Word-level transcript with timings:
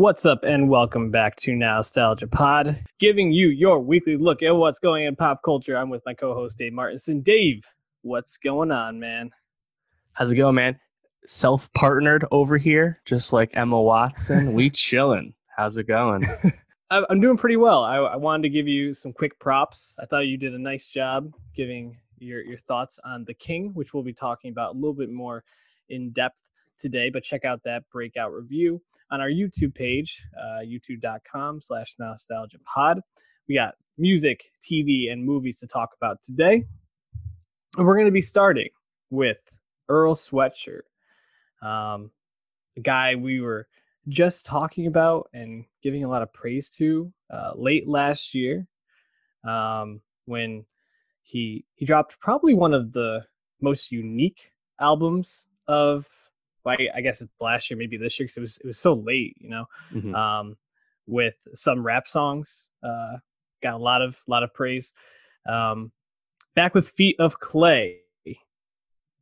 What's 0.00 0.24
up, 0.24 0.44
and 0.44 0.70
welcome 0.70 1.10
back 1.10 1.36
to 1.40 1.54
Nostalgia 1.54 2.26
Pod, 2.26 2.82
giving 3.00 3.32
you 3.32 3.48
your 3.48 3.80
weekly 3.80 4.16
look 4.16 4.42
at 4.42 4.56
what's 4.56 4.78
going 4.78 5.04
in 5.04 5.14
pop 5.14 5.42
culture. 5.42 5.76
I'm 5.76 5.90
with 5.90 6.00
my 6.06 6.14
co-host 6.14 6.56
Dave 6.56 6.72
Martinson. 6.72 7.20
Dave, 7.20 7.66
what's 8.00 8.38
going 8.38 8.70
on, 8.72 8.98
man? 8.98 9.30
How's 10.14 10.32
it 10.32 10.36
going, 10.36 10.54
man? 10.54 10.80
Self 11.26 11.70
partnered 11.74 12.24
over 12.30 12.56
here, 12.56 13.02
just 13.04 13.34
like 13.34 13.50
Emma 13.52 13.78
Watson. 13.78 14.54
we 14.54 14.70
chilling. 14.74 15.34
How's 15.54 15.76
it 15.76 15.86
going? 15.86 16.24
I- 16.90 17.04
I'm 17.10 17.20
doing 17.20 17.36
pretty 17.36 17.58
well. 17.58 17.84
I, 17.84 17.96
I 17.96 18.16
wanted 18.16 18.44
to 18.44 18.48
give 18.48 18.66
you 18.66 18.94
some 18.94 19.12
quick 19.12 19.38
props. 19.38 19.98
I 20.00 20.06
thought 20.06 20.20
you 20.20 20.38
did 20.38 20.54
a 20.54 20.58
nice 20.58 20.88
job 20.88 21.30
giving 21.54 21.98
your 22.18 22.40
your 22.40 22.56
thoughts 22.56 23.00
on 23.04 23.26
The 23.26 23.34
King, 23.34 23.74
which 23.74 23.92
we'll 23.92 24.02
be 24.02 24.14
talking 24.14 24.50
about 24.50 24.72
a 24.72 24.78
little 24.78 24.94
bit 24.94 25.10
more 25.10 25.44
in 25.90 26.08
depth 26.12 26.40
today. 26.80 27.10
But 27.10 27.22
check 27.22 27.44
out 27.44 27.60
that 27.64 27.82
breakout 27.92 28.32
review 28.32 28.80
on 29.10 29.20
our 29.20 29.28
YouTube 29.28 29.74
page, 29.74 30.26
uh, 30.40 30.60
youtube.com 30.64 31.60
slash 31.60 31.94
nostalgia 31.98 32.58
pod. 32.60 33.00
We 33.48 33.54
got 33.54 33.74
music, 33.98 34.44
TV, 34.62 35.12
and 35.12 35.24
movies 35.24 35.58
to 35.60 35.66
talk 35.66 35.90
about 36.00 36.22
today. 36.22 36.64
And 37.76 37.86
we're 37.86 37.94
going 37.94 38.06
to 38.06 38.12
be 38.12 38.20
starting 38.20 38.70
with 39.10 39.38
Earl 39.88 40.14
Sweatshirt, 40.14 40.82
um, 41.62 42.10
a 42.76 42.80
guy 42.80 43.14
we 43.14 43.40
were 43.40 43.66
just 44.08 44.46
talking 44.46 44.86
about 44.86 45.28
and 45.34 45.64
giving 45.82 46.04
a 46.04 46.08
lot 46.08 46.22
of 46.22 46.32
praise 46.32 46.70
to 46.70 47.12
uh, 47.32 47.52
late 47.54 47.88
last 47.88 48.34
year 48.34 48.66
um, 49.44 50.00
when 50.26 50.64
he 51.22 51.64
he 51.74 51.84
dropped 51.84 52.18
probably 52.20 52.54
one 52.54 52.74
of 52.74 52.92
the 52.92 53.24
most 53.60 53.92
unique 53.92 54.52
albums 54.80 55.46
of 55.68 56.29
well, 56.64 56.76
I, 56.78 56.98
I 56.98 57.00
guess 57.00 57.20
it's 57.22 57.32
last 57.40 57.70
year, 57.70 57.78
maybe 57.78 57.96
this 57.96 58.18
year, 58.18 58.24
because 58.24 58.36
it 58.36 58.40
was 58.40 58.58
it 58.58 58.66
was 58.66 58.78
so 58.78 58.94
late, 58.94 59.36
you 59.38 59.48
know. 59.48 59.64
Mhm. 59.92 60.14
Um, 60.14 60.56
with 61.06 61.34
some 61.54 61.82
rap 61.82 62.06
songs, 62.06 62.68
uh, 62.82 63.16
got 63.62 63.74
a 63.74 63.78
lot 63.78 64.02
of 64.02 64.20
lot 64.26 64.42
of 64.42 64.52
praise. 64.54 64.92
Um, 65.48 65.92
back 66.54 66.74
with 66.74 66.88
Feet 66.88 67.16
of 67.18 67.40
Clay, 67.40 67.98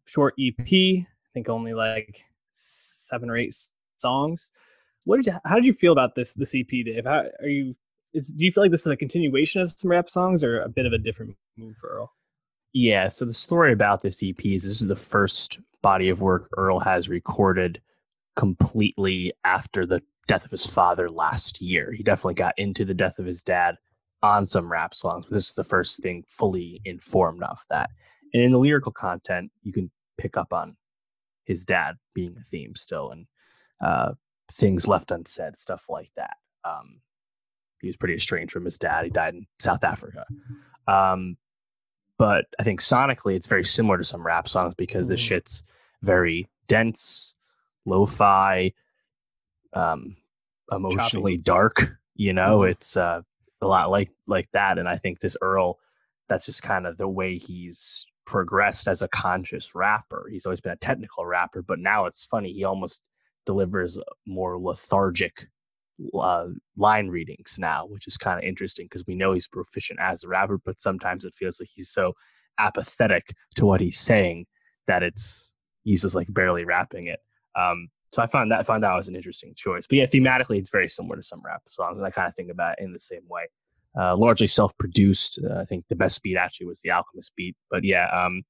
short 0.04 0.34
EP. 0.38 0.58
I 0.68 1.06
think 1.32 1.48
only 1.48 1.74
like 1.74 2.24
seven 2.52 3.30
or 3.30 3.36
eight 3.36 3.54
songs. 3.96 4.50
What 5.04 5.16
did 5.16 5.26
you? 5.26 5.38
How 5.44 5.54
did 5.54 5.64
you 5.64 5.72
feel 5.72 5.92
about 5.92 6.14
this 6.14 6.34
this 6.34 6.54
EP, 6.54 6.68
Dave? 6.68 7.04
How 7.04 7.24
are 7.40 7.48
you? 7.48 7.74
Is, 8.14 8.28
do 8.28 8.44
you 8.44 8.52
feel 8.52 8.64
like 8.64 8.70
this 8.70 8.86
is 8.86 8.92
a 8.92 8.96
continuation 8.96 9.60
of 9.60 9.70
some 9.70 9.90
rap 9.90 10.08
songs, 10.08 10.42
or 10.42 10.60
a 10.60 10.68
bit 10.68 10.86
of 10.86 10.92
a 10.92 10.98
different 10.98 11.36
move 11.56 11.76
for 11.76 11.88
Earl? 11.88 12.12
Yeah, 12.72 13.08
so 13.08 13.24
the 13.24 13.32
story 13.32 13.72
about 13.72 14.02
this 14.02 14.22
EP 14.22 14.44
is 14.44 14.64
this 14.64 14.82
is 14.82 14.88
the 14.88 14.96
first 14.96 15.58
body 15.82 16.08
of 16.08 16.20
work 16.20 16.48
Earl 16.56 16.80
has 16.80 17.08
recorded 17.08 17.80
completely 18.36 19.32
after 19.44 19.86
the 19.86 20.02
death 20.26 20.44
of 20.44 20.50
his 20.50 20.66
father 20.66 21.10
last 21.10 21.60
year. 21.60 21.92
He 21.92 22.02
definitely 22.02 22.34
got 22.34 22.58
into 22.58 22.84
the 22.84 22.94
death 22.94 23.18
of 23.18 23.26
his 23.26 23.42
dad 23.42 23.76
on 24.22 24.46
some 24.46 24.70
rap 24.70 24.94
songs, 24.94 25.26
but 25.26 25.34
this 25.34 25.48
is 25.48 25.54
the 25.54 25.64
first 25.64 26.02
thing 26.02 26.24
fully 26.28 26.80
informed 26.84 27.42
of 27.42 27.64
that. 27.70 27.90
And 28.32 28.42
in 28.42 28.52
the 28.52 28.58
lyrical 28.58 28.92
content, 28.92 29.50
you 29.62 29.72
can 29.72 29.90
pick 30.18 30.36
up 30.36 30.52
on 30.52 30.76
his 31.44 31.64
dad 31.64 31.96
being 32.14 32.36
a 32.38 32.44
theme 32.44 32.74
still 32.74 33.10
and 33.10 33.26
uh, 33.80 34.12
things 34.52 34.86
left 34.86 35.10
unsaid, 35.10 35.58
stuff 35.58 35.84
like 35.88 36.10
that. 36.16 36.36
Um, 36.64 37.00
he 37.80 37.86
was 37.86 37.96
pretty 37.96 38.14
estranged 38.14 38.52
from 38.52 38.64
his 38.64 38.78
dad. 38.78 39.04
He 39.04 39.10
died 39.10 39.34
in 39.34 39.46
South 39.58 39.84
Africa. 39.84 40.26
Um, 40.86 41.36
but 42.18 42.46
I 42.58 42.64
think 42.64 42.80
sonically 42.80 43.34
it's 43.34 43.46
very 43.46 43.64
similar 43.64 43.96
to 43.96 44.04
some 44.04 44.26
rap 44.26 44.48
songs 44.48 44.74
because 44.74 45.08
this 45.08 45.20
Mhm. 45.20 45.28
shit's 45.28 45.64
very 46.02 46.48
dense, 46.66 47.36
lo-fi, 47.86 48.72
um, 49.72 50.16
emotionally 50.70 51.36
dark. 51.36 51.96
You 52.14 52.32
know, 52.32 52.60
Mhm. 52.60 52.70
it's 52.70 52.96
uh, 52.96 53.22
a 53.60 53.66
lot 53.66 53.90
like 53.90 54.10
like 54.26 54.50
that. 54.52 54.78
And 54.78 54.88
I 54.88 54.96
think 54.96 55.20
this 55.20 55.36
Earl, 55.40 55.78
that's 56.28 56.46
just 56.46 56.62
kind 56.62 56.86
of 56.86 56.96
the 56.98 57.08
way 57.08 57.38
he's 57.38 58.06
progressed 58.26 58.88
as 58.88 59.00
a 59.00 59.08
conscious 59.08 59.74
rapper. 59.74 60.28
He's 60.30 60.44
always 60.44 60.60
been 60.60 60.72
a 60.72 60.76
technical 60.76 61.24
rapper, 61.24 61.62
but 61.62 61.78
now 61.78 62.04
it's 62.06 62.26
funny. 62.26 62.52
He 62.52 62.64
almost 62.64 63.08
delivers 63.46 63.98
more 64.26 64.58
lethargic 64.58 65.48
uh, 66.18 66.46
line 66.76 67.08
readings 67.08 67.56
now, 67.58 67.86
which 67.86 68.06
is 68.06 68.16
kind 68.16 68.38
of 68.38 68.44
interesting 68.44 68.86
because 68.86 69.06
we 69.06 69.14
know 69.14 69.32
he's 69.32 69.48
proficient 69.48 69.98
as 70.00 70.24
a 70.24 70.28
rapper, 70.28 70.58
but 70.64 70.80
sometimes 70.80 71.24
it 71.24 71.34
feels 71.34 71.60
like 71.60 71.70
he's 71.72 71.90
so 71.90 72.12
apathetic 72.58 73.34
to 73.56 73.64
what 73.64 73.80
he's 73.80 73.98
saying 73.98 74.46
that 74.86 75.02
it's 75.02 75.54
he's 75.84 76.02
just 76.02 76.14
like 76.14 76.32
barely 76.32 76.64
rapping 76.64 77.06
it. 77.06 77.20
Um, 77.56 77.88
so 78.10 78.22
I 78.22 78.26
found 78.26 78.50
that 78.50 78.66
found 78.66 78.82
that 78.82 78.94
was 78.94 79.08
an 79.08 79.16
interesting 79.16 79.52
choice. 79.56 79.84
But 79.88 79.96
yeah, 79.96 80.06
thematically, 80.06 80.58
it's 80.58 80.70
very 80.70 80.88
similar 80.88 81.16
to 81.16 81.22
some 81.22 81.42
rap 81.44 81.62
songs, 81.66 81.98
and 81.98 82.06
I 82.06 82.10
kind 82.10 82.28
of 82.28 82.34
think 82.34 82.50
about 82.50 82.78
it 82.78 82.84
in 82.84 82.92
the 82.92 82.98
same 82.98 83.22
way. 83.28 83.48
Uh, 83.98 84.16
largely 84.16 84.46
self-produced. 84.46 85.40
Uh, 85.44 85.58
I 85.58 85.64
think 85.64 85.84
the 85.88 85.96
best 85.96 86.22
beat 86.22 86.36
actually 86.36 86.66
was 86.66 86.80
the 86.80 86.90
Alchemist 86.90 87.32
beat, 87.36 87.56
but 87.70 87.84
yeah, 87.84 88.08
um, 88.08 88.42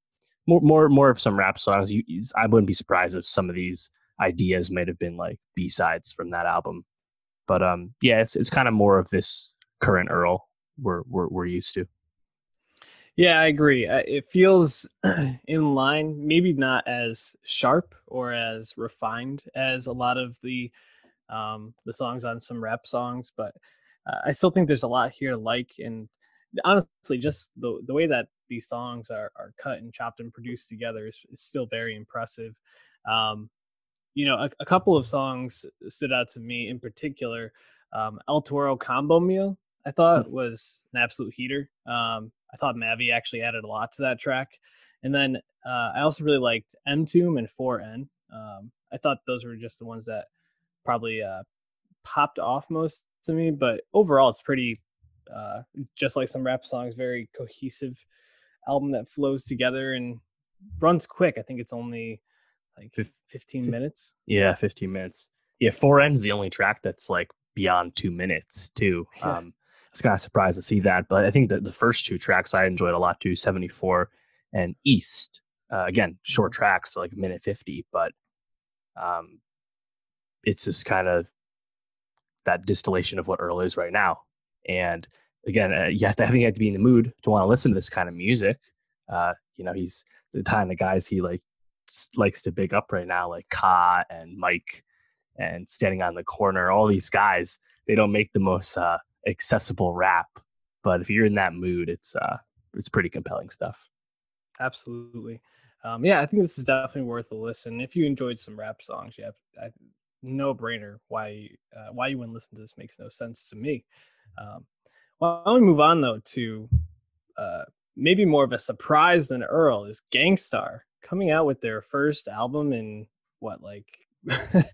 more 0.47 0.61
more 0.61 0.89
more 0.89 1.09
of 1.09 1.19
some 1.19 1.37
rap 1.37 1.59
songs. 1.59 1.91
You, 1.91 2.03
I 2.35 2.45
wouldn't 2.47 2.67
be 2.67 2.73
surprised 2.73 3.15
if 3.15 3.25
some 3.25 3.49
of 3.49 3.55
these 3.55 3.89
ideas 4.21 4.71
might 4.71 4.87
have 4.87 4.99
been 4.99 5.17
like 5.17 5.39
B 5.55 5.69
sides 5.69 6.13
from 6.13 6.31
that 6.31 6.45
album. 6.45 6.85
But 7.49 7.63
um, 7.63 7.95
yeah, 7.99 8.21
it's 8.21 8.35
it's 8.35 8.51
kind 8.51 8.67
of 8.67 8.75
more 8.75 8.99
of 8.99 9.09
this 9.09 9.53
current 9.81 10.09
Earl 10.11 10.47
we're 10.79 11.01
we're, 11.09 11.27
we're 11.27 11.45
used 11.47 11.73
to. 11.73 11.87
Yeah, 13.17 13.39
I 13.39 13.47
agree. 13.47 13.87
It 13.87 14.29
feels 14.29 14.87
in 15.47 15.73
line, 15.75 16.15
maybe 16.25 16.53
not 16.53 16.87
as 16.87 17.35
sharp 17.43 17.95
or 18.05 18.31
as 18.31 18.75
refined 18.77 19.43
as 19.55 19.87
a 19.87 19.91
lot 19.91 20.19
of 20.19 20.37
the 20.43 20.71
um, 21.27 21.73
the 21.85 21.91
songs 21.91 22.23
on 22.23 22.39
some 22.39 22.63
rap 22.63 22.85
songs, 22.85 23.31
but 23.35 23.55
uh, 24.07 24.19
I 24.27 24.31
still 24.31 24.51
think 24.51 24.67
there's 24.67 24.83
a 24.83 24.87
lot 24.87 25.11
here 25.11 25.31
to 25.31 25.37
like. 25.37 25.71
And 25.79 26.07
honestly, 26.63 27.17
just 27.17 27.51
the 27.57 27.81
the 27.83 27.95
way 27.95 28.05
that 28.05 28.27
these 28.47 28.67
songs 28.67 29.09
are 29.09 29.31
are 29.35 29.53
cut 29.61 29.79
and 29.79 29.91
chopped 29.91 30.19
and 30.19 30.31
produced 30.31 30.69
together 30.69 31.07
is, 31.07 31.19
is 31.31 31.41
still 31.41 31.65
very 31.65 31.95
impressive. 31.95 32.55
Um, 33.09 33.49
you 34.13 34.25
know, 34.25 34.35
a, 34.35 34.49
a 34.59 34.65
couple 34.65 34.97
of 34.97 35.05
songs 35.05 35.65
stood 35.87 36.11
out 36.11 36.29
to 36.29 36.39
me 36.39 36.69
in 36.69 36.79
particular. 36.79 37.51
Um, 37.93 38.19
El 38.27 38.41
Toro 38.41 38.75
Combo 38.75 39.19
Meal, 39.19 39.57
I 39.85 39.91
thought 39.91 40.29
was 40.29 40.83
an 40.93 41.01
absolute 41.01 41.33
heater. 41.35 41.69
Um, 41.85 42.31
I 42.53 42.57
thought 42.59 42.75
Mavi 42.75 43.11
actually 43.13 43.41
added 43.41 43.63
a 43.63 43.67
lot 43.67 43.91
to 43.93 44.03
that 44.03 44.19
track. 44.19 44.49
And 45.03 45.13
then 45.13 45.37
uh, 45.65 45.91
I 45.95 46.01
also 46.01 46.23
really 46.23 46.39
liked 46.39 46.75
MTOMB 46.87 47.37
and 47.39 47.47
4N. 47.47 48.07
Um, 48.33 48.71
I 48.91 48.97
thought 48.97 49.19
those 49.25 49.45
were 49.45 49.55
just 49.55 49.79
the 49.79 49.85
ones 49.85 50.05
that 50.05 50.25
probably 50.83 51.21
uh, 51.21 51.43
popped 52.03 52.39
off 52.39 52.69
most 52.69 53.03
to 53.23 53.33
me. 53.33 53.51
But 53.51 53.81
overall, 53.93 54.29
it's 54.29 54.41
pretty, 54.41 54.81
uh, 55.33 55.61
just 55.95 56.15
like 56.15 56.27
some 56.27 56.43
rap 56.43 56.65
songs, 56.65 56.95
very 56.95 57.29
cohesive 57.37 58.03
album 58.67 58.91
that 58.91 59.09
flows 59.09 59.43
together 59.43 59.93
and 59.93 60.19
runs 60.79 61.05
quick. 61.05 61.35
I 61.37 61.41
think 61.41 61.59
it's 61.59 61.73
only 61.73 62.21
like 62.79 62.93
Fif- 62.93 63.11
15 63.27 63.69
minutes. 63.69 64.15
Yeah, 64.25 64.53
15 64.55 64.91
minutes. 64.91 65.27
Yeah, 65.59 65.71
Four 65.71 65.99
N's 65.99 66.21
the 66.21 66.31
only 66.31 66.49
track 66.49 66.81
that's 66.81 67.09
like 67.09 67.29
beyond 67.55 67.95
two 67.95 68.11
minutes 68.11 68.69
too. 68.69 69.05
Yeah. 69.17 69.37
Um, 69.37 69.53
I 69.57 69.91
was 69.91 70.01
kind 70.03 70.13
of 70.13 70.21
surprised 70.21 70.55
to 70.55 70.61
see 70.61 70.79
that, 70.81 71.07
but 71.09 71.25
I 71.25 71.31
think 71.31 71.49
that 71.49 71.63
the 71.63 71.73
first 71.73 72.05
two 72.05 72.19
tracks 72.19 72.53
I 72.53 72.65
enjoyed 72.65 72.93
a 72.93 72.99
lot 72.99 73.19
too, 73.19 73.35
74 73.35 74.09
and 74.53 74.75
East. 74.85 75.41
Uh, 75.71 75.85
again, 75.87 76.15
short 76.21 76.51
tracks, 76.51 76.93
so 76.93 76.99
like 76.99 77.11
a 77.11 77.15
minute 77.15 77.41
50, 77.41 77.87
but 77.91 78.11
um, 79.01 79.39
it's 80.43 80.65
just 80.65 80.85
kind 80.85 81.07
of 81.07 81.25
that 82.45 82.67
distillation 82.67 83.17
of 83.17 83.27
what 83.27 83.39
Earl 83.39 83.61
is 83.61 83.77
right 83.77 83.91
now. 83.91 84.19
And 84.67 85.07
again, 85.47 85.73
uh, 85.73 85.87
you 85.87 86.05
have 86.05 86.15
to, 86.17 86.23
I 86.23 86.27
think 86.27 86.39
you 86.41 86.45
have 86.45 86.53
to 86.53 86.59
be 86.59 86.67
in 86.67 86.73
the 86.73 86.79
mood 86.79 87.11
to 87.23 87.29
want 87.31 87.43
to 87.43 87.47
listen 87.47 87.71
to 87.71 87.75
this 87.75 87.89
kind 87.89 88.07
of 88.07 88.13
music. 88.13 88.59
Uh, 89.11 89.33
you 89.57 89.65
know, 89.65 89.73
he's 89.73 90.05
the 90.33 90.43
kind 90.43 90.71
of 90.71 90.77
guys 90.77 91.07
he 91.07 91.19
like 91.21 91.41
likes 92.15 92.41
to 92.43 92.51
big 92.51 92.73
up 92.73 92.91
right 92.91 93.07
now, 93.07 93.29
like 93.29 93.47
Ka 93.49 94.03
and 94.09 94.37
Mike 94.37 94.83
and 95.37 95.69
standing 95.69 96.01
on 96.01 96.15
the 96.15 96.23
corner. 96.23 96.71
All 96.71 96.87
these 96.87 97.09
guys, 97.09 97.59
they 97.87 97.95
don't 97.95 98.11
make 98.11 98.31
the 98.33 98.39
most 98.39 98.77
uh, 98.77 98.97
accessible 99.27 99.93
rap, 99.93 100.27
but 100.83 101.01
if 101.01 101.09
you're 101.09 101.25
in 101.25 101.35
that 101.35 101.53
mood, 101.53 101.89
it's 101.89 102.15
uh, 102.15 102.37
it's 102.75 102.89
pretty 102.89 103.09
compelling 103.09 103.49
stuff. 103.49 103.89
Absolutely. 104.59 105.41
Um, 105.83 106.03
yeah, 106.03 106.21
I 106.21 106.25
think 106.25 106.41
this 106.41 106.59
is 106.59 106.65
definitely 106.65 107.03
worth 107.03 107.31
a 107.31 107.35
listen. 107.35 107.79
If 107.79 107.95
you 107.95 108.05
enjoyed 108.05 108.37
some 108.37 108.59
rap 108.59 108.81
songs, 108.81 109.15
yeah, 109.17 109.29
I, 109.61 109.69
no 110.21 110.53
brainer. 110.53 110.97
Why 111.07 111.49
uh, 111.75 111.93
why 111.93 112.07
you 112.07 112.17
wouldn't 112.17 112.33
listen 112.33 112.55
to 112.55 112.61
this 112.61 112.77
makes 112.77 112.99
no 112.99 113.09
sense 113.09 113.49
to 113.49 113.55
me. 113.55 113.85
Um, 114.37 114.65
well, 115.19 115.41
I 115.45 115.51
want 115.51 115.61
to 115.61 115.65
move 115.65 115.79
on 115.79 116.01
though 116.01 116.19
to 116.23 116.69
uh, 117.37 117.63
maybe 117.95 118.25
more 118.25 118.43
of 118.43 118.51
a 118.51 118.59
surprise 118.59 119.27
than 119.29 119.43
Earl 119.43 119.85
is 119.85 120.01
Gang 120.11 120.35
Starr 120.35 120.85
coming 121.09 121.31
out 121.31 121.45
with 121.45 121.59
their 121.61 121.81
first 121.81 122.27
album 122.27 122.71
in 122.73 123.07
what 123.39 123.61
like 123.63 123.85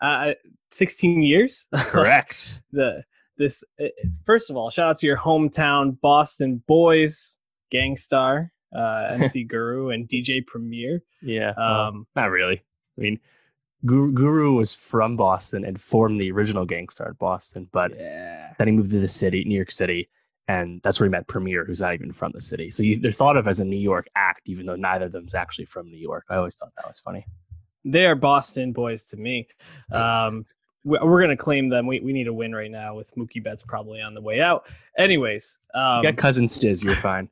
uh, 0.00 0.32
16 0.70 1.22
years. 1.22 1.66
Correct. 1.76 2.62
the 2.72 3.02
this 3.38 3.62
uh, 3.80 3.86
first 4.24 4.50
of 4.50 4.56
all, 4.56 4.70
shout 4.70 4.90
out 4.90 4.96
to 4.98 5.06
your 5.06 5.18
hometown 5.18 6.00
Boston 6.00 6.62
boys, 6.66 7.36
Gang 7.70 7.94
Starr, 7.96 8.50
uh, 8.74 9.08
MC 9.10 9.44
Guru, 9.52 9.90
and 9.90 10.08
DJ 10.08 10.44
Premier. 10.46 11.02
yeah. 11.22 11.52
well, 11.56 11.80
Um, 11.88 12.06
not 12.16 12.30
really. 12.30 12.62
I 12.98 13.00
mean, 13.00 13.20
Guru, 13.84 14.10
Guru 14.12 14.54
was 14.54 14.72
from 14.72 15.16
Boston 15.18 15.66
and 15.66 15.78
formed 15.78 16.18
the 16.18 16.32
original 16.32 16.64
Gang 16.64 16.88
Starr 16.88 17.08
in 17.08 17.14
Boston, 17.20 17.68
but 17.72 17.92
Yeah. 17.94 18.54
then 18.58 18.68
he 18.68 18.72
moved 18.72 18.90
to 18.92 19.00
the 19.00 19.06
city, 19.08 19.44
New 19.44 19.54
York 19.54 19.70
City, 19.70 20.08
and 20.48 20.80
that's 20.82 21.00
where 21.00 21.06
he 21.06 21.10
met 21.10 21.26
Premier, 21.26 21.64
who's 21.64 21.80
not 21.80 21.94
even 21.94 22.12
from 22.12 22.32
the 22.32 22.40
city. 22.40 22.70
So 22.70 22.82
you, 22.82 22.98
they're 22.98 23.12
thought 23.12 23.36
of 23.36 23.48
as 23.48 23.60
a 23.60 23.64
New 23.64 23.76
York 23.78 24.06
act, 24.14 24.48
even 24.48 24.66
though 24.66 24.76
neither 24.76 25.06
of 25.06 25.12
them's 25.12 25.34
actually 25.34 25.64
from 25.64 25.90
New 25.90 25.98
York. 25.98 26.24
I 26.30 26.36
always 26.36 26.56
thought 26.56 26.72
that 26.76 26.86
was 26.86 27.00
funny. 27.00 27.26
They 27.84 28.06
are 28.06 28.14
Boston 28.14 28.72
boys 28.72 29.04
to 29.06 29.16
me. 29.16 29.46
Um, 29.92 30.44
we- 30.84 30.98
we're 31.02 31.20
gonna 31.20 31.36
claim 31.36 31.68
them. 31.68 31.86
We, 31.86 32.00
we 32.00 32.12
need 32.12 32.28
a 32.28 32.32
win 32.32 32.54
right 32.54 32.70
now 32.70 32.94
with 32.94 33.12
Mookie 33.16 33.42
Betts 33.42 33.62
probably 33.62 34.00
on 34.00 34.14
the 34.14 34.20
way 34.20 34.40
out. 34.40 34.68
Anyways, 34.98 35.58
um, 35.74 36.04
you 36.04 36.10
got 36.10 36.16
cousin 36.16 36.46
Stizz, 36.46 36.84
you're 36.84 36.94
fine. 36.96 37.28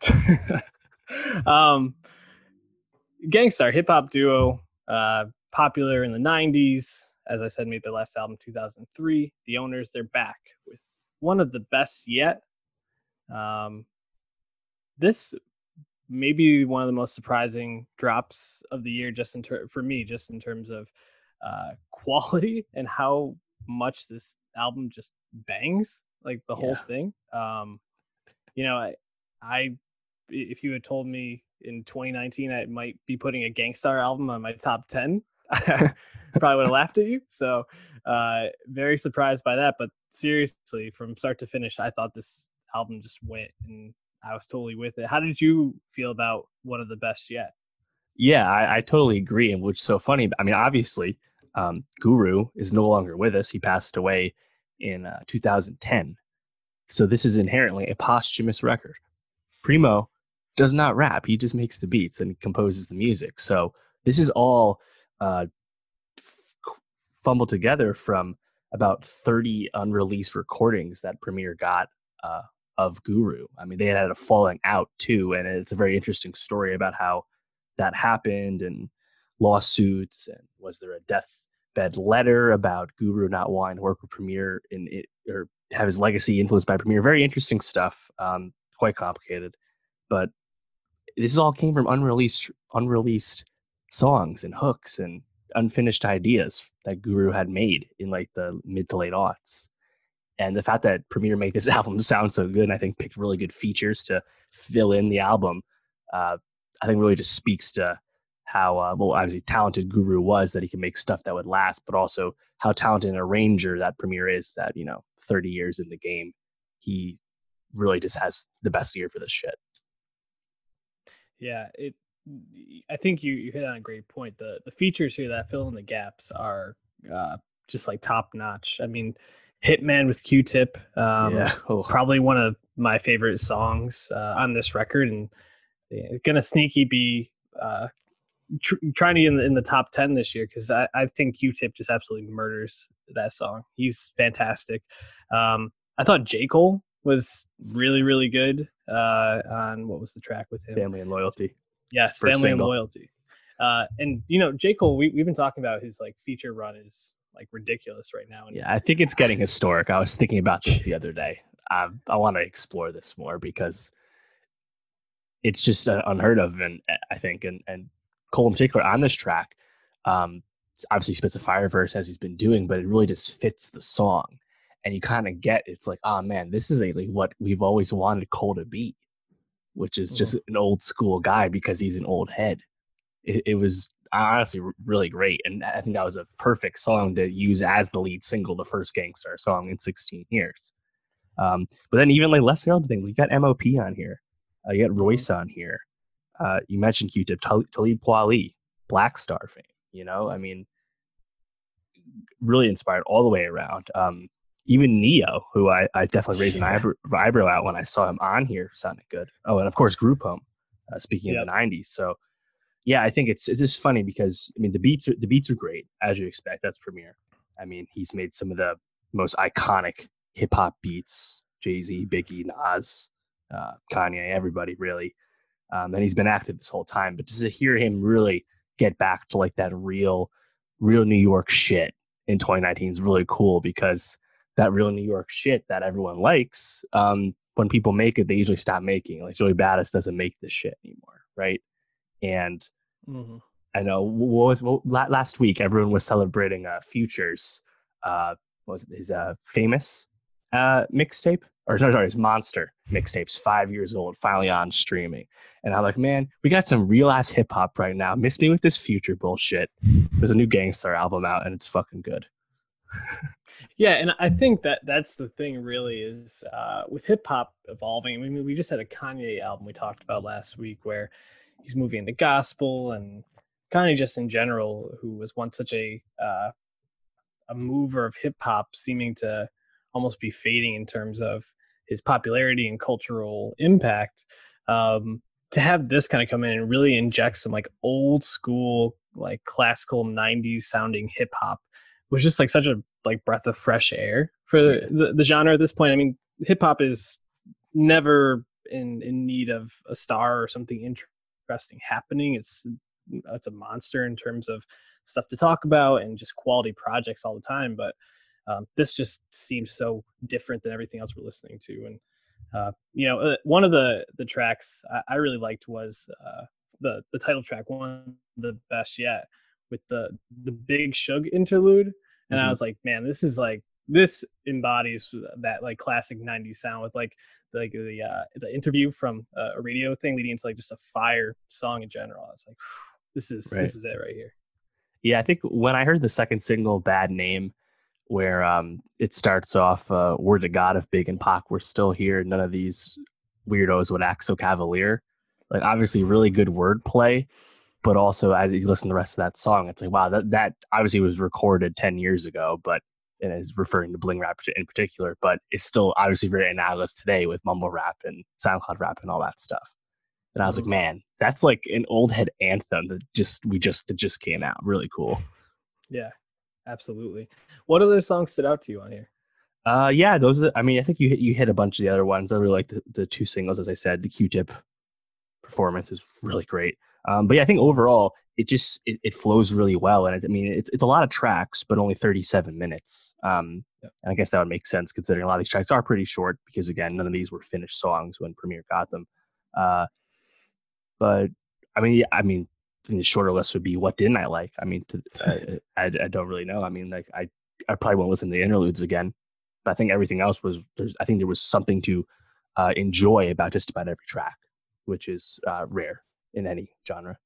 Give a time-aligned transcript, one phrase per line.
[1.46, 1.94] um,
[3.30, 7.10] Gang Starr hip hop duo, uh, popular in the '90s.
[7.26, 9.32] As I said, made their last album 2003.
[9.46, 10.78] The Ownerz, they're back with
[11.20, 12.42] one of the best yet.
[13.32, 13.84] Um,
[14.98, 15.34] this
[16.08, 19.82] may be one of the most surprising drops of the year, just in ter- for
[19.82, 20.88] me, just in terms of
[21.44, 23.36] uh, quality and how
[23.66, 27.12] much this album just bangs, like the whole thing.
[27.32, 27.80] Um,
[28.54, 28.94] you know, I,
[29.42, 29.70] I,
[30.28, 34.30] if you had told me in 2019 I might be putting a Gang Starr album
[34.30, 35.92] on my top 10, I
[36.38, 37.20] probably would have laughed at you.
[37.26, 37.64] So,
[38.06, 39.76] uh, very surprised by that.
[39.78, 44.46] But seriously, from start to finish, I thought this album just went, and I was
[44.46, 45.06] totally with it.
[45.06, 47.52] How did you feel about one of the best yet?
[48.16, 49.52] Yeah, I, I totally agree.
[49.52, 50.30] And which is so funny.
[50.38, 51.18] I mean, obviously,
[51.54, 53.50] um, Guru is no longer with us.
[53.50, 54.34] He passed away
[54.80, 56.16] in uh, 2010.
[56.88, 58.94] So this is inherently a posthumous record.
[59.62, 60.08] Primo
[60.56, 61.26] does not rap.
[61.26, 63.40] He just makes the beats and composes the music.
[63.40, 63.72] So
[64.04, 64.80] this is all
[65.20, 65.46] uh,
[67.24, 68.36] fumbled together from
[68.72, 71.88] about 30 unreleased recordings that Premier got
[72.22, 72.42] uh,
[72.78, 73.46] of Guru.
[73.58, 75.34] I mean, they had had a falling out too.
[75.34, 77.24] And it's a very interesting story about how
[77.78, 78.88] that happened and
[79.40, 84.62] lawsuits and was there a deathbed letter about Guru not wanting to work with Premier
[84.70, 87.02] in it or have his legacy influenced by Premier?
[87.02, 88.10] Very interesting stuff.
[88.18, 89.56] Um, quite complicated,
[90.08, 90.30] but
[91.16, 93.44] this all came from unreleased unreleased
[93.90, 95.22] songs and hooks and
[95.54, 99.68] unfinished ideas that Guru had made in like the mid to late aughts.
[100.38, 103.16] And the fact that Premier made this album sound so good, and I think picked
[103.16, 104.22] really good features to
[104.52, 105.62] fill in the album,
[106.12, 106.36] uh,
[106.82, 107.98] I think really just speaks to
[108.44, 111.82] how uh, well obviously talented Guru was that he can make stuff that would last,
[111.86, 114.54] but also how talented an arranger that Premier is.
[114.56, 116.32] That you know, thirty years in the game,
[116.78, 117.18] he
[117.74, 119.54] really just has the best ear for this shit.
[121.38, 121.94] Yeah, it.
[122.90, 124.36] I think you you hit on a great point.
[124.38, 126.76] The the features here that fill in the gaps are
[127.12, 127.36] uh,
[127.68, 128.80] just like top notch.
[128.82, 129.14] I mean,
[129.64, 134.74] Hitman with Q-Tip, um, yeah, oh, probably one of my favorite songs uh, on this
[134.74, 135.30] record, and
[136.24, 137.30] gonna sneaky be
[137.60, 137.88] uh,
[138.60, 141.06] tr- trying to get in the, in the top ten this year because I, I
[141.06, 143.62] think Q-Tip just absolutely murders that song.
[143.74, 144.82] He's fantastic.
[145.34, 150.46] Um, I thought J Cole was really really good uh, on what was the track
[150.50, 150.74] with him?
[150.74, 151.54] family and loyalty.
[151.90, 152.66] Yes, first family single.
[152.66, 153.10] and loyalty.
[153.60, 156.76] Uh, and you know, J Cole, we we've been talking about his like feature run
[156.76, 158.46] is like ridiculous right now.
[158.46, 159.90] And Yeah, I think it's getting historic.
[159.90, 161.40] I was thinking about this the other day.
[161.70, 163.90] Um, I want to explore this more because
[165.42, 167.88] it's just uh, unheard of, and uh, I think, and and
[168.32, 169.54] Cole in particular on this track,
[170.04, 170.42] um,
[170.90, 173.80] obviously spits a fire verse as he's been doing, but it really just fits the
[173.80, 174.24] song,
[174.84, 177.62] and you kind of get it's like, oh man, this is a, like what we've
[177.62, 178.96] always wanted Cole to be,
[179.74, 182.60] which is just an old school guy because he's an old head.
[183.24, 187.26] It, it was honestly really great, and I think that was a perfect song to
[187.28, 190.72] use as the lead single, the first Gang Starr song in 16 years.
[191.36, 194.20] Um, but then even like less heralded things, you got MOP on here,
[194.68, 195.80] uh, you got Royce on here.
[196.38, 198.54] Uh, you mentioned Q-Tip, Tal- Talib Kweli,
[198.88, 199.62] Black Star fame.
[199.92, 200.66] You know, I mean,
[202.40, 203.88] really inspired all the way around.
[203.94, 204.28] Um,
[204.66, 208.18] even Ne-Yo, who I, I definitely raised an eyebrow, eyebrow at when I saw him
[208.20, 209.28] on here, sounded good.
[209.44, 210.40] Oh, and of course Group Home.
[210.94, 211.42] Uh, speaking Yep.
[211.42, 212.14] of the '90s, so
[212.84, 215.50] yeah, I think it's it's just funny because I mean the beats are the beats
[215.50, 216.60] are great as you expect.
[216.62, 217.16] That's Premier.
[217.60, 218.74] I mean he's made some of the
[219.12, 223.10] most iconic hip hop beats: Jay Z, Biggie, Nas,
[223.54, 225.14] uh, Kanye, everybody really.
[225.72, 227.16] Um, and he's been active this whole time.
[227.16, 228.44] But just to hear him really
[228.78, 230.30] get back to like that real,
[230.78, 231.94] real New York shit
[232.28, 234.16] in 2019 is really cool because
[234.56, 238.56] that real New York shit that everyone likes, um, when people make it, they usually
[238.56, 239.22] stop making.
[239.22, 241.60] Like Joey Badass doesn't make this shit anymore, right?
[242.22, 242.68] And
[243.08, 243.40] Mhm.
[243.74, 247.60] I know what was what, last week everyone was celebrating uh, Futures,
[248.02, 248.34] uh,
[248.66, 250.06] was it his uh, famous
[250.52, 255.26] uh, mixtape or sorry, sorry, his Monster mixtape's five years old, finally on streaming,
[255.64, 258.14] and I'm like, man, we got some real ass hip hop right now.
[258.14, 259.70] Miss me with this Future bullshit.
[259.82, 262.26] There's a new Gang Starr album out, and it's fucking good.
[263.76, 265.62] Yeah, and I think that that's the thing.
[265.62, 268.14] Really, is uh, with hip hop evolving.
[268.14, 271.10] I mean, we just had a Kanye album we talked about last week, where
[271.64, 273.24] he's moving the gospel, and
[273.72, 276.50] Kanye just in general, who was once such a uh,
[277.48, 279.48] a mover of hip hop, seeming to
[279.92, 281.44] almost be fading in terms of
[281.86, 284.24] his popularity and cultural impact.
[284.68, 288.96] Um, to have this kind of come in and really inject some like old school,
[289.14, 291.60] like classical '90s sounding hip hop
[292.10, 295.54] was just like such a like breath of fresh air for the, the, the genre
[295.54, 295.92] at this point.
[295.92, 297.18] I mean, hip hop is
[297.72, 300.80] never in in need of a star or something
[301.48, 302.34] interesting happening.
[302.34, 302.66] It's
[303.34, 304.64] it's a monster in terms of
[305.06, 307.74] stuff to talk about and just quality projects all the time.
[307.76, 307.94] But
[308.46, 311.86] um, this just seems so different than everything else we're listening to.
[311.86, 312.00] And
[312.54, 316.44] uh, you know, uh, one of the the tracks I, I really liked was uh,
[316.80, 319.26] the the title track, one the best yet,
[319.70, 320.08] with the
[320.44, 321.92] the Big Shug interlude.
[322.30, 322.46] And mm-hmm.
[322.46, 325.10] I was like, man, this is like this embodies
[325.40, 327.12] that like classic 90s sound with like
[327.54, 330.76] like the uh, the interview from uh, a radio thing leading into like just a
[330.76, 332.24] fire song in general.
[332.26, 332.56] I was like,
[333.14, 333.62] this is right.
[333.62, 334.34] this is it right here.
[335.02, 337.54] Yeah, I think when I heard the second single, "Bad Name,"
[338.06, 341.92] where um, it starts off, uh, "Word to God, if Big and Pac were still
[341.92, 342.98] here, none of these
[343.48, 345.02] weirdos would act so cavalier."
[345.50, 347.26] Like, obviously, really good wordplay,
[347.82, 350.30] but also as you listen to the rest of that song, it's like, wow, that
[350.30, 352.82] that obviously was recorded ten years ago, but
[353.24, 357.26] and is referring to bling rap in particular, but it's still obviously very analogous today
[357.26, 359.72] with mumble rap and SoundCloud rap and all that stuff.
[360.34, 360.70] And I was mm-hmm.
[360.70, 364.42] like, man, that's like an old head anthem that just we just that just came
[364.42, 364.56] out.
[364.62, 365.20] Really cool.
[365.90, 366.10] Yeah,
[366.66, 367.28] absolutely.
[367.66, 369.10] What other songs stood out to you on here?
[369.66, 370.44] Uh, yeah, those are.
[370.44, 372.32] The, I mean, I think you hit you hit a bunch of the other ones.
[372.32, 374.02] I really like the, the two singles, as I said.
[374.02, 374.52] The Q-Tip
[375.42, 376.76] performance is really great.
[377.06, 380.24] Um, but yeah, I think overall it just it, it flows really well, and it,
[380.24, 383.14] I mean it's it's a lot of tracks, but only 37 minutes.
[383.22, 383.90] Um, yeah.
[384.02, 386.04] and I guess that would make sense considering a lot of these tracks are pretty
[386.04, 389.06] short because again, none of these were finished songs when Premier got them.
[389.56, 389.86] Uh,
[390.98, 391.30] but
[391.76, 392.48] I mean, yeah, I mean,
[392.88, 394.52] the shorter list would be what didn't I like?
[394.58, 396.62] I mean, to, I, I, I don't really know.
[396.62, 397.28] I mean, like I
[397.68, 399.14] I probably won't listen to the interludes again,
[399.64, 402.06] but I think everything else was there's I think there was something to
[402.56, 404.36] uh, enjoy about just about every track,
[404.86, 406.03] which is uh, rare
[406.34, 407.18] in any genre.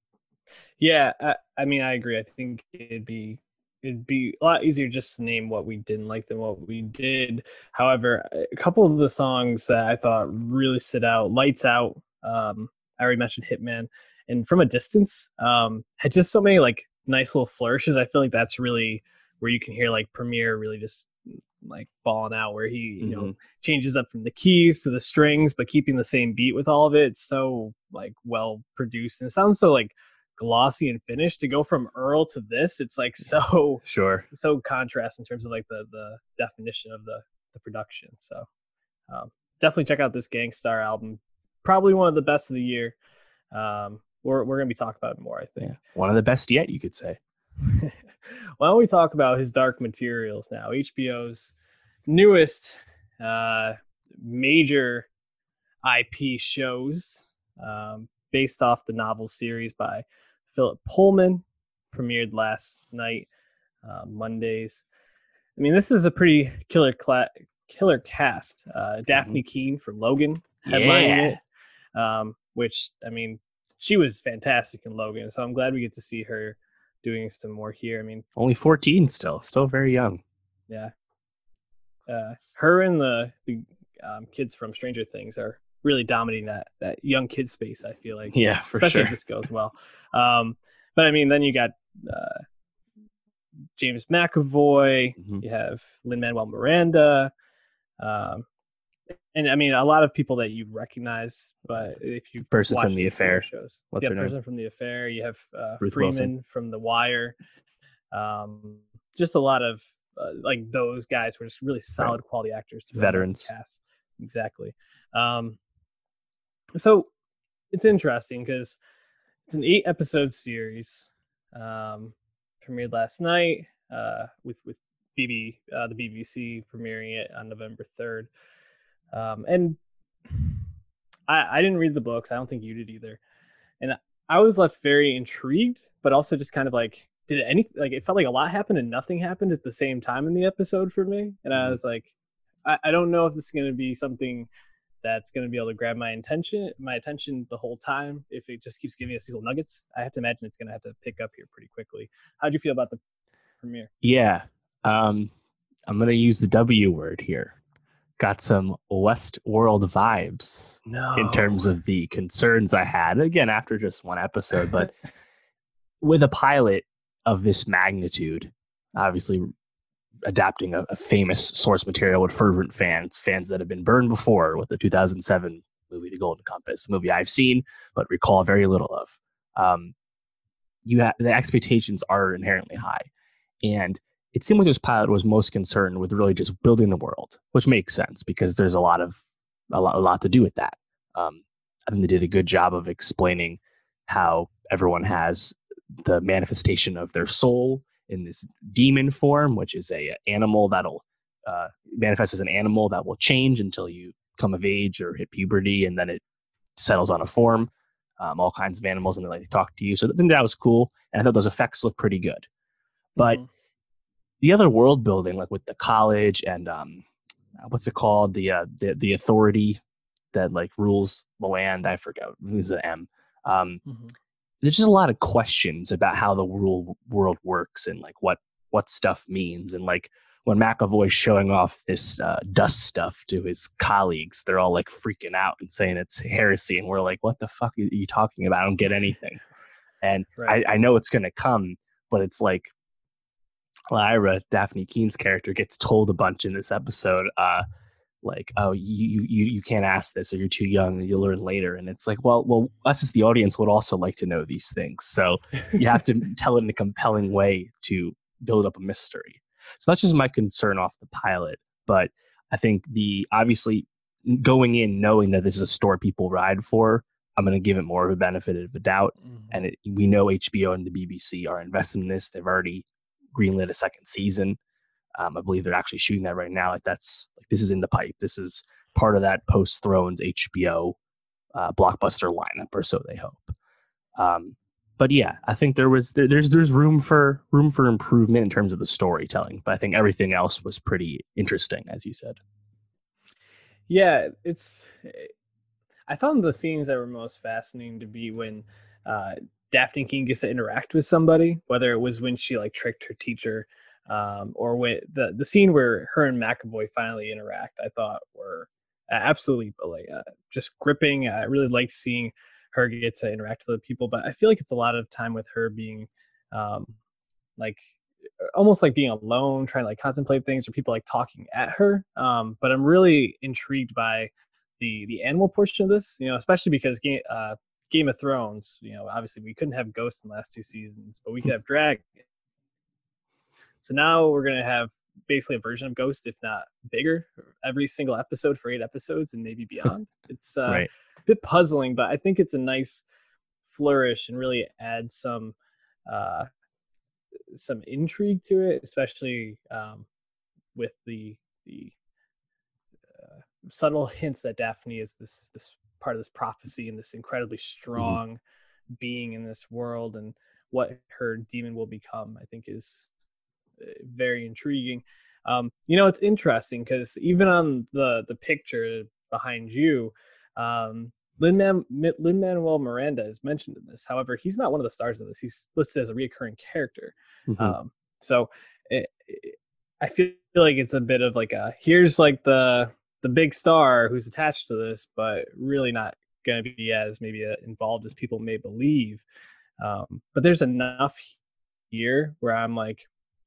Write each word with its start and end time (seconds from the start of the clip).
Yeah, 0.78 1.12
I, 1.20 1.34
I 1.58 1.64
mean, 1.64 1.82
I 1.82 1.94
agree. 1.94 2.18
I 2.18 2.22
think 2.22 2.64
it'd 2.72 3.04
be 3.04 3.38
it'd 3.82 4.06
be 4.06 4.34
a 4.40 4.44
lot 4.44 4.64
easier 4.64 4.88
just 4.88 5.16
to 5.16 5.24
name 5.24 5.48
what 5.48 5.64
we 5.64 5.76
didn't 5.76 6.08
like 6.08 6.26
than 6.26 6.38
what 6.38 6.66
we 6.66 6.82
did. 6.82 7.44
However, 7.72 8.26
a 8.32 8.56
couple 8.56 8.84
of 8.84 8.98
the 8.98 9.08
songs 9.08 9.66
that 9.68 9.84
I 9.84 9.96
thought 9.96 10.28
really 10.30 10.78
stood 10.78 11.04
out, 11.04 11.32
"Lights 11.32 11.64
Out," 11.64 12.00
um, 12.22 12.68
I 12.98 13.04
already 13.04 13.18
mentioned 13.18 13.46
"Hitman," 13.46 13.88
and 14.28 14.46
"From 14.46 14.60
a 14.60 14.66
Distance" 14.66 15.30
um, 15.38 15.84
had 15.98 16.12
just 16.12 16.32
so 16.32 16.40
many 16.40 16.58
like 16.58 16.82
nice 17.06 17.34
little 17.34 17.46
flourishes. 17.46 17.96
I 17.96 18.06
feel 18.06 18.20
like 18.20 18.32
that's 18.32 18.58
really 18.58 19.02
where 19.40 19.50
you 19.50 19.60
can 19.60 19.74
hear 19.74 19.90
like 19.90 20.12
Premier 20.12 20.56
really 20.56 20.78
just 20.78 21.08
like 21.66 21.88
balling 22.04 22.34
out 22.34 22.54
where 22.54 22.68
he 22.68 22.76
you 22.76 23.02
mm-hmm. 23.02 23.10
know 23.10 23.34
changes 23.62 23.96
up 23.96 24.08
from 24.10 24.22
the 24.22 24.30
keys 24.30 24.80
to 24.82 24.90
the 24.90 25.00
strings 25.00 25.52
but 25.52 25.66
keeping 25.66 25.96
the 25.96 26.04
same 26.04 26.32
beat 26.34 26.54
with 26.54 26.68
all 26.68 26.86
of 26.86 26.94
it. 26.94 27.08
It's 27.08 27.26
so 27.26 27.72
like 27.92 28.12
well 28.24 28.62
produced 28.76 29.20
and 29.20 29.28
it 29.28 29.32
sounds 29.32 29.58
so 29.58 29.72
like 29.72 29.92
glossy 30.38 30.88
and 30.88 31.02
finished. 31.02 31.40
To 31.40 31.48
go 31.48 31.62
from 31.62 31.88
earl 31.94 32.26
to 32.26 32.40
this 32.40 32.80
it's 32.80 32.98
like 32.98 33.16
so 33.16 33.80
sure. 33.84 34.26
so 34.32 34.60
contrast 34.60 35.18
in 35.18 35.24
terms 35.24 35.44
of 35.44 35.50
like 35.50 35.66
the 35.68 35.84
the 35.90 36.18
definition 36.38 36.92
of 36.92 37.04
the 37.04 37.20
the 37.54 37.60
production. 37.60 38.10
So 38.16 38.44
um, 39.12 39.30
definitely 39.60 39.84
check 39.84 40.00
out 40.00 40.12
this 40.12 40.28
Gang 40.28 40.52
Starr 40.52 40.80
album. 40.80 41.18
Probably 41.64 41.94
one 41.94 42.08
of 42.08 42.14
the 42.14 42.22
best 42.22 42.50
of 42.50 42.54
the 42.54 42.62
year. 42.62 42.94
Um, 43.54 44.00
we're, 44.22 44.44
we're 44.44 44.58
gonna 44.58 44.68
be 44.68 44.74
talking 44.74 44.98
about 45.00 45.16
it 45.16 45.20
more 45.20 45.40
i 45.40 45.46
think. 45.46 45.70
Yeah. 45.70 45.76
one 45.94 46.10
of 46.10 46.16
the 46.16 46.22
best 46.22 46.50
yet 46.50 46.68
you 46.68 46.80
could 46.80 46.94
say 46.94 47.18
why 48.58 48.68
don't 48.68 48.78
we 48.78 48.86
talk 48.86 49.14
about 49.14 49.38
his 49.38 49.52
Dark 49.52 49.80
Materials 49.80 50.48
now? 50.50 50.70
HBO's 50.70 51.54
newest 52.06 52.78
uh, 53.22 53.74
major 54.22 55.08
IP 55.98 56.40
shows 56.40 57.26
um, 57.64 58.08
based 58.32 58.62
off 58.62 58.84
the 58.86 58.92
novel 58.92 59.28
series 59.28 59.72
by 59.72 60.02
Philip 60.54 60.78
Pullman, 60.86 61.44
premiered 61.94 62.32
last 62.32 62.86
night, 62.92 63.28
uh, 63.88 64.04
Mondays. 64.06 64.84
I 65.56 65.60
mean, 65.60 65.74
this 65.74 65.90
is 65.90 66.04
a 66.04 66.10
pretty 66.10 66.50
killer 66.68 66.92
cla- 66.92 67.30
killer 67.68 67.98
cast. 67.98 68.64
Uh, 68.74 69.02
Dafne 69.08 69.38
mm-hmm. 69.38 69.48
Keen 69.48 69.78
from 69.78 69.98
Logan 69.98 70.42
headlining 70.66 71.08
yeah. 71.08 71.36
it, 71.94 71.98
um, 71.98 72.34
which 72.54 72.90
I 73.06 73.10
mean, 73.10 73.38
she 73.78 73.96
was 73.96 74.20
fantastic 74.20 74.82
in 74.84 74.96
Logan. 74.96 75.30
So 75.30 75.42
I'm 75.42 75.52
glad 75.52 75.72
we 75.72 75.80
get 75.80 75.92
to 75.94 76.00
see 76.00 76.22
her 76.24 76.56
doing 77.02 77.28
some 77.30 77.50
more 77.50 77.72
here. 77.72 78.00
I 78.00 78.02
mean, 78.02 78.24
only 78.36 78.54
14 78.54 79.08
still, 79.08 79.40
still 79.40 79.66
very 79.66 79.92
young. 79.92 80.22
Yeah. 80.68 80.90
Uh, 82.08 82.34
her 82.54 82.82
and 82.82 83.00
the 83.00 83.32
the 83.46 83.60
um, 84.02 84.26
kids 84.32 84.54
from 84.54 84.74
Stranger 84.74 85.04
Things 85.04 85.36
are 85.36 85.58
really 85.82 86.04
dominating 86.04 86.46
that 86.46 86.68
that 86.80 87.04
young 87.04 87.28
kid 87.28 87.50
space. 87.50 87.84
I 87.84 87.92
feel 87.92 88.16
like, 88.16 88.32
yeah, 88.34 88.62
for 88.62 88.78
especially 88.78 89.00
sure. 89.00 89.04
if 89.04 89.10
this 89.10 89.24
goes 89.24 89.50
well. 89.50 89.72
Um, 90.14 90.56
but 90.96 91.06
I 91.06 91.10
mean, 91.10 91.28
then 91.28 91.42
you 91.42 91.52
got 91.52 91.70
uh, 92.10 92.42
James 93.76 94.06
McAvoy. 94.06 95.14
Mm-hmm. 95.16 95.40
You 95.42 95.50
have 95.50 95.82
Lin 96.04 96.20
Manuel 96.20 96.46
Miranda. 96.46 97.32
Um, 98.00 98.44
and 99.38 99.48
I 99.48 99.54
mean 99.54 99.72
a 99.72 99.84
lot 99.84 100.02
of 100.02 100.12
people 100.12 100.34
that 100.36 100.50
you 100.50 100.66
recognize, 100.68 101.54
but 101.64 101.98
if 102.00 102.34
you 102.34 102.42
person 102.44 102.76
from 102.80 102.94
the 102.96 103.06
affair 103.06 103.40
shows, 103.40 103.80
what's 103.90 104.02
yeah, 104.02 104.08
person 104.10 104.34
name? 104.34 104.42
from 104.42 104.56
the 104.56 104.66
affair. 104.66 105.08
You 105.08 105.22
have 105.24 105.36
uh, 105.56 105.76
Freeman 105.78 106.08
Wilson. 106.08 106.42
from 106.44 106.70
The 106.72 106.78
Wire. 106.78 107.36
Um, 108.12 108.78
just 109.16 109.36
a 109.36 109.40
lot 109.40 109.62
of 109.62 109.80
uh, 110.20 110.30
like 110.42 110.68
those 110.72 111.06
guys 111.06 111.38
were 111.38 111.46
just 111.46 111.62
really 111.62 111.78
solid 111.78 112.18
right. 112.18 112.24
quality 112.24 112.50
actors. 112.50 112.84
Veterans. 112.92 113.46
Cast. 113.48 113.84
Exactly. 114.20 114.74
Um, 115.14 115.56
so 116.76 117.06
it's 117.70 117.84
interesting 117.84 118.44
because 118.44 118.78
it's 119.46 119.54
an 119.54 119.62
eight 119.62 119.84
episode 119.86 120.32
series. 120.32 121.10
Um, 121.54 122.12
premiered 122.68 122.92
last 122.92 123.20
night 123.20 123.66
uh, 123.94 124.26
with 124.42 124.56
with 124.66 124.76
BB 125.16 125.58
uh, 125.72 125.86
the 125.86 125.94
BBC 125.94 126.64
premiering 126.74 127.16
it 127.16 127.30
on 127.38 127.48
November 127.48 127.84
third. 127.96 128.26
Um, 129.12 129.44
and 129.48 129.76
I, 131.28 131.58
I 131.58 131.62
didn't 131.62 131.78
read 131.78 131.94
the 131.94 132.00
books. 132.00 132.32
I 132.32 132.36
don't 132.36 132.48
think 132.48 132.62
you 132.62 132.74
did 132.74 132.90
either. 132.90 133.18
And 133.80 133.92
I 134.28 134.40
was 134.40 134.58
left 134.58 134.82
very 134.82 135.16
intrigued, 135.16 135.82
but 136.02 136.12
also 136.12 136.36
just 136.36 136.52
kind 136.52 136.66
of 136.66 136.74
like, 136.74 137.08
did 137.28 137.42
any 137.46 137.68
like 137.76 137.92
it 137.92 138.06
felt 138.06 138.16
like 138.16 138.26
a 138.26 138.30
lot 138.30 138.50
happened 138.50 138.78
and 138.78 138.88
nothing 138.88 139.18
happened 139.18 139.52
at 139.52 139.62
the 139.62 139.70
same 139.70 140.00
time 140.00 140.26
in 140.26 140.32
the 140.32 140.46
episode 140.46 140.92
for 140.92 141.04
me. 141.04 141.34
And 141.44 141.52
I 141.52 141.58
mm-hmm. 141.58 141.70
was 141.70 141.84
like, 141.84 142.14
I, 142.64 142.78
I 142.84 142.90
don't 142.90 143.10
know 143.10 143.26
if 143.26 143.34
this 143.34 143.44
is 143.44 143.50
going 143.50 143.66
to 143.66 143.72
be 143.72 143.94
something 143.94 144.48
that's 145.04 145.30
going 145.30 145.46
to 145.46 145.50
be 145.50 145.58
able 145.58 145.68
to 145.68 145.74
grab 145.74 145.96
my 145.96 146.12
attention, 146.12 146.72
my 146.78 146.94
attention 146.94 147.46
the 147.50 147.56
whole 147.56 147.76
time. 147.76 148.24
If 148.30 148.48
it 148.48 148.62
just 148.62 148.80
keeps 148.80 148.94
giving 148.94 149.14
us 149.14 149.26
these 149.26 149.34
little 149.34 149.48
nuggets, 149.48 149.86
I 149.96 150.02
have 150.02 150.12
to 150.12 150.20
imagine 150.20 150.46
it's 150.46 150.56
going 150.56 150.68
to 150.68 150.72
have 150.72 150.82
to 150.82 150.92
pick 151.04 151.20
up 151.22 151.30
here 151.36 151.46
pretty 151.52 151.68
quickly. 151.72 152.08
How'd 152.38 152.54
you 152.54 152.60
feel 152.60 152.72
about 152.72 152.90
the 152.90 152.98
premiere? 153.60 153.90
Yeah, 154.00 154.42
um, 154.84 155.30
I'm 155.86 155.98
going 155.98 156.08
to 156.08 156.16
use 156.16 156.40
the 156.40 156.48
W 156.48 156.90
word 156.90 157.20
here 157.20 157.57
got 158.18 158.40
some 158.40 158.76
Westworld 158.90 159.84
vibes 159.90 160.80
no. 160.84 161.14
in 161.16 161.30
terms 161.30 161.66
of 161.66 161.84
the 161.84 162.06
concerns 162.08 162.74
I 162.74 162.84
had. 162.84 163.18
Again, 163.20 163.48
after 163.48 163.78
just 163.78 164.04
one 164.04 164.18
episode, 164.18 164.70
but 164.70 164.92
with 166.00 166.22
a 166.22 166.28
pilot 166.28 166.84
of 167.26 167.42
this 167.42 167.66
magnitude, 167.66 168.50
obviously 168.96 169.42
adapting 170.24 170.74
a, 170.74 170.84
a, 170.88 170.96
famous 170.96 171.48
source 171.48 171.86
material 171.86 172.22
with 172.22 172.32
fervent 172.32 172.74
fans, 172.74 173.18
fans 173.18 173.48
that 173.48 173.60
have 173.60 173.68
been 173.68 173.84
burned 173.84 174.08
before 174.08 174.56
with 174.56 174.68
the 174.68 174.76
2007 174.76 175.62
movie 175.92 176.10
The 176.10 176.18
Golden 176.18 176.44
Compass, 176.44 176.88
a 176.88 176.90
movie 176.90 177.10
I've 177.10 177.28
seen 177.28 177.62
but 177.94 178.10
recall 178.10 178.42
very 178.44 178.66
little 178.66 178.88
of. 178.88 179.18
Um, 179.56 179.94
you 180.84 181.00
have 181.00 181.14
the 181.18 181.32
expectations 181.32 182.02
are 182.08 182.34
inherently 182.34 182.76
high, 182.76 183.10
and 183.62 183.98
it 184.38 184.44
seemed 184.44 184.60
like 184.60 184.66
this 184.66 184.78
pilot 184.78 185.10
was 185.10 185.24
most 185.24 185.50
concerned 185.50 185.98
with 185.98 186.12
really 186.12 186.32
just 186.32 186.62
building 186.62 186.90
the 186.90 186.96
world, 186.96 187.38
which 187.50 187.66
makes 187.66 187.92
sense 187.92 188.22
because 188.22 188.54
there's 188.54 188.72
a 188.72 188.78
lot 188.78 189.00
of 189.00 189.20
a 189.72 189.80
lot, 189.80 189.96
a 189.96 189.98
lot 189.98 190.22
to 190.22 190.28
do 190.28 190.42
with 190.42 190.54
that. 190.54 190.78
Um, 191.16 191.42
I 191.88 191.90
think 191.90 192.02
they 192.02 192.06
did 192.06 192.22
a 192.22 192.28
good 192.28 192.46
job 192.46 192.72
of 192.72 192.88
explaining 192.88 193.58
how 194.06 194.48
everyone 194.70 195.02
has 195.02 195.52
the 196.04 196.20
manifestation 196.20 196.96
of 196.96 197.12
their 197.12 197.26
soul 197.26 197.82
in 198.08 198.24
this 198.24 198.46
daemon 198.72 199.10
form, 199.10 199.56
which 199.56 199.74
is 199.74 199.90
a, 199.90 200.10
a 200.10 200.16
animal 200.28 200.68
that'll 200.68 201.04
uh, 201.48 201.66
manifest 201.96 202.32
as 202.32 202.40
an 202.40 202.48
animal 202.48 202.88
that 202.90 203.04
will 203.04 203.16
change 203.16 203.58
until 203.58 203.88
you 203.88 204.12
come 204.38 204.54
of 204.54 204.64
age 204.64 205.00
or 205.00 205.14
hit 205.14 205.32
puberty, 205.32 205.84
and 205.84 205.98
then 205.98 206.08
it 206.08 206.22
settles 206.76 207.10
on 207.10 207.20
a 207.20 207.26
form. 207.26 207.72
Um, 208.20 208.38
all 208.38 208.52
kinds 208.52 208.78
of 208.78 208.84
animals, 208.84 209.16
and 209.16 209.26
they 209.26 209.30
like 209.30 209.50
talk 209.50 209.74
to 209.78 209.84
you. 209.84 209.96
So 209.96 210.06
I 210.06 210.16
think 210.16 210.30
that 210.30 210.42
was 210.42 210.54
cool, 210.54 210.92
and 211.12 211.20
I 211.20 211.24
thought 211.24 211.34
those 211.34 211.46
effects 211.46 211.82
looked 211.82 211.98
pretty 211.98 212.20
good. 212.20 212.46
But 213.16 213.38
mm-hmm. 213.38 213.57
The 214.40 214.52
other 214.52 214.68
world 214.68 215.04
building, 215.04 215.36
like 215.36 215.50
with 215.50 215.64
the 215.66 215.74
college 215.74 216.42
and 216.46 216.68
um, 216.68 217.04
what's 217.68 217.86
it 217.86 217.94
called, 217.94 218.34
the 218.34 218.50
uh, 218.50 218.66
the 218.78 218.94
the 218.94 219.12
authority 219.12 219.80
that 220.32 220.52
like 220.52 220.70
rules 220.76 221.26
the 221.40 221.46
land. 221.46 221.86
I 221.86 221.96
forget. 221.96 222.28
Who's 222.42 222.70
an 222.70 222.80
M. 222.84 223.08
Um, 223.44 223.80
mm-hmm 223.86 224.06
there's 224.60 224.76
just 224.76 224.88
a 224.88 224.92
lot 224.92 225.10
of 225.10 225.20
questions 225.20 225.92
about 225.92 226.16
how 226.16 226.34
the 226.34 226.44
world 226.44 226.96
world 227.08 227.38
works 227.44 227.86
and 227.86 228.00
like 228.00 228.20
what 228.20 228.38
what 228.70 228.90
stuff 228.90 229.24
means 229.28 229.74
and 229.74 229.84
like 229.84 230.10
when 230.44 230.58
McAvoy's 230.58 231.12
showing 231.12 231.50
off 231.50 231.82
this 231.86 232.18
uh, 232.20 232.38
dust 232.52 232.86
stuff 232.86 233.22
to 233.28 233.42
his 233.42 233.68
colleagues, 233.80 234.42
they're 234.46 234.58
all 234.58 234.72
like 234.72 234.88
freaking 234.88 235.34
out 235.34 235.58
and 235.60 235.70
saying 235.70 235.98
it's 235.98 236.22
heresy, 236.22 236.78
and 236.78 236.88
we're 236.88 237.02
like, 237.02 237.18
"What 237.20 237.38
the 237.38 237.48
fuck 237.48 237.74
are 237.76 237.82
you 237.82 238.06
talking 238.06 238.46
about? 238.46 238.62
I 238.62 238.64
don't 238.64 238.76
get 238.76 238.90
anything." 238.90 239.40
And 240.02 240.24
right. 240.38 240.64
I, 240.66 240.74
I 240.74 240.76
know 240.78 240.96
it's 240.96 241.10
gonna 241.10 241.30
come, 241.30 241.76
but 242.10 242.22
it's 242.22 242.40
like 242.40 242.70
Lyra, 243.90 244.40
Dafne 244.50 244.86
Keen's 244.86 245.16
character, 245.16 245.52
gets 245.52 245.76
told 245.76 246.10
a 246.10 246.14
bunch 246.14 246.44
in 246.44 246.52
this 246.52 246.70
episode. 246.70 247.26
Uh, 247.36 247.62
like 248.22 248.52
oh 248.56 248.72
you 248.72 249.24
you 249.28 249.44
you 249.44 249.62
can't 249.62 249.84
ask 249.84 250.14
this 250.14 250.32
or 250.32 250.36
you're 250.36 250.48
too 250.48 250.66
young 250.66 251.00
and 251.00 251.08
you'll 251.08 251.22
learn 251.22 251.38
later 251.38 251.76
and 251.76 251.88
it's 251.88 252.06
like 252.06 252.18
well 252.24 252.44
well 252.44 252.70
us 252.84 253.02
as 253.02 253.12
the 253.12 253.22
audience 253.22 253.58
would 253.58 253.68
also 253.68 253.96
like 253.96 254.16
to 254.16 254.26
know 254.26 254.44
these 254.44 254.72
things 254.72 255.04
so 255.04 255.38
you 255.72 255.88
have 255.88 256.02
to 256.02 256.20
tell 256.36 256.56
it 256.56 256.62
in 256.62 256.70
a 256.70 256.72
compelling 256.72 257.32
way 257.32 257.70
to 257.82 258.14
build 258.42 258.66
up 258.66 258.76
a 258.76 258.80
mystery 258.80 259.40
so 259.78 259.90
that's 259.90 260.00
just 260.00 260.14
my 260.14 260.28
concern 260.28 260.78
off 260.78 260.96
the 261.00 261.06
pilot 261.08 261.58
but 261.86 262.10
i 262.50 262.56
think 262.56 262.84
the 262.92 263.26
obviously 263.32 263.86
going 264.42 264.74
in 264.74 265.00
knowing 265.00 265.30
that 265.30 265.44
this 265.44 265.56
is 265.56 265.62
a 265.62 265.66
store 265.66 265.96
people 265.96 266.28
ride 266.28 266.64
for 266.64 267.04
i'm 267.36 267.44
going 267.44 267.54
to 267.54 267.60
give 267.60 267.78
it 267.78 267.82
more 267.82 268.04
of 268.04 268.12
a 268.12 268.16
benefit 268.16 268.56
of 268.56 268.72
the 268.72 268.80
doubt 268.80 269.14
mm-hmm. 269.24 269.36
and 269.52 269.66
it, 269.66 269.78
we 269.86 270.06
know 270.08 270.26
hbo 270.26 270.74
and 270.74 270.84
the 270.84 270.90
bbc 270.90 271.48
are 271.48 271.60
invested 271.60 272.00
in 272.00 272.08
this 272.08 272.30
they've 272.30 272.46
already 272.46 272.84
greenlit 273.36 273.70
a 273.70 273.74
second 273.74 274.06
season 274.06 274.58
um, 275.18 275.36
I 275.36 275.40
believe 275.40 275.64
they're 275.64 275.74
actually 275.74 275.98
shooting 275.98 276.22
that 276.24 276.36
right 276.36 276.50
now. 276.50 276.70
Like 276.70 276.84
that's 276.84 277.28
like 277.38 277.48
this 277.48 277.60
is 277.60 277.70
in 277.70 277.80
the 277.80 277.88
pipe. 277.88 278.14
This 278.20 278.38
is 278.38 278.62
part 278.94 279.16
of 279.16 279.22
that 279.22 279.46
post 279.48 279.82
Thrones 279.82 280.20
HBO 280.20 280.94
uh, 281.54 281.72
blockbuster 281.72 282.34
lineup, 282.34 282.74
or 282.74 282.82
so 282.82 283.02
they 283.06 283.16
hope. 283.16 283.54
Um, 284.16 284.56
but 284.96 285.10
yeah, 285.10 285.36
I 285.46 285.54
think 285.54 285.76
there 285.76 285.88
was 285.88 286.12
there, 286.12 286.28
there's 286.28 286.50
there's 286.50 286.72
room 286.72 287.00
for 287.00 287.42
room 287.50 287.70
for 287.70 287.86
improvement 287.86 288.44
in 288.44 288.50
terms 288.50 288.72
of 288.72 288.78
the 288.78 288.86
storytelling. 288.86 289.62
But 289.64 289.74
I 289.74 289.76
think 289.76 289.94
everything 289.94 290.32
else 290.32 290.62
was 290.62 290.78
pretty 290.78 291.24
interesting, 291.36 291.84
as 291.88 292.06
you 292.06 292.14
said. 292.14 292.36
Yeah, 293.88 294.28
it's. 294.44 294.88
I 296.10 296.16
found 296.16 296.42
the 296.42 296.52
scenes 296.52 296.86
that 296.86 296.96
were 296.96 297.06
most 297.06 297.42
fascinating 297.42 298.00
to 298.00 298.06
be 298.06 298.30
when 298.30 298.64
uh, 299.04 299.32
Dafne 299.72 300.08
Keen 300.08 300.24
gets 300.24 300.40
to 300.40 300.50
interact 300.50 300.94
with 300.94 301.04
somebody, 301.04 301.60
whether 301.66 301.92
it 301.92 302.00
was 302.00 302.20
when 302.20 302.36
she 302.36 302.56
like 302.58 302.72
tricked 302.72 303.04
her 303.04 303.14
teacher 303.14 303.66
um, 304.08 304.52
or 304.54 304.76
when 304.76 305.00
the 305.12 305.32
the 305.36 305.44
scene 305.44 305.72
where 305.72 306.08
her 306.14 306.24
and 306.24 306.40
McAvoy 306.40 306.88
finally 306.94 307.30
interact, 307.30 307.78
I 307.84 307.88
thought 307.88 308.22
were 308.34 308.68
absolutely 309.10 309.74
like 309.86 310.06
uh, 310.12 310.22
just 310.50 310.78
gripping. 310.78 311.28
I 311.28 311.44
really 311.44 311.68
liked 311.68 311.92
seeing 311.92 312.32
her 312.72 312.88
get 312.88 313.16
to 313.16 313.32
interact 313.32 313.64
with 313.66 313.74
other 313.74 313.82
people, 313.86 314.08
but 314.08 314.24
I 314.24 314.32
feel 314.32 314.48
like 314.48 314.60
it's 314.60 314.70
a 314.70 314.76
lot 314.76 314.94
of 314.94 315.08
time 315.10 315.34
with 315.34 315.46
her 315.54 315.68
being 315.68 316.08
um, 316.52 316.86
like 317.58 317.76
almost 318.54 318.82
like 318.82 318.94
being 318.94 319.10
alone, 319.10 319.66
trying 319.66 319.84
to 319.84 319.88
like 319.88 320.00
contemplate 320.00 320.46
things, 320.46 320.68
or 320.68 320.72
people 320.72 320.92
like 320.92 321.04
talking 321.04 321.46
at 321.52 321.70
her. 321.70 322.04
Um, 322.16 322.56
but 322.60 322.72
I'm 322.72 322.84
really 322.84 323.36
intrigued 323.42 323.94
by 323.94 324.30
the 324.80 325.04
the 325.06 325.22
animal 325.22 325.48
portion 325.48 325.84
of 325.84 325.90
this, 325.90 326.16
you 326.20 326.28
know, 326.28 326.36
especially 326.36 326.70
because 326.70 326.98
uh, 327.30 327.56
Game 327.90 328.08
of 328.08 328.18
Thrones, 328.18 328.78
you 328.82 328.92
know, 328.92 329.08
obviously 329.08 329.42
we 329.42 329.54
couldn't 329.54 329.74
have 329.74 329.92
ghosts 329.92 330.22
in 330.22 330.28
the 330.28 330.36
last 330.36 330.52
two 330.52 330.62
seasons, 330.62 331.22
but 331.24 331.32
we 331.32 331.40
could 331.40 331.52
have 331.52 331.64
dragons 331.64 332.04
so 333.80 333.94
now 333.94 334.28
we're 334.28 334.44
gonna 334.44 334.64
have 334.64 334.90
basically 335.26 335.56
a 335.56 335.60
version 335.60 335.86
of 335.86 335.94
Ghost, 335.94 336.26
if 336.26 336.36
not 336.42 336.62
bigger, 336.90 337.26
every 337.64 337.86
single 337.86 338.16
episode 338.16 338.58
for 338.58 338.70
eight 338.70 338.82
episodes 338.82 339.34
and 339.34 339.42
maybe 339.42 339.64
beyond. 339.68 340.06
It's 340.28 340.56
uh, 340.56 340.70
right. 340.70 340.90
a 341.18 341.22
bit 341.26 341.42
puzzling, 341.42 341.94
but 341.94 342.10
I 342.10 342.16
think 342.16 342.38
it's 342.38 342.54
a 342.54 342.58
nice 342.58 343.04
flourish 343.70 344.28
and 344.28 344.38
really 344.38 344.66
adds 344.80 345.14
some 345.14 345.54
uh, 346.10 346.46
some 347.54 347.82
intrigue 347.86 348.42
to 348.44 348.60
it, 348.60 348.80
especially 348.82 349.58
um, 349.70 350.06
with 350.76 350.92
the 351.06 351.36
the 351.66 351.92
uh, 353.22 353.40
subtle 353.68 354.06
hints 354.06 354.42
that 354.42 354.58
Dafne 354.58 355.00
is 355.00 355.14
this 355.14 355.50
this 355.54 355.76
part 356.00 356.16
of 356.16 356.20
this 356.20 356.28
prophecy 356.28 356.88
and 356.88 356.98
this 356.98 357.14
incredibly 357.14 357.56
mm-hmm. 357.56 357.80
strong 357.80 358.28
mm-hmm. 358.28 358.94
being 358.98 359.32
in 359.32 359.44
this 359.44 359.66
world 359.70 360.16
and 360.16 360.34
what 360.70 360.98
her 361.18 361.38
daemon 361.50 361.74
will 361.74 361.86
become. 361.86 362.38
I 362.40 362.44
think 362.46 362.64
is 362.66 363.08
very 364.02 364.46
intriguing. 364.46 365.02
Um, 365.46 365.70
you 365.86 365.96
know, 365.96 366.06
it's 366.06 366.18
interesting 366.20 366.84
because 366.84 367.16
even 367.20 367.48
on 367.48 367.86
the 367.92 368.24
the 368.28 368.34
picture 368.34 369.04
behind 369.30 369.70
you, 369.70 370.12
um, 370.56 371.12
Lin 371.40 371.84
Manuel 371.88 372.78
Miranda 372.78 373.26
is 373.26 373.40
mentioned 373.42 373.76
in 373.76 373.86
this. 373.86 374.04
However, 374.08 374.36
he's 374.36 374.58
not 374.58 374.72
one 374.72 374.80
of 374.80 374.84
the 374.84 374.90
stars 374.90 375.20
of 375.20 375.28
this. 375.28 375.38
He's 375.38 375.68
listed 375.76 376.02
as 376.02 376.10
a 376.10 376.14
reoccurring 376.14 376.58
character. 376.72 377.14
Mm-hmm. 377.46 377.62
Um, 377.62 377.92
so 378.18 378.50
it, 378.90 379.08
it, 379.28 379.54
I 380.00 380.08
feel 380.08 380.32
like 380.54 380.76
it's 380.76 380.94
a 380.94 381.00
bit 381.00 381.22
of 381.22 381.36
like 381.36 381.52
a 381.52 381.74
here's 381.80 382.18
like 382.18 382.42
the 382.44 382.90
the 383.22 383.28
big 383.28 383.54
star 383.54 384.08
who's 384.08 384.26
attached 384.26 384.68
to 384.68 384.76
this, 384.76 385.08
but 385.16 385.46
really 385.56 385.92
not 385.92 386.14
going 386.46 386.62
to 386.62 386.74
be 386.76 386.92
as 386.92 387.20
maybe 387.20 387.44
uh, 387.44 387.54
involved 387.66 388.04
as 388.06 388.14
people 388.14 388.38
may 388.38 388.56
believe. 388.56 389.22
Um, 389.84 390.20
but 390.34 390.42
there's 390.42 390.62
enough 390.62 391.16
here 391.90 392.34
where 392.40 392.54
I'm 392.54 392.74
like, 392.74 393.06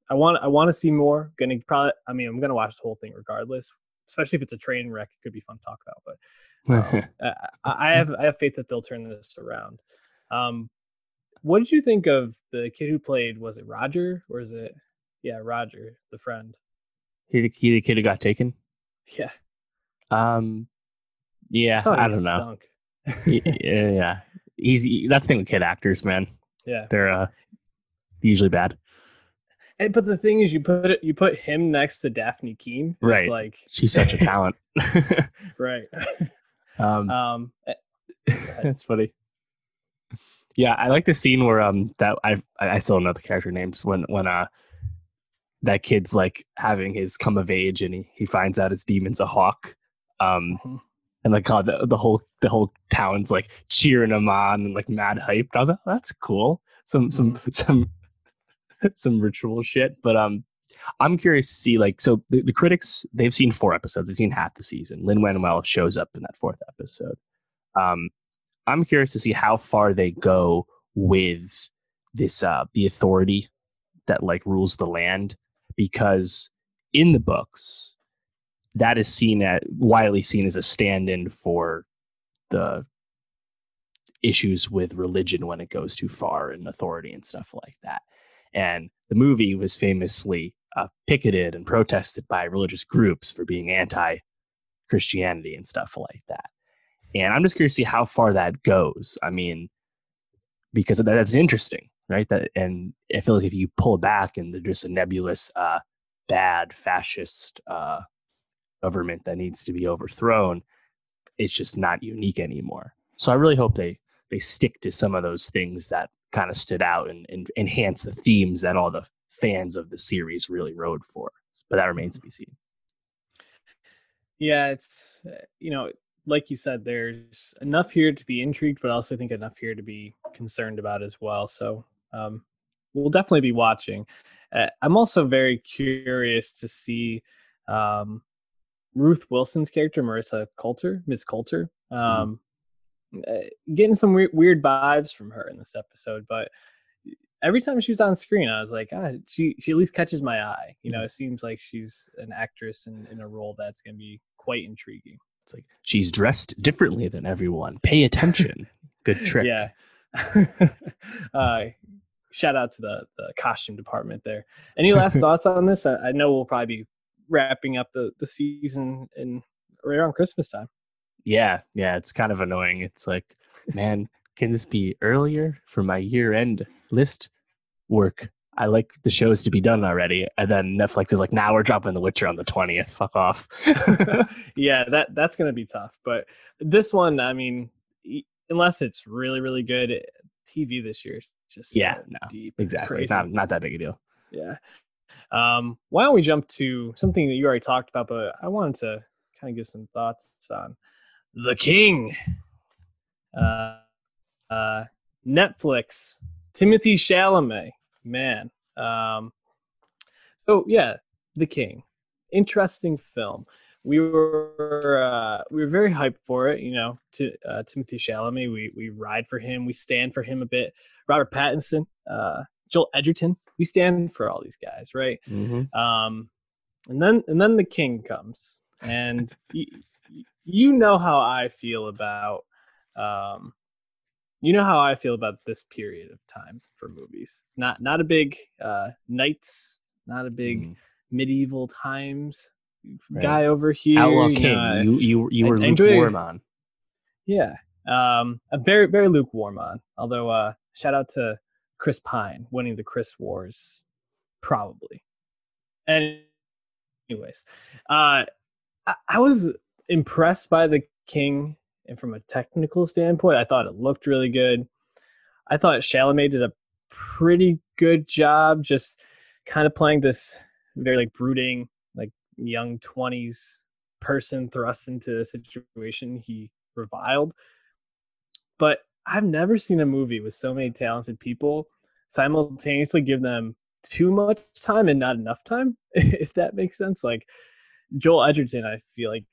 I 0.10 0.14
want 0.14 0.40
I 0.42 0.48
want 0.48 0.68
to 0.68 0.74
see 0.74 0.92
more. 0.92 1.32
Gonna 1.40 1.56
probably 1.66 1.94
I 2.08 2.14
mean 2.14 2.28
I'm 2.28 2.42
gonna 2.42 2.54
watch 2.54 2.76
the 2.76 2.82
whole 2.84 2.98
thing 3.00 3.14
regardless, 3.16 3.72
especially 4.10 4.38
if 4.38 4.44
it's 4.44 4.54
a 4.54 4.58
train 4.58 4.92
wreck. 4.92 5.10
It 5.10 5.24
could 5.24 5.34
be 5.34 5.40
fun 5.40 5.58
to 5.58 5.64
talk 5.64 5.80
about. 5.88 6.04
But 6.06 6.96
um, 6.96 7.04
I, 7.64 7.88
I, 7.88 7.92
have 7.92 8.12
I 8.12 8.26
have 8.26 8.38
faith 8.38 8.56
that 8.56 8.68
they'll 8.68 8.82
turn 8.82 9.08
this 9.10 9.38
around. 9.38 9.80
Um, 10.30 10.70
what 11.44 11.60
did 11.60 11.72
you 11.72 11.82
think 11.82 12.08
of 12.08 12.36
the 12.52 12.70
kid 12.78 12.90
who 12.90 13.00
played? 13.00 13.38
Was 13.38 13.58
it 13.58 13.66
Roger 13.66 14.24
or 14.30 14.42
is 14.42 14.52
it 14.52 14.76
yeah 15.24 15.40
Roger 15.42 15.98
the 16.12 16.18
friend? 16.18 16.56
He 17.28 17.42
the, 17.42 17.52
he 17.56 17.72
the 17.72 17.82
kid 17.82 17.96
who 17.96 18.04
got 18.04 18.20
taken. 18.20 18.54
Yeah. 19.18 19.32
Um. 20.12 20.68
Yeah, 21.50 21.82
I, 21.86 22.06
I 22.06 22.08
don't 22.08 22.24
know. 22.24 22.58
yeah, 23.26 23.90
yeah, 23.90 24.20
he's 24.58 24.88
that's 25.10 25.26
the 25.26 25.28
thing 25.28 25.38
with 25.40 25.48
kid 25.48 25.64
actors, 25.64 26.06
man. 26.06 26.28
Yeah, 26.66 26.88
they're 26.90 27.12
uh 27.12 27.28
usually 28.22 28.50
bad. 28.50 28.78
And, 29.80 29.92
but 29.94 30.06
the 30.06 30.18
thing 30.18 30.42
is, 30.42 30.54
you 30.54 30.62
put 30.62 30.92
it, 30.92 31.04
you 31.04 31.16
put 31.16 31.40
him 31.40 31.72
next 31.72 32.00
to 32.02 32.12
Dafne 32.12 32.58
Keen. 32.58 32.96
Right. 33.02 33.28
like 33.28 33.58
she's 33.68 33.92
such 33.92 34.14
a 34.14 34.18
talent. 34.20 34.56
right. 35.58 35.86
Um, 36.78 37.10
um 37.10 37.52
that's 38.62 38.84
funny. 38.84 39.12
Yeah, 40.56 40.74
I 40.74 40.90
like 40.90 41.06
the 41.06 41.14
scene 41.14 41.46
where 41.46 41.62
um 41.62 41.96
that 41.98 42.18
I 42.24 42.42
I 42.60 42.80
still 42.80 42.98
don't 42.98 43.06
know 43.06 43.14
the 43.14 43.22
character 43.22 43.52
names 43.52 43.84
when 43.84 44.04
when 44.04 44.28
uh 44.28 44.46
that 45.64 45.84
kid's 45.84 46.14
like 46.14 46.46
having 46.58 46.94
his 46.94 47.18
come 47.18 47.38
of 47.38 47.52
age 47.52 47.82
and 47.82 47.94
he, 47.94 48.10
he 48.14 48.26
finds 48.26 48.60
out 48.60 48.72
his 48.72 48.84
daemon's 48.84 49.20
a 49.20 49.26
hawk. 49.26 49.76
Um 50.22 50.60
mm-hmm. 50.64 50.76
and 51.24 51.34
like 51.34 51.46
God, 51.46 51.66
the, 51.66 51.86
the 51.86 51.98
whole 51.98 52.22
the 52.42 52.50
whole 52.50 52.74
town's 52.90 53.32
like 53.32 53.50
cheering 53.70 54.12
him 54.12 54.30
on 54.30 54.66
and 54.66 54.74
like 54.74 54.90
mad 54.90 55.18
hyped. 55.18 55.50
I 55.56 55.60
was 55.60 55.70
like, 55.70 55.80
oh, 55.86 55.92
that's 55.92 56.12
cool. 56.12 56.62
Some 56.86 57.12
some 57.12 57.34
mm-hmm. 57.34 57.52
some 57.52 57.90
some 58.96 59.20
ritual 59.20 59.62
shit. 59.64 59.98
But 60.02 60.16
um, 60.16 60.44
I'm 61.00 61.18
curious 61.18 61.48
to 61.48 61.56
see 61.56 61.78
like 61.78 62.02
so 62.02 62.24
the, 62.30 62.42
the 62.42 62.54
critics 62.54 63.06
they've 63.14 63.34
seen 63.34 63.52
four 63.52 63.74
episodes, 63.74 64.08
they've 64.08 64.18
seen 64.18 64.32
half 64.32 64.56
the 64.56 64.64
season. 64.64 65.06
Lin 65.06 65.22
Manuel 65.22 65.64
shows 65.64 65.98
up 65.98 66.10
in 66.16 66.22
that 66.22 66.38
fourth 66.38 66.60
episode. 66.68 67.18
Um, 67.80 68.10
I'm 68.68 68.86
curious 68.86 69.12
to 69.14 69.20
see 69.20 69.34
how 69.34 69.58
far 69.58 69.94
they 69.94 70.12
go 70.12 70.68
with 70.96 71.70
this 72.14 72.44
uh 72.44 72.66
the 72.74 72.86
authority 72.86 73.50
that 74.08 74.24
like 74.24 74.46
rules 74.46 74.76
the 74.76 74.86
land 74.86 75.36
because 75.78 76.50
in 76.92 77.14
the 77.14 77.20
books 77.20 77.96
that 78.76 78.98
is 78.98 79.08
seen 79.08 79.42
at 79.42 79.64
widely 79.70 80.22
seen 80.22 80.46
as 80.46 80.56
a 80.56 80.62
stand-in 80.62 81.30
for 81.30 81.86
the 82.50 82.86
issues 84.24 84.70
with 84.70 84.94
religion 84.94 85.48
when 85.48 85.60
it 85.60 85.70
goes 85.70 85.96
too 85.96 86.08
far 86.08 86.52
and 86.52 86.68
authority 86.68 87.12
and 87.12 87.26
stuff 87.26 87.54
like 87.54 87.76
that 87.84 88.02
and 88.54 88.90
the 89.10 89.16
movie 89.16 89.56
was 89.56 89.76
famously 89.76 90.54
uh, 90.76 90.88
picketed 91.08 91.56
and 91.56 91.66
protested 91.66 92.28
by 92.28 92.44
religious 92.44 92.84
groups 92.84 93.32
for 93.32 93.46
being 93.46 93.72
anti 93.72 94.18
Christianity 94.90 95.56
and 95.56 95.66
stuff 95.66 95.98
like 95.98 96.24
that. 96.28 96.50
And 97.16 97.34
I'm 97.34 97.44
just 97.44 97.56
curious 97.56 97.74
to 97.74 97.78
see 97.78 97.84
how 97.84 98.06
far 98.06 98.34
that 98.34 98.62
goes. 98.64 99.18
I 99.22 99.30
mean, 99.30 99.70
because 100.74 100.98
that's 101.00 101.34
interesting, 101.34 101.90
right? 102.10 102.28
That 102.30 102.50
and 102.56 102.94
I 103.14 103.22
feel 103.22 103.36
like 103.36 103.46
if 103.46 103.54
you 103.54 103.70
pull 103.78 103.98
back 103.98 104.38
and 104.38 104.54
there's 104.54 104.64
just 104.64 104.86
a 104.86 104.90
nebulous, 104.90 105.52
uh, 105.56 105.80
bad 106.28 106.74
fascist 106.74 107.60
uh, 107.68 108.02
government 108.82 109.24
that 109.26 109.38
needs 109.38 109.64
to 109.64 109.74
be 109.74 109.88
overthrown, 109.88 110.62
it's 111.38 111.54
just 111.54 111.78
not 111.78 112.04
unique 112.04 112.40
anymore. 112.40 112.94
So 113.18 113.32
I 113.32 113.36
really 113.36 113.56
hope 113.56 113.76
they 113.76 114.00
they 114.30 114.40
stick 114.40 114.80
to 114.82 114.92
some 114.92 115.14
of 115.14 115.24
those 115.24 115.50
things 115.50 115.90
that 115.90 116.10
kind 116.32 116.50
of 116.50 116.56
stood 116.56 116.82
out 116.82 117.10
and, 117.10 117.26
and 117.30 117.52
enhance 117.58 118.04
the 118.04 118.14
themes 118.14 118.62
that 118.62 118.78
all 118.78 118.90
the 118.90 119.06
fans 119.30 119.76
of 119.76 119.90
the 119.90 119.98
series 119.98 120.50
really 120.50 120.74
rode 120.74 121.04
for. 121.04 121.32
But 121.70 121.76
that 121.78 121.86
remains 121.86 122.16
to 122.16 122.22
be 122.22 122.30
seen. 122.30 122.56
Yeah, 124.40 124.68
it's 124.68 125.22
you 125.60 125.72
know, 125.72 125.92
like 126.26 126.50
you 126.50 126.56
said, 126.56 126.84
there's 126.84 127.54
enough 127.62 127.92
here 127.92 128.12
to 128.12 128.26
be 128.26 128.42
intrigued, 128.42 128.82
but 128.82 128.92
also 128.92 129.16
I 129.16 129.18
think 129.18 129.32
enough 129.32 129.58
here 129.58 129.76
to 129.76 129.84
be 129.84 130.14
concerned 130.34 130.80
about 130.80 131.04
as 131.04 131.20
well. 131.20 131.46
So 131.46 131.86
um, 132.14 132.44
we'll 132.94 133.10
definitely 133.10 133.42
be 133.42 133.52
watching. 133.52 134.06
Uh, 134.54 134.68
I'm 134.82 134.98
also 134.98 135.26
very 135.26 135.60
curious 135.60 136.54
to 136.60 136.68
see 136.68 137.22
um, 137.68 138.22
Ruth 138.96 139.26
Wilson's 139.30 139.70
character, 139.70 140.04
Marisa 140.04 140.48
Coulter, 140.58 141.04
Miss 141.08 141.24
Coulter. 141.24 141.70
Mm-hmm. 141.92 142.22
Um, 142.22 142.40
mm-hmm. 143.14 143.74
getting 143.76 143.96
some 143.96 144.14
weird, 144.14 144.32
weird 144.34 144.62
vibes 144.62 145.14
from 145.14 145.32
her 145.32 145.48
in 145.50 145.58
this 145.58 145.76
episode, 145.76 146.26
but 146.28 146.50
every 147.44 147.62
time 147.62 147.80
she 147.82 147.92
was 147.92 148.02
on 148.02 148.16
screen, 148.16 148.50
I 148.50 148.60
was 148.60 148.72
like, 148.72 148.90
ah, 148.92 149.12
she 149.28 149.56
she 149.60 149.72
at 149.72 149.78
least 149.78 149.94
catches 149.94 150.22
my 150.22 150.44
eye. 150.44 150.76
You 150.84 150.92
know, 150.92 151.00
mm-hmm. 151.00 151.06
it 151.06 151.12
seems 151.12 151.44
like 151.44 151.60
she's 151.60 152.10
an 152.18 152.30
actress 152.36 152.88
in, 152.88 153.08
in 153.12 153.20
a 153.20 153.28
role 153.28 153.56
that's 153.58 153.82
going 153.82 153.96
to 153.96 154.00
be 154.00 154.22
quite 154.38 154.64
intriguing. 154.64 155.18
It's 155.46 155.54
like 155.54 155.66
she's 155.82 156.12
dressed 156.12 156.62
differently 156.62 157.08
than 157.08 157.26
everyone. 157.26 157.80
Pay 157.80 158.04
attention. 158.04 158.68
Good 159.04 159.26
trick. 159.26 159.46
Yeah. 159.46 159.70
uh, 161.34 161.66
shout 162.32 162.56
out 162.56 162.72
to 162.74 162.82
the 162.82 163.02
the 163.18 163.34
costume 163.40 163.76
department 163.76 164.24
there. 164.24 164.46
Any 164.78 164.94
last 164.94 165.18
thoughts 165.20 165.46
on 165.46 165.66
this? 165.66 165.86
I, 165.86 165.96
I, 165.96 166.12
know 166.12 166.34
we'll 166.34 166.46
probably 166.46 166.78
be 166.78 166.88
wrapping 167.32 167.78
up 167.78 167.88
the 167.94 168.12
the 168.20 168.28
season 168.28 169.10
in 169.16 169.42
right 169.84 169.98
around 169.98 170.14
Christmas 170.14 170.50
time. 170.50 170.68
Yeah, 171.24 171.62
yeah, 171.74 171.98
it's 171.98 172.12
kind 172.12 172.32
of 172.32 172.42
annoying. 172.42 172.82
It's 172.82 173.08
like, 173.08 173.36
man, 173.74 174.10
can 174.36 174.52
this 174.52 174.66
be 174.66 174.96
earlier 175.02 175.58
for 175.68 175.84
my 175.84 175.98
year 175.98 176.34
end 176.34 176.66
list 176.92 177.30
work? 177.90 178.30
I 178.58 178.66
like 178.66 178.92
the 179.04 179.10
shows 179.10 179.44
to 179.44 179.52
be 179.52 179.62
done 179.62 179.84
already. 179.84 180.28
And 180.38 180.50
then 180.50 180.78
Netflix 180.78 181.14
is 181.14 181.20
like, 181.20 181.32
now 181.32 181.48
nah, 181.48 181.54
we're 181.54 181.64
dropping 181.64 181.94
The 181.94 182.02
Witcher 182.02 182.28
on 182.28 182.36
the 182.36 182.44
20th. 182.44 182.90
Fuck 182.90 183.16
off. 183.16 183.48
yeah, 184.56 184.84
that 184.92 185.16
that's 185.16 185.36
going 185.36 185.48
to 185.48 185.54
be 185.54 185.66
tough. 185.66 185.98
But 186.04 186.26
this 186.60 186.94
one, 186.94 187.20
I 187.20 187.34
mean, 187.34 187.70
unless 188.50 188.82
it's 188.82 189.08
really, 189.08 189.40
really 189.40 189.64
good, 189.64 189.92
eh, 189.92 190.00
TV 190.46 190.84
this 190.84 191.06
year 191.06 191.18
is 191.18 191.30
just 191.50 191.76
yeah, 191.76 191.96
so 191.96 192.02
no, 192.10 192.20
deep. 192.30 192.56
Exactly. 192.58 193.04
It's 193.04 193.12
not, 193.12 193.30
not 193.30 193.50
that 193.50 193.62
big 193.62 193.76
a 193.76 193.78
deal. 193.78 194.00
Yeah. 194.32 194.58
Um, 195.32 195.78
why 195.90 196.04
don't 196.04 196.16
we 196.16 196.22
jump 196.22 196.48
to 196.50 196.94
something 196.98 197.28
that 197.28 197.36
you 197.36 197.46
already 197.46 197.62
talked 197.62 197.90
about, 197.90 198.08
but 198.08 198.36
I 198.42 198.48
wanted 198.48 198.76
to 198.82 199.04
kind 199.40 199.52
of 199.52 199.56
give 199.56 199.68
some 199.68 199.88
thoughts 199.94 200.36
on 200.52 200.76
The 201.34 201.56
King. 201.56 202.16
Uh, 203.38 203.78
uh, 204.50 204.84
Netflix, 205.26 206.18
Timothée 206.54 206.96
Chalamet, 206.96 207.72
man. 208.04 208.52
Um, 208.78 209.32
so 210.38 210.66
yeah, 210.68 210.96
The 211.36 211.46
King, 211.46 211.84
interesting 212.32 212.98
film. 212.98 213.46
We 213.84 214.00
were 214.00 215.02
uh, 215.04 215.44
we 215.50 215.62
were 215.62 215.70
very 215.70 215.92
hyped 215.92 216.18
for 216.26 216.50
it. 216.50 216.60
You 216.60 216.74
know, 216.74 217.00
to 217.14 217.32
uh, 217.48 217.64
Timothée 217.64 217.96
Chalamet, 217.96 218.52
we 218.52 218.72
we 218.76 218.90
ride 218.90 219.28
for 219.28 219.40
him, 219.40 219.66
we 219.66 219.74
stand 219.74 220.14
for 220.14 220.24
him 220.24 220.42
a 220.42 220.46
bit. 220.46 220.74
Robert 221.08 221.32
Pattinson, 221.32 221.86
uh, 222.10 222.44
Joel 222.70 222.90
Edgerton, 222.94 223.38
we 223.62 223.66
stand 223.66 224.12
for 224.12 224.28
all 224.28 224.42
these 224.42 224.58
guys, 224.58 224.96
right? 224.96 225.20
Mm-hmm. 225.30 225.80
Um, 225.80 226.32
and 226.90 227.00
then 227.00 227.24
and 227.28 227.40
then 227.40 227.58
the 227.58 227.64
King 227.64 228.02
comes, 228.02 228.60
and 228.82 229.32
y- 229.54 229.68
you 230.44 230.74
know 230.74 230.98
how 230.98 231.20
I 231.20 231.50
feel 231.50 231.88
about 231.88 232.44
um, 232.96 233.54
you 234.42 234.52
know 234.52 234.64
how 234.64 234.80
I 234.80 234.96
feel 234.96 235.14
about 235.14 235.36
this 235.46 235.64
period 235.64 236.12
of 236.12 236.18
time 236.26 236.60
for 236.76 236.90
movies. 236.90 237.44
Not 237.56 237.84
not 237.84 238.02
a 238.02 238.04
big 238.04 238.36
uh, 238.60 238.90
knights, 239.08 239.78
not 240.08 240.26
a 240.26 240.32
big 240.32 240.64
mm. 240.64 240.76
medieval 241.12 241.68
times 241.68 242.50
right. 243.12 243.22
guy 243.22 243.46
over 243.46 243.72
here. 243.72 244.00
Outlaw 244.00 244.30
you 244.30 244.36
King, 244.38 244.56
know, 244.56 244.82
you 244.82 245.00
you 245.00 245.30
you 245.32 245.46
were 245.46 245.58
I, 245.58 245.68
lukewarm 245.68 246.16
on. 246.16 246.42
Yeah, 247.28 247.58
um, 247.88 248.42
a 248.52 248.58
very 248.58 248.88
very 248.88 249.08
lukewarm 249.08 249.60
on. 249.60 249.82
Although 250.00 250.32
uh, 250.32 250.54
shout 250.74 250.96
out 250.96 251.10
to 251.10 251.38
Chris 251.82 252.00
Pine 252.00 252.46
winning 252.52 252.76
the 252.76 252.84
Chris 252.84 253.18
Wars, 253.18 253.84
probably. 254.42 255.04
And 255.88 256.20
anyways, 257.10 257.44
uh, 257.90 258.24
I, 258.86 258.96
I 259.10 259.20
was 259.20 259.52
impressed 259.90 260.52
by 260.52 260.68
the 260.68 260.84
King 261.08 261.56
and 261.88 262.00
from 262.00 262.14
a 262.14 262.20
technical 262.22 262.86
standpoint, 262.86 263.38
I 263.38 263.46
thought 263.46 263.66
it 263.66 263.80
looked 263.80 264.06
really 264.06 264.30
good. 264.30 264.68
I 265.50 265.58
thought 265.58 265.82
Chalamet 265.82 266.30
did 266.30 266.44
a 266.44 266.54
pretty 266.90 267.60
good 267.78 268.08
job 268.08 268.64
just 268.64 269.02
kind 269.48 269.66
of 269.66 269.74
playing 269.74 270.02
this 270.02 270.40
very 270.76 270.98
like 270.98 271.14
brooding, 271.14 271.68
like 271.96 272.12
young 272.38 272.78
20s 272.78 273.64
person 274.00 274.48
thrust 274.48 274.88
into 274.88 275.20
a 275.20 275.26
situation 275.26 276.20
he 276.20 276.52
reviled. 276.76 277.34
But 278.60 278.80
I've 279.06 279.24
never 279.24 279.58
seen 279.58 279.80
a 279.80 279.86
movie 279.86 280.20
with 280.20 280.34
so 280.34 280.54
many 280.54 280.72
talented 280.72 281.20
people 281.20 281.68
simultaneously 282.08 283.02
give 283.02 283.22
them 283.22 283.56
too 283.84 284.12
much 284.12 284.40
time 284.62 284.90
and 284.90 285.00
not 285.00 285.16
enough 285.16 285.44
time, 285.44 285.78
if 285.94 286.34
that 286.34 286.56
makes 286.56 286.78
sense. 286.78 287.04
Like 287.04 287.28
Joel 287.98 288.26
Edgerton, 288.26 288.66
I 288.66 288.80
feel 288.96 289.10
like 289.10 289.26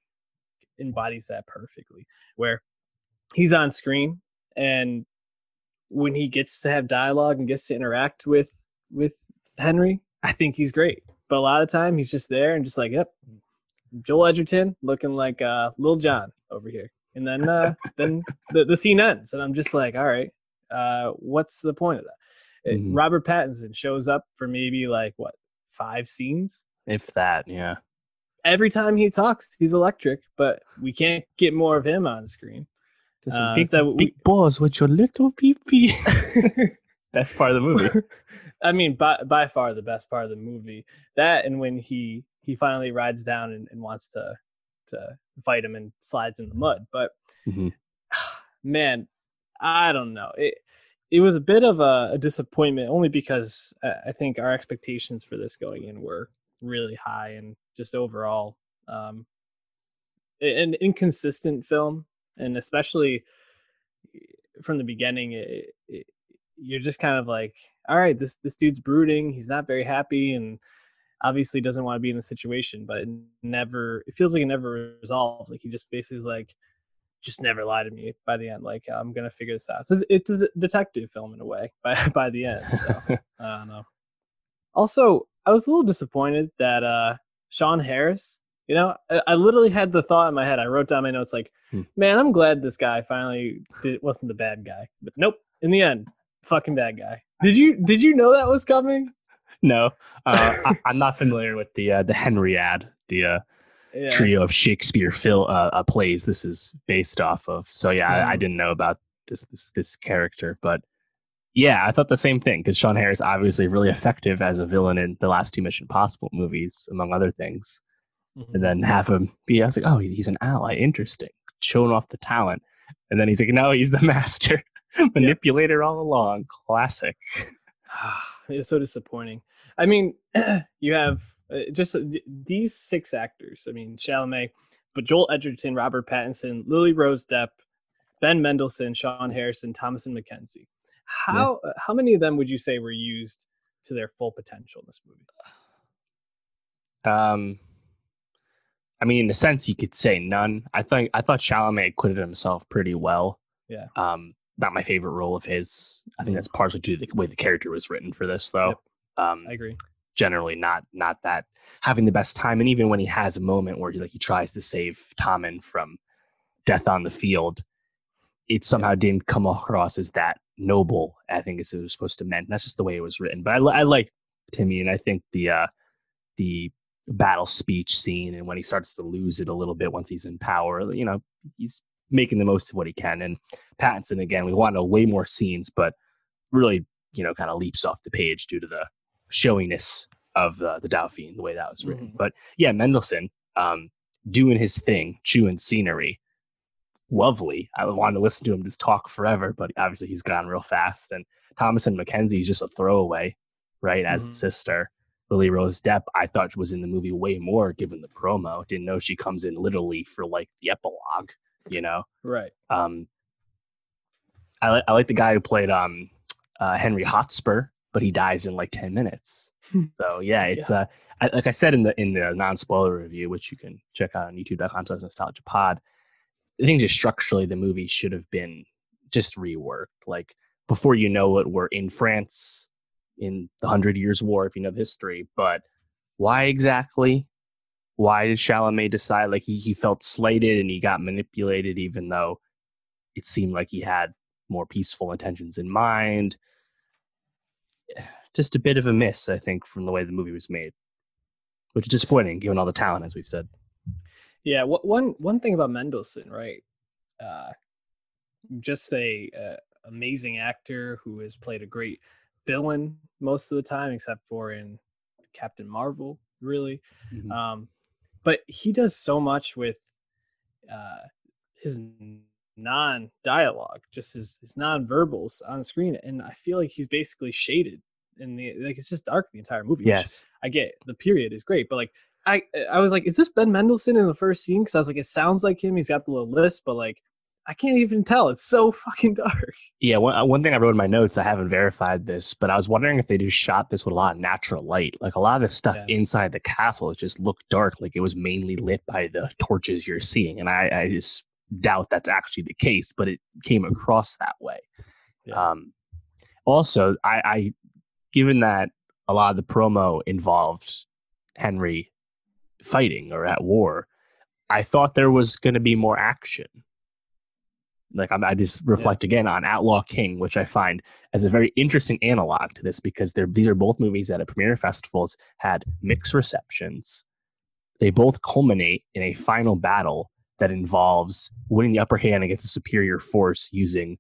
embodies 0.81 1.27
that 1.27 1.47
perfectly 1.47 2.07
where 2.37 2.63
he's 3.35 3.53
on 3.53 3.71
screen 3.71 4.21
and 4.57 5.05
when 5.89 6.15
he 6.15 6.29
gets 6.29 6.61
to 6.61 6.71
have 6.71 6.87
dialogue 6.87 7.39
and 7.39 7.49
gets 7.49 7.67
to 7.69 7.75
interact 7.75 8.27
with 8.27 8.53
with 8.91 9.15
Henry, 9.59 10.01
I 10.23 10.33
think 10.33 10.55
he's 10.55 10.73
great. 10.73 11.03
But 11.29 11.39
a 11.39 11.41
lot 11.41 11.63
of 11.63 11.69
time 11.69 11.99
he's 11.99 12.11
just 12.11 12.29
there 12.29 12.55
and 12.55 12.65
just 12.65 12.79
like, 12.79 12.93
yep, 12.93 13.13
Joel 14.03 14.27
Edgerton 14.27 14.77
looking 14.83 15.13
like 15.13 15.43
uh 15.43 15.71
Lil 15.79 15.97
Jon 15.97 16.33
over 16.51 16.69
here. 16.69 16.91
And 17.19 17.27
then 17.27 17.49
uh 17.49 17.75
then 17.97 18.23
the, 18.53 18.65
the 18.65 18.77
scene 18.77 19.01
ends 19.01 19.33
and 19.33 19.43
I'm 19.43 19.55
just 19.55 19.75
like, 19.75 19.95
all 19.95 20.07
right, 20.07 20.31
uh 20.71 21.11
what's 21.17 21.61
the 21.61 21.75
point 21.75 21.99
of 21.99 22.05
that? 22.05 22.73
Mm-hmm. 22.73 22.95
Robert 22.95 23.27
Pattinson 23.27 23.75
shows 23.75 24.09
up 24.09 24.25
for 24.37 24.49
maybe 24.49 24.87
like 24.87 25.15
what, 25.17 25.35
five 25.71 26.07
scenes? 26.07 26.65
If 26.87 27.07
that, 27.15 27.47
yeah 27.47 27.77
every 28.45 28.71
time 28.71 28.97
he 28.97 29.11
talks, 29.11 29.49
he's 29.59 29.75
electric, 29.75 30.21
but 30.37 30.63
we 30.81 30.93
can't 30.93 31.25
get 31.37 31.55
more 31.55 31.77
of 31.77 31.87
him 31.87 32.07
on 32.07 32.27
screen. 32.27 32.67
Uh, 33.31 33.55
big, 33.55 33.69
so 33.69 33.93
big 33.93 34.15
balls 34.25 34.59
with 34.59 34.81
your 34.81 34.89
little 34.89 35.31
pee 35.33 35.55
Best 37.13 37.37
part 37.37 37.51
of 37.51 37.57
the 37.57 37.61
movie. 37.61 37.91
I 38.63 38.73
mean, 38.73 38.95
by 38.95 39.19
by 39.27 39.47
far 39.47 39.75
the 39.75 39.83
best 39.83 40.09
part 40.09 40.25
of 40.25 40.31
the 40.31 40.37
movie. 40.37 40.87
That 41.17 41.45
and 41.45 41.61
when 41.61 41.79
he 41.79 42.25
he 42.43 42.57
finally 42.57 42.91
rides 42.91 43.23
down 43.23 43.53
and, 43.53 43.69
and 43.71 43.83
wants 43.83 44.09
to 44.13 44.35
him 44.93 45.75
and 45.75 45.93
slides 46.01 46.41
in 46.41 46.49
the 46.49 46.55
mud. 46.55 46.87
But 46.93 47.13
mm-hmm. 47.47 47.69
man, 48.65 49.09
I 49.61 49.93
don't 49.93 50.15
know. 50.15 50.31
It 50.37 50.55
it 51.11 51.21
was 51.21 51.37
a 51.37 51.41
bit 51.41 51.65
of 51.65 51.81
a, 51.81 52.11
a 52.13 52.19
disappointment 52.19 52.91
only 52.91 53.09
because 53.09 53.73
I 53.83 54.13
think 54.13 54.39
our 54.39 54.53
expectations 54.53 55.25
for 55.25 55.37
this 55.37 55.57
going 55.57 55.85
in 55.85 56.03
were 56.03 56.29
really 56.61 56.97
high 56.97 57.31
and 57.31 57.57
just 57.77 57.95
overall 57.95 58.57
um, 58.89 59.25
an 60.41 60.75
inconsistent 60.75 61.65
film 61.65 62.05
and 62.37 62.57
especially 62.57 63.25
from 64.63 64.79
the 64.79 64.85
beginning 64.85 65.33
it, 65.33 65.75
it, 65.89 66.07
you're 66.57 66.81
just 66.81 66.99
kind 66.99 67.19
of 67.19 67.27
like 67.27 67.55
all 67.89 67.99
right 67.99 68.19
this 68.19 68.37
this 68.37 68.57
dude's 68.57 68.81
brooding 68.81 69.33
he's 69.33 69.49
not 69.49 69.67
very 69.67 69.85
happy 69.85 70.35
and 70.35 70.59
obviously 71.23 71.61
doesn't 71.61 71.85
want 71.85 71.97
to 71.97 72.01
be 72.01 72.11
in 72.11 72.17
the 72.17 72.23
situation 72.23 72.85
but 72.87 72.99
it 72.99 73.09
never 73.43 74.05
it 74.07 74.17
feels 74.17 74.33
like 74.33 74.43
it 74.43 74.47
never 74.47 74.95
resolves 75.01 75.51
like 75.51 75.61
he 75.61 75.69
just 75.69 75.91
basically 75.91 76.17
is 76.17 76.25
like 76.25 76.55
just 77.23 77.43
never 77.43 77.65
lie 77.65 77.83
to 77.83 77.91
me 77.91 78.15
by 78.27 78.37
the 78.37 78.49
end. 78.49 78.63
Like 78.63 78.85
I'm 78.93 79.13
gonna 79.13 79.31
figure 79.31 79.55
this 79.55 79.69
out. 79.71 79.87
So 79.87 80.01
it's 80.09 80.31
a 80.31 80.49
detective 80.59 81.11
film 81.11 81.35
in 81.35 81.41
a 81.41 81.45
way 81.45 81.73
by 81.83 82.09
by 82.09 82.31
the 82.31 82.47
end. 82.47 82.65
So 82.67 82.95
I 83.41 83.59
don't 83.59 83.69
know. 83.69 83.83
Also, 84.75 85.27
I 85.47 85.53
was 85.53 85.67
a 85.67 85.71
little 85.71 85.85
disappointed 85.85 86.51
that 86.59 86.85
uh 86.85 87.17
Sean 87.51 87.81
Harris. 87.81 88.39
You 88.67 88.75
know, 88.75 88.95
I, 89.11 89.23
I 89.29 89.35
literally 89.35 89.71
had 89.71 89.93
the 89.93 90.03
thought 90.03 90.29
in 90.29 90.35
my 90.35 90.45
head. 90.45 90.59
I 90.59 90.67
wrote 90.67 90.89
down 90.89 91.03
my 91.03 91.11
notes 91.11 91.33
like, 91.33 91.51
hmm. 91.71 91.83
man, 91.97 92.19
I'm 92.19 92.33
glad 92.33 92.61
this 92.61 92.77
guy 92.77 93.01
finally 93.01 93.63
did, 93.83 94.03
wasn't 94.03 94.29
the 94.29 94.35
bad 94.35 94.65
guy. 94.65 94.89
But 95.01 95.15
nope. 95.17 95.37
In 95.63 95.71
the 95.71 95.81
end, 95.81 96.07
fucking 96.45 96.75
bad 96.75 96.99
guy. 96.99 97.23
Did 97.43 97.57
you 97.57 97.77
did 97.77 98.03
you 98.03 98.15
know 98.15 98.33
that 98.33 98.47
was 98.47 98.65
coming? 98.65 99.11
No, 99.63 99.91
uh, 100.25 100.55
I, 100.65 100.77
am 100.87 100.99
not 100.99 101.19
familiar 101.19 101.57
with 101.57 101.75
the 101.75 101.91
uh, 101.91 102.03
the 102.05 102.15
Henriade, 102.15 102.89
the 103.09 103.25
uh, 103.25 103.39
yeah. 103.93 104.11
trio 104.11 104.43
of 104.43 104.53
Shakespeare 104.55 105.11
Phil 105.11 105.47
uh, 105.49 105.71
uh, 105.73 105.83
plays 105.83 106.25
this 106.25 106.45
is 106.45 106.73
based 106.87 107.21
off 107.21 107.49
of. 107.49 107.67
So 107.71 107.91
yeah, 107.91 108.09
I, 108.09 108.33
I, 108.33 108.37
mm. 108.37 108.41
didn't 108.41 108.57
know 108.57 108.71
about 108.71 108.99
this 109.27 109.45
this 109.51 109.73
this 109.75 109.97
character, 109.97 110.59
but 110.63 110.81
yeah, 111.55 111.85
I 111.85 111.91
thought 111.91 112.09
the 112.09 112.17
same 112.17 112.39
thing 112.39 112.61
because 112.61 112.77
Sean 112.77 112.95
Harris 112.95 113.21
obviously 113.21 113.67
really 113.67 113.89
effective 113.89 114.41
as 114.41 114.61
a 114.61 114.67
villain 114.67 114.97
in 114.97 115.17
the 115.21 115.27
last 115.29 115.55
two 115.55 115.63
Mission 115.63 115.89
Possible 115.89 116.29
movies, 116.33 116.89
among 116.93 117.13
other 117.13 117.33
things. 117.33 117.83
Mm-hmm. 118.39 118.55
And 118.55 118.63
then 118.63 118.83
have 118.83 119.09
him 119.09 119.33
be, 119.47 119.61
I 119.61 119.67
was 119.67 119.77
like, 119.77 119.87
oh, 119.93 119.99
he's 119.99 120.29
an 120.29 120.39
ally, 120.41 120.75
interesting, 120.75 121.31
showing 121.59 121.91
off 121.91 122.11
the 122.11 122.17
talent. 122.19 122.63
And 123.11 123.19
then 123.19 123.27
he's 123.27 123.41
like, 123.41 123.49
no, 123.49 123.73
he's 123.73 123.91
the 123.91 124.03
master 124.03 124.63
manipulator 125.17 125.83
all 125.83 126.01
along, 126.01 126.45
classic. 126.67 127.17
it's 128.57 128.69
so 128.69 128.79
disappointing. 128.79 129.43
I 129.77 129.87
mean, 129.87 130.15
you 130.81 130.95
have 130.95 131.23
uh, 131.53 131.71
just 131.73 131.95
uh, 131.95 132.01
these 132.27 132.75
six 132.75 133.15
actors. 133.15 133.67
I 133.69 133.73
mean, 133.73 133.97
Chalamet, 133.97 134.51
but 134.95 135.05
Joel 135.05 135.29
Edgerton, 135.33 135.75
Robert 135.75 136.09
Pattinson, 136.09 136.65
Lily 136.67 136.93
Rose 136.93 137.25
Depp, 137.25 137.49
Ben 138.21 138.43
Mendelsohn, 138.43 138.95
Sean 138.95 139.31
Harrison, 139.31 139.73
Thomasin 139.73 140.17
McKenzie. 140.17 140.67
How 141.05 141.61
yeah. 141.65 141.71
Uh, 141.71 141.73
how 141.87 141.95
many 141.95 142.15
of 142.15 142.21
them 142.21 142.37
would 142.37 142.51
you 142.51 142.59
say 142.59 142.79
were 142.79 142.91
used 142.91 143.47
to 143.85 143.95
their 143.95 144.09
full 144.09 144.33
potential 144.33 144.81
in 144.83 144.87
this 144.87 145.01
movie? 145.07 145.21
Um, 147.05 147.59
I 149.01 149.05
mean, 149.05 149.25
in 149.25 149.31
a 149.31 149.35
sense, 149.35 149.69
you 149.69 149.77
could 149.77 149.95
say 149.95 150.19
none. 150.19 150.65
I 150.75 150.83
think 150.83 151.11
I 151.15 151.23
thought 151.23 151.41
Chalamet 151.41 151.89
acquitted 151.89 152.19
himself 152.19 152.69
pretty 152.69 152.95
well. 152.95 153.39
Yeah. 153.69 153.87
Um, 153.97 154.35
not 154.59 154.73
my 154.73 154.83
favorite 154.83 155.13
role 155.13 155.37
of 155.37 155.45
his. 155.45 156.03
I 156.19 156.25
think 156.25 156.35
that's 156.35 156.49
partially 156.49 156.81
due 156.81 156.97
to 156.97 157.07
the 157.07 157.15
way 157.15 157.27
the 157.27 157.37
character 157.37 157.71
was 157.71 157.91
written 157.91 158.13
for 158.13 158.27
this, 158.27 158.51
though. 158.51 158.69
Yep. 158.69 158.79
Um, 159.19 159.47
I 159.49 159.53
agree 159.53 159.77
generally 160.19 160.57
not 160.57 160.85
not 160.93 161.17
that 161.23 161.45
having 161.81 162.05
the 162.05 162.13
best 162.13 162.37
time. 162.37 162.61
And 162.61 162.69
even 162.69 162.91
when 162.91 163.01
he 163.01 163.07
has 163.07 163.37
a 163.37 163.41
moment 163.41 163.79
where 163.79 163.91
he 163.91 163.99
like 163.99 164.11
he 164.11 164.19
tries 164.19 164.53
to 164.53 164.61
save 164.61 165.01
Tommen 165.19 165.63
from 165.63 165.97
death 166.67 166.89
on 166.89 167.05
the 167.05 167.11
field, 167.11 167.63
it 168.49 168.65
somehow 168.65 168.95
didn't 168.95 169.27
come 169.27 169.47
across 169.47 169.97
as 169.97 170.11
that 170.11 170.41
noble. 170.59 171.17
I 171.31 171.41
think 171.41 171.61
as 171.61 171.73
it 171.73 171.79
was 171.79 171.93
supposed 171.93 172.19
to 172.19 172.25
mean. 172.25 172.47
That's 172.49 172.65
just 172.65 172.77
the 172.77 172.85
way 172.85 172.97
it 172.97 173.01
was 173.01 173.21
written. 173.21 173.43
But 173.43 173.55
I, 173.55 173.81
I 173.81 173.83
like 173.85 174.13
Timmy, 174.53 174.81
and 174.81 174.91
I 174.91 174.99
think 174.99 175.23
the 175.33 175.51
uh, 175.51 175.67
the 176.37 176.71
battle 177.07 177.47
speech 177.47 177.99
scene 177.99 178.35
and 178.35 178.47
when 178.47 178.59
he 178.59 178.63
starts 178.63 178.95
to 178.95 179.03
lose 179.03 179.41
it 179.41 179.49
a 179.49 179.55
little 179.55 179.75
bit 179.75 179.91
once 179.91 180.11
he's 180.11 180.27
in 180.27 180.37
power, 180.37 180.93
you 180.93 181.07
know, 181.07 181.23
he's 181.57 181.81
making 182.11 182.39
the 182.39 182.45
most 182.45 182.71
of 182.71 182.77
what 182.77 182.87
he 182.87 182.93
can. 182.93 183.23
And 183.23 183.39
Pattinson 183.81 184.23
again, 184.23 184.45
we 184.45 184.53
want 184.53 184.77
way 184.89 185.07
more 185.07 185.25
scenes, 185.25 185.71
but 185.71 185.95
really, 186.53 186.85
you 187.13 187.25
know, 187.25 187.35
kind 187.35 187.51
of 187.51 187.59
leaps 187.59 187.85
off 187.85 188.03
the 188.03 188.11
page 188.11 188.47
due 188.47 188.61
to 188.61 188.67
the 188.67 188.87
showiness 189.31 190.09
of 190.35 190.59
the 190.59 190.79
the 190.81 190.89
Dauphin, 190.89 191.35
the 191.37 191.43
way 191.43 191.55
that 191.55 191.71
was 191.71 191.85
written. 191.85 192.09
Mm-hmm. 192.09 192.17
But 192.17 192.33
yeah, 192.57 192.73
Mendelsohn 192.73 193.31
um, 193.57 193.91
doing 194.31 194.59
his 194.59 194.79
thing, 194.79 195.19
chewing 195.25 195.57
scenery, 195.57 196.21
lovely. 197.11 197.71
I 197.77 197.87
wanted 197.87 198.15
to 198.15 198.21
listen 198.21 198.45
to 198.47 198.53
him 198.53 198.63
just 198.63 198.81
talk 198.81 199.09
forever, 199.09 199.55
but 199.57 199.71
obviously 199.77 200.09
he's 200.09 200.23
gone 200.23 200.47
real 200.47 200.61
fast. 200.61 201.13
And 201.13 201.25
Thomasin 201.59 201.99
McKenzie 202.01 202.41
is 202.41 202.47
just 202.47 202.63
a 202.63 202.69
throwaway, 202.69 203.37
right? 203.81 204.05
As 204.05 204.23
mm-hmm. 204.23 204.31
the 204.31 204.37
sister. 204.37 204.91
Lily 205.31 205.51
Rose 205.51 205.83
Depp, 205.83 206.05
I 206.15 206.27
thought 206.27 206.57
was 206.57 206.73
in 206.73 206.81
the 206.81 206.87
movie 206.87 207.13
way 207.13 207.39
more 207.39 207.75
given 207.75 208.01
the 208.01 208.09
promo. 208.09 208.67
Didn't 208.67 208.87
know 208.87 208.99
she 208.99 209.15
comes 209.15 209.45
in 209.45 209.57
literally 209.57 210.03
for 210.05 210.25
like 210.25 210.49
the 210.63 210.71
epilogue, 210.71 211.33
you 211.69 211.83
know? 211.83 212.05
Right. 212.23 212.51
Um, 212.71 213.07
I, 214.61 214.73
li- 214.75 214.83
I 214.89 214.93
like 214.93 215.07
the 215.07 215.15
guy 215.15 215.35
who 215.35 215.41
played 215.41 215.71
um, 215.71 216.11
uh, 216.61 216.77
Henry 216.77 217.05
Hotspur 217.05 217.69
but 217.93 218.03
he 218.03 218.11
dies 218.11 218.47
in 218.47 218.55
like 218.55 218.71
10 218.71 218.93
minutes. 218.95 219.53
Hmm. 219.73 219.85
so 220.01 220.21
yeah, 220.21 220.47
it's 220.47 220.71
yeah. 220.71 220.81
uh 220.81 220.85
I, 221.21 221.31
like 221.33 221.47
I 221.49 221.51
said 221.51 221.75
in 221.75 221.83
the 221.83 222.01
in 222.01 222.15
the 222.15 222.33
non 222.33 222.57
spoiler 222.57 222.97
review, 222.99 223.29
which 223.29 223.51
you 223.51 223.59
can 223.59 223.81
check 223.93 224.13
out 224.15 224.29
on 224.29 224.35
youtube.com 224.35 224.87
slash 224.87 225.03
nostalgia 225.03 225.43
pod. 225.43 225.81
I 226.63 226.65
think 226.65 226.81
just 226.81 226.95
structurally 226.95 227.45
the 227.45 227.57
movie 227.57 227.89
should 227.89 228.13
have 228.13 228.31
been 228.31 228.65
just 229.11 229.37
reworked. 229.37 230.07
Like 230.07 230.35
before 230.69 230.95
you 230.95 231.09
know 231.09 231.39
it, 231.39 231.51
we're 231.51 231.67
in 231.67 231.91
France 231.91 232.69
in 233.19 233.51
the 233.61 233.67
Hundred 233.67 233.97
Years' 233.97 234.23
War, 234.23 234.47
if 234.47 234.55
you 234.55 234.63
know 234.63 234.71
the 234.71 234.79
history. 234.79 235.27
But 235.37 235.63
why 236.19 236.45
exactly? 236.45 237.27
Why 237.97 238.29
did 238.29 238.39
Chalamet 238.39 238.93
decide 238.93 239.27
like 239.27 239.43
he, 239.43 239.57
he 239.57 239.75
felt 239.75 240.05
slighted 240.05 240.61
and 240.61 240.71
he 240.71 240.79
got 240.79 241.01
manipulated, 241.01 241.79
even 241.79 242.09
though 242.09 242.39
it 243.17 243.27
seemed 243.27 243.55
like 243.55 243.71
he 243.71 243.81
had 243.81 244.13
more 244.49 244.67
peaceful 244.67 245.13
intentions 245.13 245.59
in 245.59 245.71
mind? 245.71 246.37
just 248.35 248.55
a 248.55 248.61
bit 248.61 248.77
of 248.77 248.87
a 248.87 248.93
miss, 248.93 249.29
I 249.29 249.39
think, 249.39 249.67
from 249.67 249.85
the 249.87 249.93
way 249.93 250.05
the 250.05 250.13
movie 250.13 250.33
was 250.33 250.51
made, 250.51 250.73
which 251.73 251.87
is 251.87 251.91
disappointing 251.91 252.39
given 252.39 252.59
all 252.59 252.67
the 252.67 252.73
talent, 252.73 253.05
as 253.05 253.15
we've 253.15 253.27
said. 253.27 253.49
Yeah, 254.45 254.63
one 254.65 255.15
one 255.19 255.41
thing 255.41 255.55
about 255.55 255.71
Mendelsohn, 255.71 256.31
right? 256.31 256.63
Uh, 257.21 257.51
just 258.61 258.93
a, 258.93 259.31
amazing 259.85 260.39
actor 260.39 260.99
who 261.03 261.21
has 261.21 261.35
played 261.35 261.63
a 261.63 261.67
great 261.67 262.01
villain 262.47 262.97
most 263.21 263.51
of 263.51 263.57
the 263.57 263.63
time, 263.63 263.93
except 263.93 264.21
for 264.29 264.53
in 264.53 264.79
Captain 265.33 265.69
Marvel, 265.69 266.19
really. 266.41 266.81
Mm-hmm. 267.13 267.31
Um, 267.33 267.69
but 268.23 268.41
he 268.47 268.73
does 268.73 268.97
so 268.97 269.21
much 269.21 269.57
with 269.57 269.77
uh, 270.73 271.07
his 271.55 271.81
non-dialogue, 272.59 273.81
just 273.93 274.15
his, 274.15 274.39
his 274.41 274.57
non-verbals 274.57 275.43
on 275.49 275.65
screen, 275.65 275.97
and 276.03 276.23
I 276.23 276.33
feel 276.33 276.59
like 276.59 276.71
he's 276.71 276.87
basically 276.87 277.33
shaded 277.33 277.81
in 278.21 278.37
the 278.37 278.55
like 278.61 278.77
it's 278.77 278.89
just 278.89 279.05
dark 279.05 279.29
the 279.33 279.39
entire 279.39 279.65
movie. 279.65 279.85
Yes, 279.85 280.27
I 280.43 280.49
get 280.49 280.73
the 280.87 280.95
period 280.95 281.33
is 281.33 281.45
great, 281.45 281.69
but 281.69 281.77
like 281.77 281.93
I 282.27 282.43
I 282.71 282.79
was 282.79 282.93
like, 282.93 283.07
is 283.07 283.17
this 283.17 283.29
Ben 283.29 283.53
Mendelsohn 283.53 283.97
in 283.97 284.07
the 284.07 284.15
first 284.15 284.45
scene? 284.45 284.63
Because 284.63 284.75
I 284.75 284.79
was 284.79 284.89
like, 284.89 284.97
it 284.97 285.07
sounds 285.07 285.45
like 285.45 285.63
him. 285.63 285.77
He's 285.77 285.89
got 285.89 286.05
the 286.05 286.11
little 286.11 286.31
list, 286.31 286.65
but 286.67 286.75
like 286.75 287.01
I 287.49 287.55
can't 287.55 287.79
even 287.79 288.05
tell. 288.05 288.29
It's 288.29 288.45
so 288.45 288.71
fucking 288.73 289.15
dark. 289.15 289.55
Yeah, 289.81 289.97
one, 289.97 290.15
uh, 290.15 290.25
one 290.25 290.43
thing 290.43 290.53
I 290.53 290.59
wrote 290.59 290.71
in 290.71 290.77
my 290.77 290.87
notes, 290.87 291.17
I 291.17 291.23
haven't 291.23 291.49
verified 291.49 292.07
this, 292.07 292.35
but 292.35 292.51
I 292.51 292.57
was 292.57 292.69
wondering 292.69 292.99
if 292.99 293.07
they 293.07 293.17
just 293.17 293.37
shot 293.37 293.71
this 293.71 293.87
with 293.87 293.93
a 293.93 293.97
lot 293.97 294.17
of 294.17 294.21
natural 294.21 294.63
light. 294.63 294.97
Like 295.01 295.15
a 295.15 295.21
lot 295.21 295.37
of 295.37 295.43
the 295.43 295.49
stuff 295.49 295.77
yeah. 295.77 295.97
inside 295.97 296.33
the 296.33 296.41
castle, 296.41 296.91
it 296.91 296.99
just 296.99 297.19
looked 297.19 297.49
dark, 297.49 297.81
like 297.81 297.97
it 297.97 298.01
was 298.01 298.15
mainly 298.15 298.57
lit 298.57 298.83
by 298.87 299.09
the 299.09 299.31
torches 299.39 299.87
you're 299.87 299.99
seeing. 299.99 300.41
And 300.41 300.49
I, 300.49 300.69
I 300.73 300.89
just 300.91 301.25
doubt 301.61 301.89
that's 301.91 302.09
actually 302.09 302.45
the 302.45 302.55
case, 302.55 302.93
but 302.97 303.09
it 303.09 303.21
came 303.45 303.65
across 303.65 304.17
that 304.17 304.35
way. 304.41 304.59
Yeah. 305.25 305.51
Um, 305.51 305.73
also, 306.45 306.97
I, 307.05 307.21
I, 307.25 307.53
given 308.13 308.41
that 308.41 308.71
a 309.07 309.15
lot 309.15 309.31
of 309.31 309.37
the 309.37 309.43
promo 309.43 310.01
involved 310.07 310.87
Henry 311.37 311.93
fighting 312.63 313.13
or 313.13 313.27
at 313.27 313.43
war, 313.43 313.87
I 314.51 314.63
thought 314.63 314.95
there 314.95 315.11
was 315.11 315.37
going 315.37 315.55
to 315.55 315.61
be 315.61 315.75
more 315.75 315.99
action. 315.99 316.47
Like 317.95 318.13
I'm, 318.13 318.23
i 318.23 318.35
just 318.35 318.67
reflect 318.67 319.03
yeah. 319.03 319.09
again 319.09 319.27
on 319.27 319.45
Outlaw 319.45 319.83
King, 319.83 320.19
which 320.19 320.37
I 320.37 320.45
find 320.45 320.83
as 321.15 321.25
a 321.25 321.31
very 321.31 321.53
interesting 321.57 321.99
analog 322.03 322.53
to 322.55 322.63
this 322.63 322.81
because 322.81 323.13
they're 323.13 323.27
these 323.27 323.49
are 323.49 323.55
both 323.55 323.81
movies 323.81 324.09
that 324.09 324.21
at 324.21 324.29
premiere 324.29 324.57
festivals 324.57 325.17
had 325.39 325.65
mixed 325.83 326.13
receptions. 326.13 327.05
They 327.81 327.91
both 327.91 328.21
culminate 328.23 328.85
in 328.95 329.03
a 329.03 329.15
final 329.15 329.57
battle 329.57 330.11
that 330.39 330.51
involves 330.51 331.31
winning 331.49 331.73
the 331.73 331.79
upper 331.79 331.97
hand 331.97 332.25
against 332.25 332.45
a 332.45 332.49
superior 332.49 332.99
force 332.99 333.51
using 333.53 333.99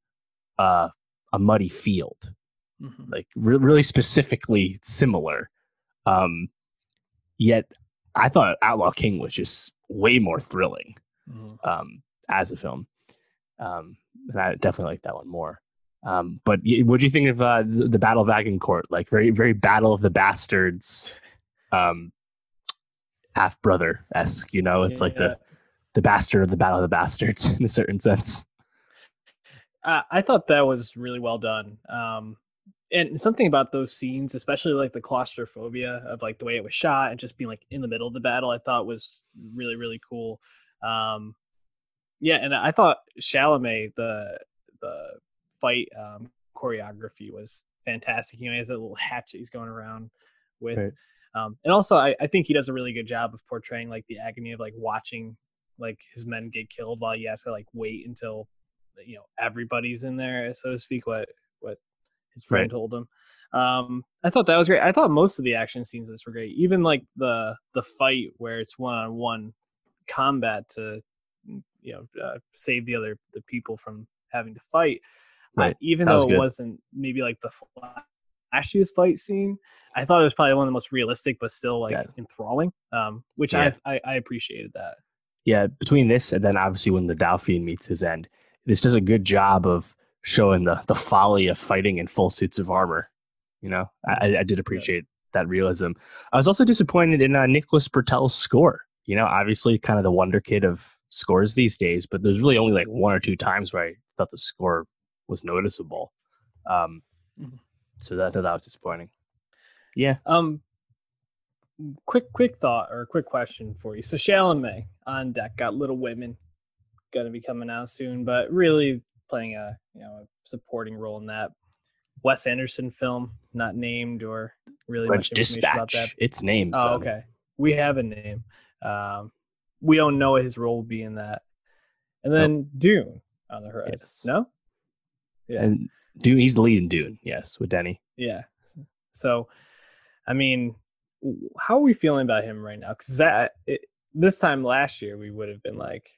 uh, 0.58 0.88
a 1.32 1.38
muddy 1.38 1.68
field, 1.68 2.32
mm-hmm. 2.80 3.04
like 3.10 3.26
re- 3.36 3.56
really 3.56 3.82
specifically 3.82 4.78
similar. 4.82 5.50
Um, 6.06 6.48
yet, 7.38 7.64
I 8.14 8.28
thought 8.28 8.56
Outlaw 8.62 8.90
King 8.90 9.18
was 9.18 9.32
just 9.32 9.72
way 9.88 10.18
more 10.18 10.40
thrilling 10.40 10.96
mm-hmm. 11.30 11.68
um, 11.68 12.02
as 12.28 12.52
a 12.52 12.56
film, 12.56 12.86
um, 13.58 13.96
and 14.30 14.40
I 14.40 14.54
definitely 14.54 14.92
like 14.92 15.02
that 15.02 15.14
one 15.14 15.28
more. 15.28 15.60
Um, 16.04 16.40
but 16.44 16.60
what 16.62 17.00
do 17.00 17.06
you 17.06 17.10
think 17.10 17.28
of 17.28 17.42
uh, 17.42 17.62
the, 17.66 17.88
the, 17.88 17.98
Battle 17.98 18.22
of 18.22 18.28
Agincourt? 18.28 18.86
Like 18.88 19.10
very, 19.10 19.30
very 19.30 19.52
Battle 19.52 19.92
of 19.92 20.00
the 20.00 20.10
Bastards, 20.10 21.20
um, 21.72 22.12
half 23.34 23.60
brother 23.62 24.04
esque. 24.14 24.54
You 24.54 24.62
know, 24.62 24.84
it's 24.84 25.00
yeah. 25.00 25.04
like 25.04 25.16
the 25.16 25.38
the 25.98 26.02
bastard 26.02 26.44
of 26.44 26.48
the 26.48 26.56
Battle 26.56 26.78
of 26.78 26.82
the 26.82 26.88
Bastards 26.88 27.46
in 27.58 27.64
a 27.64 27.68
certain 27.68 27.98
sense. 27.98 28.46
I 29.84 30.22
thought 30.22 30.46
that 30.46 30.60
was 30.60 30.96
really 30.96 31.18
well 31.18 31.38
done. 31.38 31.78
Um, 31.88 32.36
and 32.92 33.20
something 33.20 33.48
about 33.48 33.72
those 33.72 33.92
scenes, 33.92 34.34
especially 34.36 34.74
like 34.74 34.92
the 34.92 35.00
claustrophobia 35.00 36.02
of 36.06 36.22
like 36.22 36.38
the 36.38 36.44
way 36.44 36.56
it 36.56 36.62
was 36.62 36.74
shot 36.74 37.10
and 37.10 37.18
just 37.18 37.36
being 37.36 37.48
like 37.48 37.64
in 37.70 37.80
the 37.80 37.88
middle 37.88 38.06
of 38.06 38.14
the 38.14 38.20
battle, 38.20 38.50
I 38.50 38.58
thought 38.58 38.86
was 38.86 39.24
really 39.54 39.74
really 39.74 40.00
cool. 40.08 40.40
Um, 40.86 41.34
yeah, 42.20 42.36
and 42.36 42.54
I 42.54 42.70
thought 42.70 42.98
Chalamet 43.20 43.94
the 43.96 44.38
the 44.80 45.08
fight 45.60 45.88
um, 45.98 46.30
choreography 46.56 47.32
was 47.32 47.64
fantastic. 47.84 48.40
You 48.40 48.46
know, 48.46 48.52
he 48.52 48.58
has 48.58 48.70
a 48.70 48.74
little 48.74 48.94
hatchet 48.94 49.38
he's 49.38 49.50
going 49.50 49.68
around 49.68 50.10
with. 50.60 50.78
Right. 50.78 50.92
Um, 51.34 51.56
and 51.64 51.72
also, 51.72 51.96
I, 51.96 52.14
I 52.20 52.26
think 52.26 52.46
he 52.46 52.54
does 52.54 52.68
a 52.68 52.72
really 52.72 52.92
good 52.92 53.06
job 53.06 53.34
of 53.34 53.46
portraying 53.48 53.88
like 53.90 54.04
the 54.08 54.18
agony 54.18 54.52
of 54.52 54.60
like 54.60 54.74
watching 54.76 55.36
like 55.78 55.98
his 56.14 56.26
men 56.26 56.50
get 56.52 56.70
killed 56.70 57.00
while 57.00 57.16
you 57.16 57.28
have 57.28 57.42
to 57.42 57.50
like 57.50 57.66
wait 57.72 58.06
until 58.06 58.48
you 59.06 59.16
know 59.16 59.24
everybody's 59.38 60.04
in 60.04 60.16
there, 60.16 60.52
so 60.54 60.72
to 60.72 60.78
speak. 60.78 61.06
What 61.06 61.28
what 61.60 61.78
his 62.34 62.44
friend 62.44 62.64
right. 62.64 62.70
told 62.70 62.92
him. 62.92 63.08
Um, 63.52 64.04
I 64.22 64.30
thought 64.30 64.46
that 64.46 64.56
was 64.56 64.68
great. 64.68 64.82
I 64.82 64.92
thought 64.92 65.10
most 65.10 65.38
of 65.38 65.44
the 65.44 65.54
action 65.54 65.84
scenes 65.84 66.08
this 66.08 66.26
were 66.26 66.32
great. 66.32 66.54
Even 66.56 66.82
like 66.82 67.02
the 67.16 67.54
the 67.74 67.82
fight 67.82 68.28
where 68.36 68.60
it's 68.60 68.78
one 68.78 68.98
on 68.98 69.14
one 69.14 69.54
combat 70.08 70.68
to 70.70 71.00
you 71.44 71.92
know 71.92 72.22
uh, 72.22 72.38
save 72.54 72.86
the 72.86 72.96
other 72.96 73.18
the 73.32 73.42
people 73.42 73.76
from 73.76 74.06
having 74.30 74.54
to 74.54 74.60
fight. 74.70 75.00
Right. 75.56 75.74
Uh, 75.74 75.78
even 75.80 76.06
though 76.06 76.28
it 76.28 76.36
wasn't 76.36 76.80
maybe 76.92 77.22
like 77.22 77.38
the 77.40 77.50
flashiest 78.54 78.94
fight 78.94 79.18
scene, 79.18 79.56
I 79.96 80.04
thought 80.04 80.20
it 80.20 80.24
was 80.24 80.34
probably 80.34 80.54
one 80.54 80.64
of 80.64 80.68
the 80.68 80.72
most 80.72 80.92
realistic, 80.92 81.38
but 81.40 81.50
still 81.50 81.80
like 81.80 81.92
yeah. 81.92 82.04
enthralling. 82.16 82.72
Um, 82.92 83.24
which 83.36 83.54
yeah. 83.54 83.72
I, 83.84 83.94
I, 83.94 84.00
I 84.04 84.14
appreciated 84.16 84.72
that. 84.74 84.96
Yeah, 85.48 85.66
between 85.66 86.08
this 86.08 86.34
and 86.34 86.44
then 86.44 86.58
obviously 86.58 86.92
when 86.92 87.06
the 87.06 87.14
Dauphin 87.14 87.64
meets 87.64 87.86
his 87.86 88.02
end, 88.02 88.28
this 88.66 88.82
does 88.82 88.94
a 88.94 89.00
good 89.00 89.24
job 89.24 89.66
of 89.66 89.96
showing 90.20 90.64
the 90.64 90.82
the 90.88 90.94
folly 90.94 91.46
of 91.46 91.56
fighting 91.56 91.96
in 91.96 92.06
full 92.06 92.28
suits 92.28 92.58
of 92.58 92.70
armor. 92.70 93.08
You 93.62 93.70
know, 93.70 93.90
I, 94.06 94.36
I 94.40 94.42
did 94.42 94.58
appreciate 94.58 95.06
that 95.32 95.48
realism. 95.48 95.92
I 96.34 96.36
was 96.36 96.46
also 96.46 96.66
disappointed 96.66 97.22
in 97.22 97.34
uh, 97.34 97.46
Nicholas 97.46 97.88
Britell's 97.88 98.34
score. 98.34 98.82
You 99.06 99.16
know, 99.16 99.24
obviously, 99.24 99.78
kind 99.78 99.98
of 99.98 100.02
the 100.02 100.10
wonder 100.10 100.38
kid 100.38 100.64
of 100.64 100.98
scores 101.08 101.54
these 101.54 101.78
days, 101.78 102.04
but 102.04 102.22
there's 102.22 102.42
really 102.42 102.58
only 102.58 102.74
like 102.74 102.86
one 102.86 103.14
or 103.14 103.20
two 103.20 103.34
times 103.34 103.72
where 103.72 103.84
I 103.84 103.94
thought 104.18 104.30
the 104.30 104.36
score 104.36 104.84
was 105.28 105.44
noticeable. 105.44 106.12
Um, 106.68 107.00
mm-hmm. 107.40 107.56
So 108.00 108.16
that 108.16 108.34
that 108.34 108.42
was 108.42 108.64
disappointing. 108.64 109.08
Yeah. 109.96 110.16
Um. 110.26 110.60
Quick, 112.06 112.32
quick 112.32 112.58
thought 112.58 112.88
or 112.90 113.02
a 113.02 113.06
quick 113.06 113.26
question 113.26 113.74
for 113.80 113.94
you. 113.94 114.02
So 114.02 114.16
Chalamet 114.16 114.86
on 115.06 115.32
deck 115.32 115.56
got 115.56 115.74
Little 115.74 115.96
Women, 115.96 116.36
going 117.14 117.26
to 117.26 117.32
be 117.32 117.40
coming 117.40 117.70
out 117.70 117.88
soon, 117.88 118.24
but 118.24 118.52
really 118.52 119.02
playing 119.30 119.54
a 119.54 119.78
you 119.94 120.00
know 120.00 120.22
a 120.22 120.26
supporting 120.44 120.96
role 120.96 121.18
in 121.18 121.26
that. 121.26 121.50
Wes 122.24 122.46
Anderson 122.46 122.90
film, 122.90 123.32
not 123.54 123.76
named 123.76 124.24
or 124.24 124.54
really 124.88 125.06
French 125.06 125.30
much 125.30 125.38
information 125.38 125.60
Dispatch. 125.60 125.74
about 125.74 125.92
that. 125.92 126.14
It's 126.18 126.42
named. 126.42 126.74
Oh, 126.76 126.94
okay. 126.94 127.22
We 127.58 127.74
have 127.74 127.96
a 127.96 128.02
name. 128.02 128.42
Um, 128.82 129.30
we 129.80 129.96
don't 129.96 130.18
know 130.18 130.32
what 130.32 130.42
his 130.42 130.58
role 130.58 130.76
will 130.76 130.82
be 130.82 131.02
in 131.02 131.16
that. 131.16 131.42
And 132.24 132.34
then 132.34 132.56
nope. 132.56 132.66
Dune 132.76 133.20
on 133.50 133.62
the 133.62 133.70
horizon. 133.70 133.96
Yes. 134.00 134.22
No? 134.24 134.48
Yeah. 135.46 135.62
And 135.62 135.88
Dune, 136.20 136.38
he's 136.38 136.56
the 136.56 136.62
lead 136.62 136.78
in 136.78 136.88
Dune, 136.88 137.18
yes, 137.22 137.58
with 137.60 137.70
Denis. 137.70 137.96
Yeah. 138.16 138.42
So, 139.12 139.48
I 140.26 140.32
mean, 140.32 140.74
how 141.58 141.76
are 141.76 141.82
we 141.82 141.92
feeling 141.92 142.22
about 142.22 142.44
him 142.44 142.62
right 142.62 142.78
now? 142.78 142.90
Because 142.90 143.18
that 143.18 143.52
it, 143.66 143.82
this 144.14 144.38
time 144.38 144.62
last 144.62 145.02
year 145.02 145.16
we 145.16 145.30
would 145.30 145.48
have 145.48 145.62
been 145.62 145.76
like, 145.76 146.10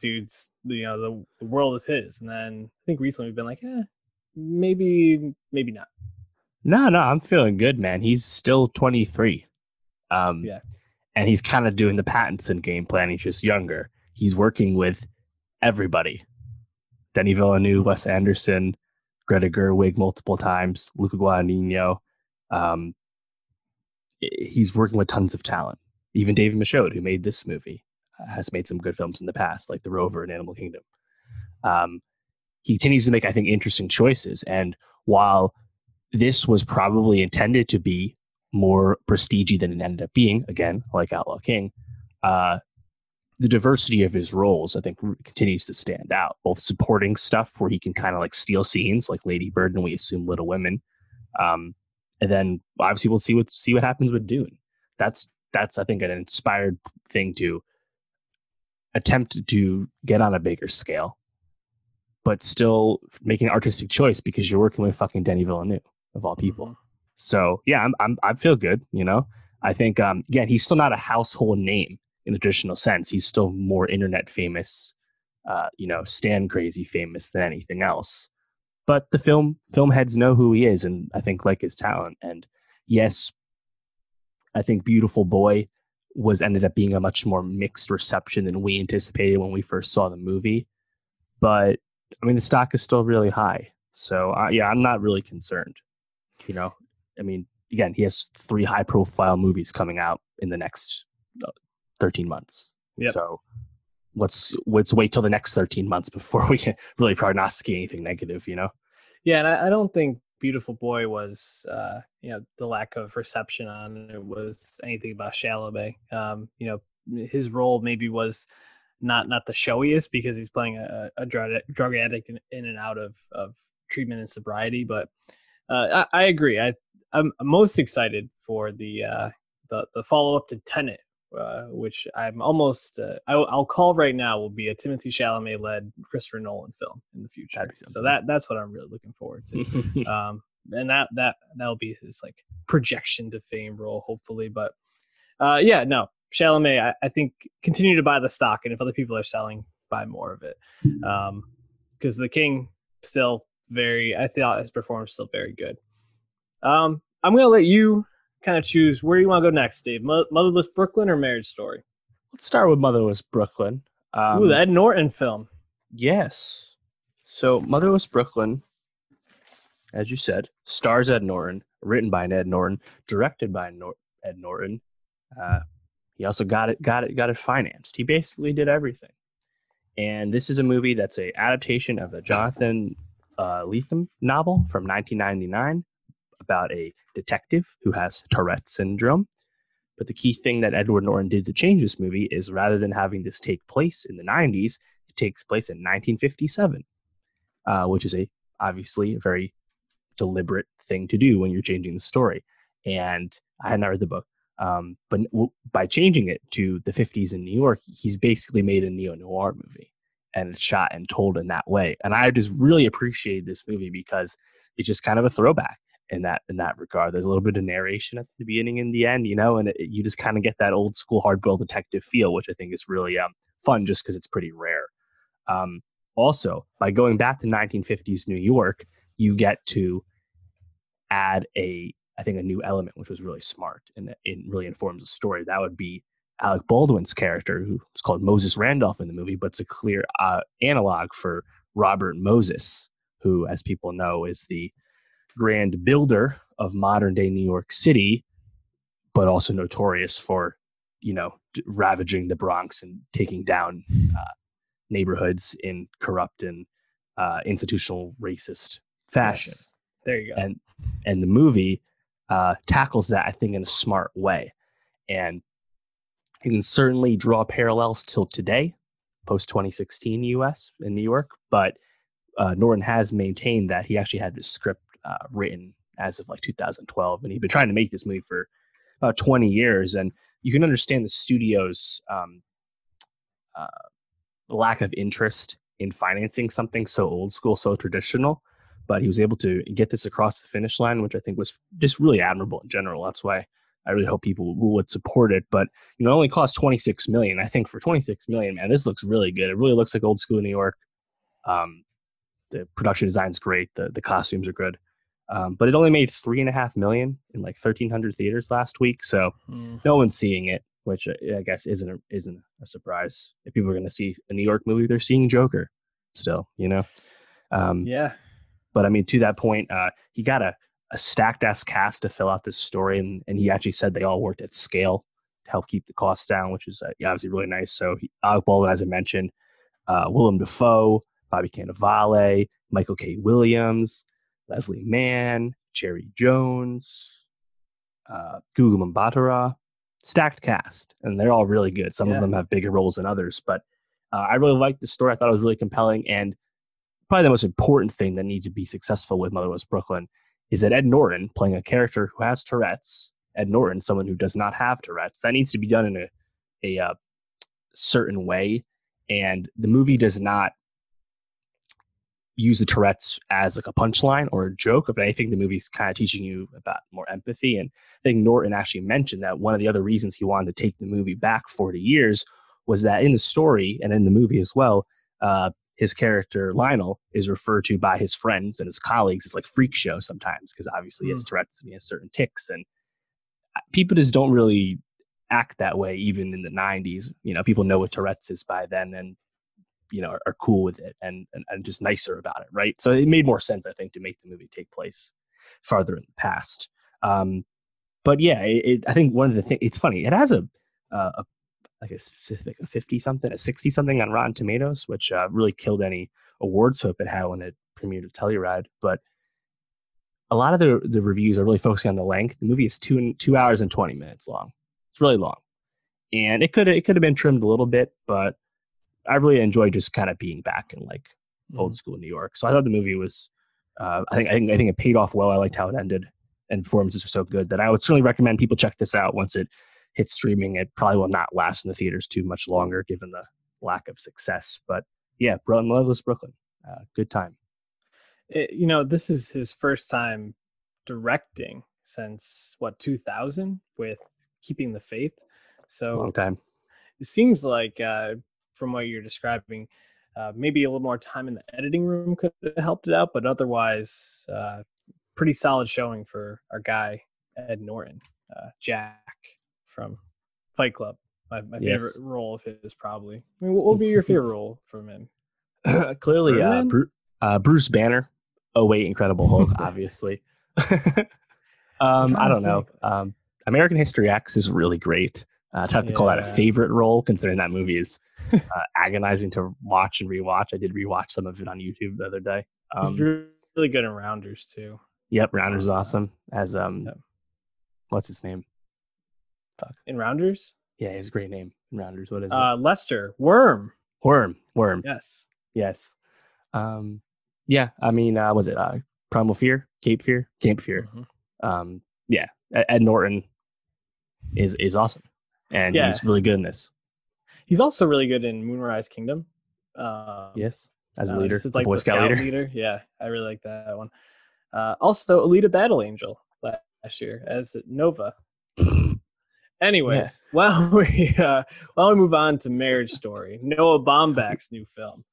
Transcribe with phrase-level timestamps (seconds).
[0.00, 3.44] "Dude's, you know, the the world is his." And then I think recently we've been
[3.44, 3.82] like, "Eh,
[4.36, 5.88] maybe, maybe not."
[6.64, 8.02] No, no, I'm feeling good, man.
[8.02, 9.46] He's still 23.
[10.10, 10.60] Um, yeah
[11.18, 13.10] and he's kind of doing the Pattinson game plan.
[13.10, 13.90] He's just younger.
[14.12, 15.04] He's working with
[15.60, 16.24] everybody.
[17.12, 18.76] Denis Villeneuve, Wes Anderson,
[19.26, 21.98] Greta Gerwig multiple times, Luca Guadagnino.
[22.52, 22.94] Um,
[24.20, 25.78] he's working with tons of talent.
[26.14, 27.84] Even David Michôd, who made this movie,
[28.28, 30.82] has made some good films in the past, like The Rover and Animal Kingdom.
[31.64, 32.00] Um,
[32.62, 34.42] he continues to make, I think, interesting choices.
[34.44, 35.54] And while
[36.12, 38.16] this was probably intended to be
[38.52, 40.44] more prestige than it ended up being.
[40.48, 41.70] Again, like Outlaw King,
[42.22, 42.58] uh,
[43.38, 46.38] the diversity of his roles, I think, continues to stand out.
[46.44, 49.84] Both supporting stuff where he can kind of like steal scenes, like Lady Bird, and
[49.84, 50.82] we assume Little Women,
[51.38, 51.74] um,
[52.20, 54.58] and then obviously we'll see what see what happens with Dune.
[54.98, 56.78] That's that's I think an inspired
[57.08, 57.62] thing to
[58.94, 61.18] attempt to get on a bigger scale,
[62.24, 65.82] but still making an artistic choice because you're working with fucking Denis Villeneuve
[66.14, 66.66] of all people.
[66.66, 66.82] Mm-hmm.
[67.14, 68.84] So yeah, I'm, I'm I feel good.
[68.92, 69.26] You know,
[69.62, 73.08] I think um, again he's still not a household name in the traditional sense.
[73.08, 74.94] He's still more internet famous,
[75.48, 78.28] uh, you know, Stan crazy famous than anything else.
[78.88, 82.16] But the film film heads know who he is, and I think like his talent.
[82.22, 82.46] And
[82.86, 83.30] yes,
[84.54, 85.68] I think Beautiful Boy
[86.14, 89.92] was ended up being a much more mixed reception than we anticipated when we first
[89.92, 90.66] saw the movie.
[91.38, 91.78] But
[92.22, 93.72] I mean, the stock is still really high.
[93.92, 95.76] So uh, yeah, I'm not really concerned.
[96.46, 96.72] You know,
[97.18, 101.04] I mean, again, he has three high profile movies coming out in the next
[101.46, 101.50] uh,
[102.00, 102.72] 13 months.
[102.96, 103.12] Yep.
[103.12, 103.42] So
[104.18, 108.46] let's let's wait till the next 13 months before we can really prognosticate anything negative,
[108.46, 108.68] you know?
[109.24, 113.16] Yeah, and I, I don't think Beautiful Boy was, uh, you know, the lack of
[113.16, 115.94] reception on it was anything about Chalamet.
[116.12, 118.46] Um, you know, his role maybe was
[119.00, 122.78] not not the showiest because he's playing a, a drug, drug addict in, in, and
[122.78, 123.54] out of, of
[123.90, 125.08] treatment and sobriety, but
[125.70, 126.58] uh, I, I, agree.
[126.58, 126.74] I
[127.12, 129.30] I'm, most excited for the uh,
[129.70, 131.00] the the follow up to Tenet,
[131.36, 135.60] uh, which I'm almost uh, I, will call right now will be a Timothée Chalamet
[135.60, 137.68] led Christopher Nolan film in the future.
[137.86, 140.04] So that that's what I'm really looking forward to.
[140.06, 142.36] um, and that that that'll be his like
[142.66, 144.48] projection to fame role, hopefully.
[144.48, 144.72] But
[145.40, 147.32] uh, yeah, no, Chalamet, I, I think
[147.62, 150.56] continue to buy the stock, and if other people are selling, buy more of it.
[151.04, 151.44] Um,
[151.98, 152.68] because the King
[153.02, 155.76] still very, I thought his performance still very good.
[156.62, 158.06] Um, I'm going to let you
[158.42, 160.02] kind of choose where you want to go next, Dave.
[160.02, 161.82] Motherless Brooklyn or Marriage Story?
[162.32, 163.82] Let's start with Motherless Brooklyn.
[164.14, 165.48] Um, Ooh, the Ed Norton film.
[165.92, 166.76] Yes.
[167.24, 168.62] So Motherless Brooklyn,
[169.92, 174.80] as you said, stars Ed Norton, written by Ed Norton, directed by Nor- Ed Norton.
[175.40, 175.60] Uh,
[176.16, 177.96] he also got it, got it, got it financed.
[177.96, 179.10] He basically did everything.
[179.96, 182.94] And this is a movie that's a adaptation of a Jonathan
[183.36, 185.84] uh, Lethem novel from 1999
[186.48, 189.28] about a detective who has Tourette syndrome.
[189.96, 192.92] But the key thing that Edward Norton did to change this movie is rather than
[192.92, 194.78] having this take place in the 90s,
[195.08, 196.84] it takes place in 1957,
[197.66, 198.28] uh, which is a
[198.60, 199.52] obviously a very
[200.16, 202.44] deliberate thing to do when you're changing the story.
[202.86, 204.26] And I had not read the book,
[204.58, 208.84] um, but w- by changing it to the 50s in New York, he's basically made
[208.84, 209.92] a neo noir movie
[210.34, 211.96] and it's shot and told in that way.
[212.04, 214.36] And I just really appreciate this movie because
[214.76, 215.78] it's just kind of a throwback
[216.10, 217.12] in that in that regard.
[217.12, 219.68] There's a little bit of narration at the beginning and the end, you know, and
[219.68, 222.52] it, you just kind of get that old school hard boiled detective feel, which I
[222.54, 223.32] think is really um,
[223.64, 224.86] fun just because it's pretty rare.
[225.48, 225.80] Um,
[226.16, 228.84] also, by going back to 1950s New York,
[229.16, 230.04] you get to
[231.10, 235.02] add a I think a new element, which was really smart and it really informs
[235.02, 235.44] the story.
[235.46, 236.02] That would be
[236.42, 240.40] Alec Baldwin's character, who's called Moses Randolph in the movie, but it's a clear uh,
[240.62, 241.44] analog for
[241.74, 242.90] Robert Moses,
[243.22, 244.72] who, as people know, is the
[245.38, 248.24] grand builder of modern day New York City,
[249.14, 250.56] but also notorious for,
[251.00, 251.34] you know,
[251.66, 253.84] ravaging the Bronx and taking down
[254.18, 254.32] uh,
[254.90, 256.66] neighborhoods in corrupt and
[257.16, 258.80] uh, institutional racist
[259.12, 259.50] fashion.
[259.50, 259.72] Yes.
[260.04, 260.40] There you go.
[260.40, 260.60] And
[261.06, 261.82] and the movie
[262.28, 264.52] uh, tackles that, I think, in a smart way.
[265.08, 265.42] And
[266.44, 268.74] you can certainly draw parallels till today,
[269.26, 271.28] post 2016 US in New York.
[271.50, 271.76] But
[272.38, 276.40] uh, Norton has maintained that he actually had this script uh, written as of like
[276.40, 278.48] 2012, and he'd been trying to make this movie for
[279.00, 279.94] about 20 years.
[279.94, 282.42] And you can understand the studio's um,
[283.58, 283.66] uh,
[284.48, 288.42] lack of interest in financing something so old school, so traditional
[288.88, 291.52] but he was able to get this across the finish line, which I think was
[291.76, 293.04] just really admirable in general.
[293.04, 293.46] That's why
[293.86, 295.44] I really hope people would support it.
[295.50, 297.38] But you know, it only cost 26 million.
[297.38, 299.50] I think for 26 million, man, this looks really good.
[299.50, 300.76] It really looks like old school New York.
[301.44, 301.84] Um,
[302.50, 303.70] the production design's great.
[303.74, 304.78] The the costumes are good.
[305.30, 308.80] Um, but it only made three and a half million in like 1,300 theaters last
[308.80, 309.04] week.
[309.04, 309.80] So mm.
[309.84, 313.34] no one's seeing it, which I guess isn't a, isn't a surprise.
[313.44, 315.70] If people are going to see a New York movie, they're seeing Joker.
[316.14, 316.84] Still, you know.
[317.50, 318.12] Um, yeah,
[318.74, 320.54] but I mean, to that point, uh, he got a,
[320.92, 324.02] a stacked ass cast to fill out this story, and, and he actually said they
[324.02, 325.04] all worked at scale
[325.44, 327.72] to help keep the costs down, which is uh, obviously really nice.
[327.72, 329.30] So, he, Alec Baldwin, as I mentioned,
[329.86, 333.16] uh, Willem Dafoe, Bobby Cannavale, Michael K.
[333.20, 334.04] Williams,
[334.48, 337.24] Leslie Mann, Cherry Jones,
[338.12, 339.54] uh, Gugu Mbatha,
[340.02, 341.94] stacked cast, and they're all really good.
[341.94, 342.16] Some yeah.
[342.16, 343.62] of them have bigger roles than others, but
[344.12, 345.12] uh, I really liked the story.
[345.12, 346.34] I thought it was really compelling, and
[347.08, 350.08] probably the most important thing that needs to be successful with Motherless Brooklyn
[350.50, 354.34] is that Ed Norton playing a character who has Tourette's, Ed Norton, someone who does
[354.34, 356.08] not have Tourette's, that needs to be done in a
[356.64, 356.94] a uh,
[357.74, 358.64] certain way,
[359.08, 360.52] and the movie does not
[362.38, 364.88] use the Tourette's as like a punchline or a joke.
[364.88, 367.58] If anything, the movie's kind of teaching you about more empathy.
[367.58, 370.62] And I think Norton actually mentioned that one of the other reasons he wanted to
[370.62, 372.24] take the movie back 40 years
[372.68, 374.86] was that in the story and in the movie as well,
[375.20, 379.46] uh, his character Lionel is referred to by his friends and his colleagues as like
[379.46, 381.08] freak show sometimes because obviously mm.
[381.08, 381.28] he has hmm.
[381.28, 382.64] Tourette's and he has certain ticks and
[383.56, 384.78] uh, people just don't really
[385.30, 388.66] act that way even in the 90s you know people know what Tourette's is by
[388.66, 389.16] then and
[389.90, 392.80] you know are, are cool with it and, and, and just nicer about it right
[392.80, 395.12] so it made more sense I think to make the movie take place
[395.62, 396.68] farther in the past
[397.02, 397.44] um,
[398.04, 400.46] but yeah it, it, I think one of the things it's funny it has a
[400.90, 401.24] uh, a
[401.80, 401.98] like a,
[402.44, 406.10] like a 50 something, a 60 something on Rotten Tomatoes, which uh, really killed any
[406.40, 408.66] awards hope it had when it premiered at Telluride.
[408.80, 409.00] But
[410.30, 412.36] a lot of the, the reviews are really focusing on the length.
[412.40, 414.52] The movie is two two hours and 20 minutes long.
[414.90, 415.36] It's really long,
[416.12, 418.36] and it could it could have been trimmed a little bit, but
[419.08, 421.02] I really enjoyed just kind of being back in like
[421.52, 421.58] mm.
[421.58, 422.36] old school New York.
[422.36, 423.30] So I thought the movie was.
[423.80, 425.30] Uh, I think I think I think it paid off well.
[425.30, 426.06] I liked how it ended,
[426.50, 429.36] and performances are so good that I would certainly recommend people check this out once
[429.36, 429.48] it
[429.98, 433.24] hits streaming, it probably will not last in the theaters too much longer given the
[433.60, 434.60] lack of success.
[434.66, 434.84] But
[435.18, 436.32] yeah, Brooklyn, Loveless Brooklyn,
[436.66, 437.36] uh, good time.
[438.28, 440.34] It, you know, this is his first time
[440.86, 443.98] directing since what 2000 with
[444.42, 445.12] Keeping the Faith.
[445.66, 446.38] So long time.
[447.00, 448.14] It seems like uh,
[448.58, 449.68] from what you're describing,
[450.16, 453.10] uh, maybe a little more time in the editing room could have helped it out,
[453.14, 454.62] but otherwise, uh,
[455.14, 457.02] pretty solid showing for our guy
[457.36, 458.00] Ed Norton,
[458.36, 459.02] uh, Jack
[459.66, 459.96] from
[460.56, 460.96] Fight Club.
[461.30, 461.74] My, my yes.
[461.74, 463.22] favorite role of his, probably.
[463.40, 465.08] I mean, what would be your favorite role from him?
[466.00, 466.90] Clearly, uh, Bru-
[467.20, 468.10] uh, Bruce Banner.
[468.54, 470.22] Oh wait, Incredible Hulk, obviously.
[471.80, 472.66] um, I don't know.
[472.82, 473.14] Um,
[473.46, 475.26] American History X is really great.
[475.54, 475.96] Uh, to have to yeah.
[475.96, 478.00] call that a favorite role, considering that movie is
[478.32, 478.38] uh,
[478.76, 480.48] agonizing to watch and rewatch.
[480.52, 482.44] I did rewatch some of it on YouTube the other day.
[482.76, 482.96] Um,
[483.56, 484.78] really good in Rounders too.
[485.10, 486.10] Yep, Rounders is awesome.
[486.32, 486.98] As um, yep.
[487.88, 488.44] what's his name?
[489.58, 489.74] Fuck.
[489.86, 490.54] In Rounders?
[490.78, 492.10] Yeah, his great name in Rounders.
[492.10, 492.60] What is uh, it?
[492.60, 493.72] Lester Worm.
[494.04, 494.82] Worm, Worm.
[494.84, 495.26] Yes.
[495.54, 495.94] Yes.
[496.52, 497.00] Um,
[497.46, 498.76] yeah, I mean, uh, was it uh,
[499.10, 500.88] Primal Fear, Cape Fear, Cape Fear?
[500.94, 501.06] Mhm.
[501.42, 503.24] Um, yeah, Ed Ed Norton
[504.36, 505.02] is is awesome,
[505.50, 505.86] and Yeah.
[505.86, 506.70] he's really good in this.
[507.46, 509.26] He's also really good in Moonrise Kingdom.
[509.74, 510.66] Um, Yes,
[510.98, 512.50] as a uh, leader, This is like Boy the Scout, leader.
[512.52, 513.90] Yeah, I really like that one.
[514.52, 518.14] Uh, also, Alita Battle Angel last year as Nova.
[519.60, 521.42] Anyways, while we uh,
[521.74, 525.04] while we move on to Marriage Story, Noah Baumbach's new film.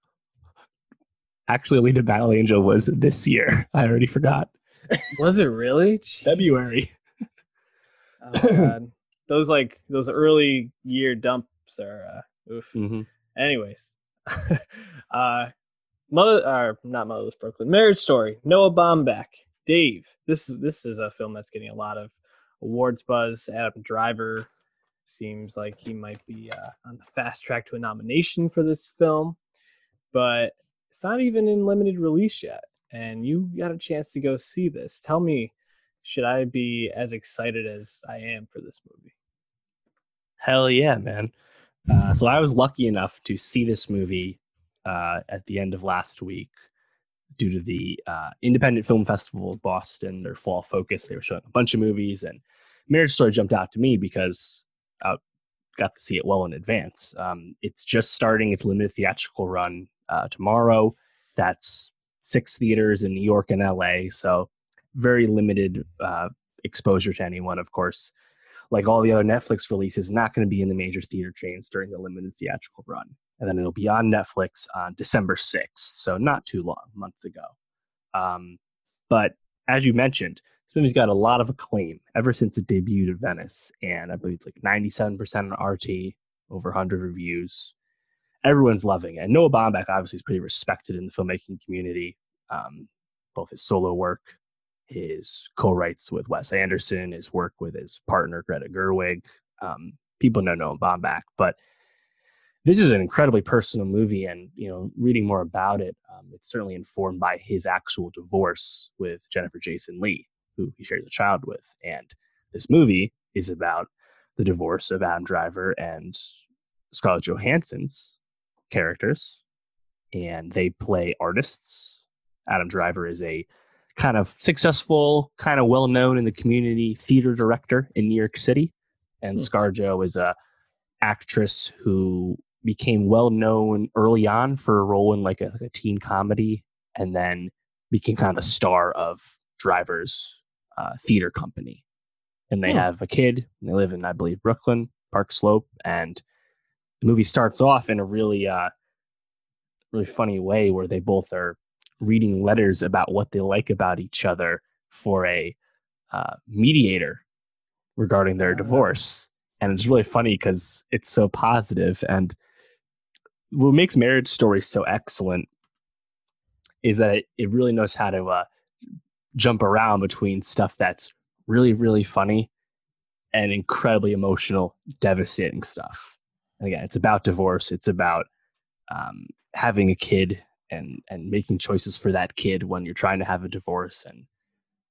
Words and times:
Actually, 1.47 1.79
Alita 1.91 2.03
Battle 2.03 2.31
Angel 2.31 2.61
was 2.61 2.87
this 2.87 3.27
year. 3.27 3.67
I 3.73 3.85
already 3.85 4.07
forgot. 4.07 4.49
Was 5.19 5.37
it 5.37 5.45
really 5.45 5.97
February. 6.03 6.91
Oh, 8.21 8.31
God. 8.49 8.91
those 9.27 9.49
like 9.49 9.79
those 9.89 10.09
early 10.09 10.71
year 10.83 11.15
dumps 11.15 11.49
are 11.79 12.05
uh, 12.49 12.53
oof. 12.53 12.71
hmm 12.73 13.01
Anyways, 13.37 13.93
uh, 15.13 15.47
mother, 16.09 16.47
or 16.47 16.79
not 16.85 17.07
Motherless 17.07 17.35
Brooklyn, 17.35 17.69
Marriage 17.69 17.97
Story, 17.97 18.37
Noah 18.45 18.71
Baumbach, 18.71 19.25
Dave. 19.65 20.05
This 20.27 20.47
this 20.61 20.85
is 20.85 20.99
a 20.99 21.11
film 21.11 21.33
that's 21.33 21.49
getting 21.49 21.69
a 21.69 21.75
lot 21.75 21.97
of 21.97 22.11
awards 22.61 23.03
buzz. 23.03 23.49
Adam 23.53 23.81
Driver 23.83 24.47
seems 25.03 25.57
like 25.57 25.77
he 25.77 25.93
might 25.93 26.25
be 26.25 26.51
uh, 26.51 26.69
on 26.87 26.97
the 26.97 27.03
fast 27.03 27.43
track 27.43 27.65
to 27.67 27.75
a 27.75 27.79
nomination 27.79 28.49
for 28.49 28.63
this 28.63 28.93
film, 28.97 29.35
but 30.13 30.53
it's 30.89 31.03
not 31.03 31.21
even 31.21 31.47
in 31.47 31.65
limited 31.65 31.99
release 31.99 32.41
yet. 32.41 32.63
And 32.91 33.25
you 33.25 33.49
got 33.57 33.71
a 33.71 33.77
chance 33.77 34.13
to 34.13 34.21
go 34.21 34.35
see 34.37 34.69
this. 34.69 34.99
Tell 35.01 35.19
me, 35.19 35.51
should 36.05 36.23
I 36.23 36.45
be 36.45 36.91
as 36.95 37.13
excited 37.13 37.65
as 37.65 38.03
I 38.07 38.17
am 38.17 38.45
for 38.45 38.61
this 38.61 38.79
movie? 38.87 39.15
Hell 40.37 40.69
yeah, 40.69 40.97
man. 40.97 41.31
Uh, 41.91 42.13
so 42.13 42.27
I 42.27 42.39
was 42.39 42.55
lucky 42.55 42.85
enough 42.85 43.19
to 43.25 43.35
see 43.37 43.65
this 43.65 43.89
movie 43.89 44.39
uh, 44.85 45.21
at 45.29 45.43
the 45.47 45.57
end 45.57 45.73
of 45.73 45.83
last 45.83 46.21
week 46.21 46.49
due 47.37 47.49
to 47.49 47.59
the 47.59 47.99
uh, 48.05 48.29
Independent 48.43 48.85
Film 48.85 49.03
Festival 49.03 49.51
of 49.51 49.61
Boston, 49.63 50.21
their 50.21 50.35
fall 50.35 50.61
focus. 50.61 51.07
They 51.07 51.15
were 51.15 51.23
showing 51.23 51.41
a 51.43 51.49
bunch 51.49 51.73
of 51.73 51.79
movies, 51.79 52.21
and 52.21 52.39
Marriage 52.87 53.13
Story 53.13 53.31
jumped 53.31 53.53
out 53.53 53.71
to 53.71 53.79
me 53.79 53.97
because 53.97 54.67
I 55.03 55.15
got 55.77 55.95
to 55.95 56.01
see 56.01 56.17
it 56.17 56.25
well 56.25 56.45
in 56.45 56.53
advance. 56.53 57.15
Um, 57.17 57.55
it's 57.63 57.83
just 57.83 58.13
starting 58.13 58.53
its 58.53 58.63
limited 58.63 58.93
theatrical 58.93 59.47
run 59.47 59.87
uh, 60.09 60.27
tomorrow. 60.27 60.95
That's 61.35 61.91
six 62.21 62.59
theaters 62.59 63.03
in 63.03 63.15
New 63.15 63.23
York 63.23 63.49
and 63.49 63.61
LA, 63.61 64.09
so 64.09 64.49
very 64.95 65.27
limited 65.27 65.85
uh, 65.99 66.29
exposure 66.63 67.13
to 67.13 67.23
anyone, 67.23 67.59
of 67.59 67.71
course 67.71 68.11
like 68.71 68.87
all 68.87 69.01
the 69.01 69.11
other 69.11 69.23
Netflix 69.23 69.69
releases, 69.69 70.11
not 70.11 70.33
going 70.33 70.45
to 70.45 70.49
be 70.49 70.61
in 70.61 70.69
the 70.69 70.75
major 70.75 71.01
theater 71.01 71.31
chains 71.31 71.69
during 71.69 71.91
the 71.91 71.97
limited 71.97 72.33
theatrical 72.37 72.83
run. 72.87 73.07
And 73.39 73.49
then 73.49 73.59
it'll 73.59 73.71
be 73.71 73.89
on 73.89 74.11
Netflix 74.11 74.65
on 74.75 74.95
December 74.97 75.35
6th. 75.35 75.67
So 75.75 76.17
not 76.17 76.45
too 76.45 76.63
long, 76.63 76.81
a 76.95 76.97
month 76.97 77.23
ago. 77.25 77.41
Um, 78.13 78.57
but 79.09 79.33
as 79.67 79.85
you 79.85 79.93
mentioned, 79.93 80.41
this 80.65 80.75
movie's 80.75 80.93
got 80.93 81.09
a 81.09 81.13
lot 81.13 81.41
of 81.41 81.49
acclaim 81.49 81.99
ever 82.15 82.33
since 82.33 82.57
it 82.57 82.67
debuted 82.67 83.11
at 83.11 83.17
Venice. 83.17 83.71
And 83.83 84.11
I 84.11 84.15
believe 84.15 84.35
it's 84.35 84.45
like 84.45 84.55
97% 84.63 85.35
on 85.35 85.65
RT, 85.65 86.15
over 86.49 86.69
100 86.69 87.01
reviews. 87.01 87.75
Everyone's 88.43 88.85
loving 88.85 89.17
it. 89.17 89.23
And 89.23 89.33
Noah 89.33 89.49
Baumbach 89.49 89.89
obviously 89.89 90.17
is 90.17 90.23
pretty 90.23 90.39
respected 90.39 90.95
in 90.95 91.05
the 91.05 91.11
filmmaking 91.11 91.63
community, 91.63 92.17
um, 92.49 92.87
both 93.35 93.49
his 93.49 93.63
solo 93.63 93.93
work 93.93 94.21
his 94.87 95.49
co-writes 95.55 96.11
with 96.11 96.29
Wes 96.29 96.53
Anderson, 96.53 97.11
his 97.11 97.33
work 97.33 97.53
with 97.59 97.75
his 97.75 98.01
partner 98.07 98.43
Greta 98.47 98.67
Gerwig. 98.69 99.21
Um, 99.61 99.93
people 100.19 100.41
know 100.41 100.55
Noah 100.55 100.77
Baumbach, 100.77 101.21
but 101.37 101.55
this 102.65 102.79
is 102.79 102.89
an 102.89 102.99
incredibly 102.99 103.41
personal 103.41 103.85
movie, 103.85 104.25
and 104.25 104.49
you 104.55 104.67
know, 104.67 104.91
reading 104.97 105.25
more 105.25 105.41
about 105.41 105.81
it, 105.81 105.95
um, 106.11 106.25
it's 106.33 106.49
certainly 106.49 106.73
informed 106.73 107.19
by 107.19 107.37
his 107.37 107.67
actual 107.67 108.11
divorce 108.13 108.89
with 108.97 109.29
Jennifer 109.29 109.59
Jason 109.59 109.99
Leigh, 109.99 110.27
who 110.57 110.73
he 110.75 110.83
shares 110.83 111.05
a 111.05 111.09
child 111.09 111.43
with, 111.45 111.65
and 111.83 112.13
this 112.53 112.69
movie 112.69 113.13
is 113.35 113.51
about 113.51 113.87
the 114.37 114.43
divorce 114.43 114.89
of 114.89 115.03
Adam 115.03 115.23
Driver 115.23 115.71
and 115.73 116.17
Scarlett 116.91 117.23
Johansson's 117.23 118.17
characters, 118.71 119.37
and 120.13 120.51
they 120.51 120.71
play 120.71 121.13
artists. 121.19 122.03
Adam 122.49 122.67
Driver 122.67 123.07
is 123.07 123.21
a 123.21 123.45
kind 123.95 124.17
of 124.17 124.29
successful, 124.37 125.31
kind 125.37 125.59
of 125.59 125.67
well 125.67 125.87
known 125.87 126.17
in 126.17 126.25
the 126.25 126.31
community 126.31 126.95
theater 126.95 127.33
director 127.33 127.89
in 127.95 128.07
New 128.07 128.15
York 128.15 128.37
City. 128.37 128.73
And 129.21 129.37
Hmm. 129.37 129.43
ScarJo 129.43 130.03
is 130.03 130.15
a 130.15 130.35
actress 131.01 131.71
who 131.79 132.37
became 132.63 133.07
well 133.07 133.29
known 133.29 133.89
early 133.95 134.27
on 134.27 134.55
for 134.55 134.79
a 134.79 134.83
role 134.83 135.13
in 135.13 135.23
like 135.23 135.39
a, 135.41 135.45
like 135.45 135.61
a 135.61 135.69
teen 135.69 135.97
comedy, 135.97 136.63
and 136.97 137.15
then 137.15 137.49
became 137.91 138.15
kind 138.15 138.29
of 138.29 138.35
the 138.35 138.41
star 138.41 138.91
of 138.93 139.37
Driver's 139.59 140.41
uh, 140.77 140.93
theater 141.05 141.31
company. 141.31 141.83
And 142.51 142.63
they 142.63 142.71
Hmm. 142.71 142.77
have 142.77 143.01
a 143.01 143.07
kid. 143.07 143.47
And 143.61 143.69
they 143.69 143.73
live 143.73 143.93
in, 143.93 144.03
I 144.03 144.13
believe, 144.13 144.41
Brooklyn, 144.41 144.89
Park 145.11 145.31
Slope, 145.31 145.67
and 145.83 146.21
the 147.01 147.07
movie 147.07 147.23
starts 147.23 147.61
off 147.61 147.89
in 147.89 147.99
a 147.99 148.05
really, 148.05 148.47
uh, 148.47 148.69
really 149.91 150.05
funny 150.05 150.39
way 150.39 150.71
where 150.71 150.87
they 150.87 150.99
both 150.99 151.31
are 151.31 151.57
reading 151.99 152.43
letters 152.43 152.83
about 152.83 153.11
what 153.11 153.31
they 153.31 153.41
like 153.41 153.69
about 153.69 153.99
each 153.99 154.25
other 154.25 154.61
for 154.89 155.25
a 155.25 155.55
uh, 156.11 156.35
mediator 156.47 157.21
regarding 157.97 158.37
their 158.37 158.55
divorce. 158.55 159.29
And 159.61 159.71
it's 159.71 159.87
really 159.87 160.03
funny 160.03 160.33
because 160.33 160.83
it's 160.91 161.09
so 161.09 161.27
positive. 161.27 162.03
And 162.09 162.35
what 163.51 163.73
makes 163.73 163.95
Marriage 163.95 164.27
stories 164.27 164.67
so 164.67 164.83
excellent 164.83 165.47
is 166.83 166.97
that 166.97 167.15
it, 167.15 167.25
it 167.37 167.49
really 167.49 167.71
knows 167.71 167.95
how 167.95 168.09
to 168.09 168.25
uh, 168.25 168.43
jump 169.35 169.63
around 169.63 170.01
between 170.01 170.41
stuff 170.41 170.75
that's 170.77 171.13
really, 171.47 171.73
really 171.73 172.03
funny 172.03 172.49
and 173.33 173.51
incredibly 173.51 174.13
emotional, 174.13 174.75
devastating 174.99 175.63
stuff. 175.63 176.17
And 176.59 176.67
again, 176.67 176.83
it's 176.83 176.95
about 176.95 177.23
divorce. 177.23 177.71
It's 177.71 177.87
about 177.87 178.27
um, 178.93 179.27
having 179.53 179.89
a 179.89 179.95
kid 179.95 180.41
and 180.71 181.01
and 181.09 181.29
making 181.29 181.59
choices 181.59 181.97
for 181.97 182.11
that 182.11 182.35
kid 182.35 182.63
when 182.63 182.85
you're 182.85 182.93
trying 182.93 183.19
to 183.19 183.25
have 183.25 183.43
a 183.43 183.49
divorce 183.49 184.05
and 184.09 184.25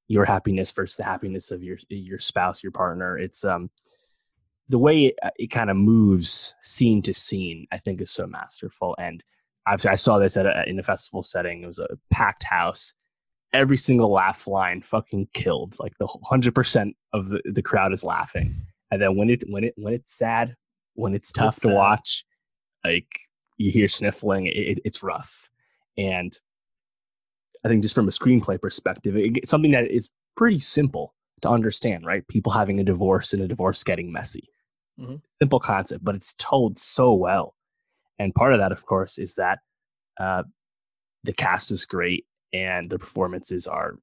your 0.09 0.25
happiness 0.25 0.71
versus 0.73 0.97
the 0.97 1.05
happiness 1.05 1.51
of 1.51 1.63
your 1.63 1.79
your 1.89 2.19
spouse, 2.19 2.63
your 2.63 2.73
partner. 2.73 3.19
It's 3.19 3.45
um 3.45 3.71
the 4.69 4.79
way 4.79 5.07
it, 5.07 5.19
it 5.37 5.47
kind 5.49 5.71
of 5.71 5.77
moves 5.77 6.55
scene 6.63 7.03
to 7.03 7.13
scene. 7.13 7.67
I 7.73 7.79
think 7.79 8.01
is 8.01 8.11
so 8.11 8.27
masterful. 8.27 8.95
And 8.99 9.23
obviously, 9.67 9.91
I 9.91 9.97
saw 9.97 10.19
this 10.19 10.37
at 10.37 10.47
a, 10.47 10.65
in 10.69 10.79
a 10.79 10.83
festival 10.83 11.23
setting. 11.23 11.63
It 11.63 11.67
was 11.67 11.79
a 11.79 11.99
packed 12.11 12.45
house. 12.45 12.95
Every 13.53 13.77
single 13.77 14.11
laugh 14.11 14.47
line 14.47 14.83
fucking 14.83 15.29
killed. 15.33 15.77
Like 15.79 15.93
the 15.99 16.09
hundred 16.25 16.55
percent 16.55 16.97
of 17.13 17.29
the, 17.29 17.41
the 17.45 17.63
crowd 17.63 17.93
is 17.93 18.05
laughing. 18.05 18.57
And 18.91 19.01
then 19.01 19.17
when 19.17 19.31
it 19.31 19.45
when 19.49 19.65
it 19.65 19.75
when 19.77 19.95
it's 19.95 20.17
sad, 20.17 20.55
when 20.95 21.15
it's 21.15 21.33
tough 21.33 21.55
It's 21.55 21.63
to 21.63 21.69
sad. 21.69 21.75
watch, 21.75 22.25
like 22.85 23.09
you 23.57 23.71
hear 23.71 23.89
sniffling, 23.89 24.47
it, 24.47 24.57
it, 24.57 24.79
it's 24.85 25.03
rough. 25.03 25.44
And 25.97 26.37
I 27.65 27.69
think 27.69 27.83
just 27.83 27.95
from 27.95 28.09
a 28.09 28.13
screenplay 28.13 28.61
perspective, 28.61 29.17
it, 29.17 29.39
it's 29.39 29.51
something 29.51 29.71
that 29.73 29.91
is 29.91 30.11
pretty 30.37 30.59
simple 30.59 31.15
to 31.43 31.49
understand, 31.49 32.05
right? 32.07 32.27
People 32.29 32.53
having 32.53 32.81
a 32.81 32.85
divorce 32.85 33.33
and 33.33 33.43
a 33.43 33.49
divorce 33.49 33.83
getting 33.85 34.13
messy. 34.13 34.49
Mhm. 34.99 35.21
Simple 35.41 35.61
concept, 35.61 36.05
but 36.05 36.15
it's 36.15 36.35
told 36.35 36.79
so 36.79 37.13
well. 37.13 37.55
And 38.19 38.35
part 38.35 38.53
of 38.53 38.61
that, 38.61 38.73
of 38.73 38.87
course, 38.87 39.19
is 39.19 39.35
that 39.35 39.59
uh, 40.21 40.45
the 41.25 41.33
cast 41.33 41.71
is 41.71 41.85
great 41.85 42.27
and 42.53 42.89
the 42.89 42.99
performances 42.99 43.67
are 43.67 43.99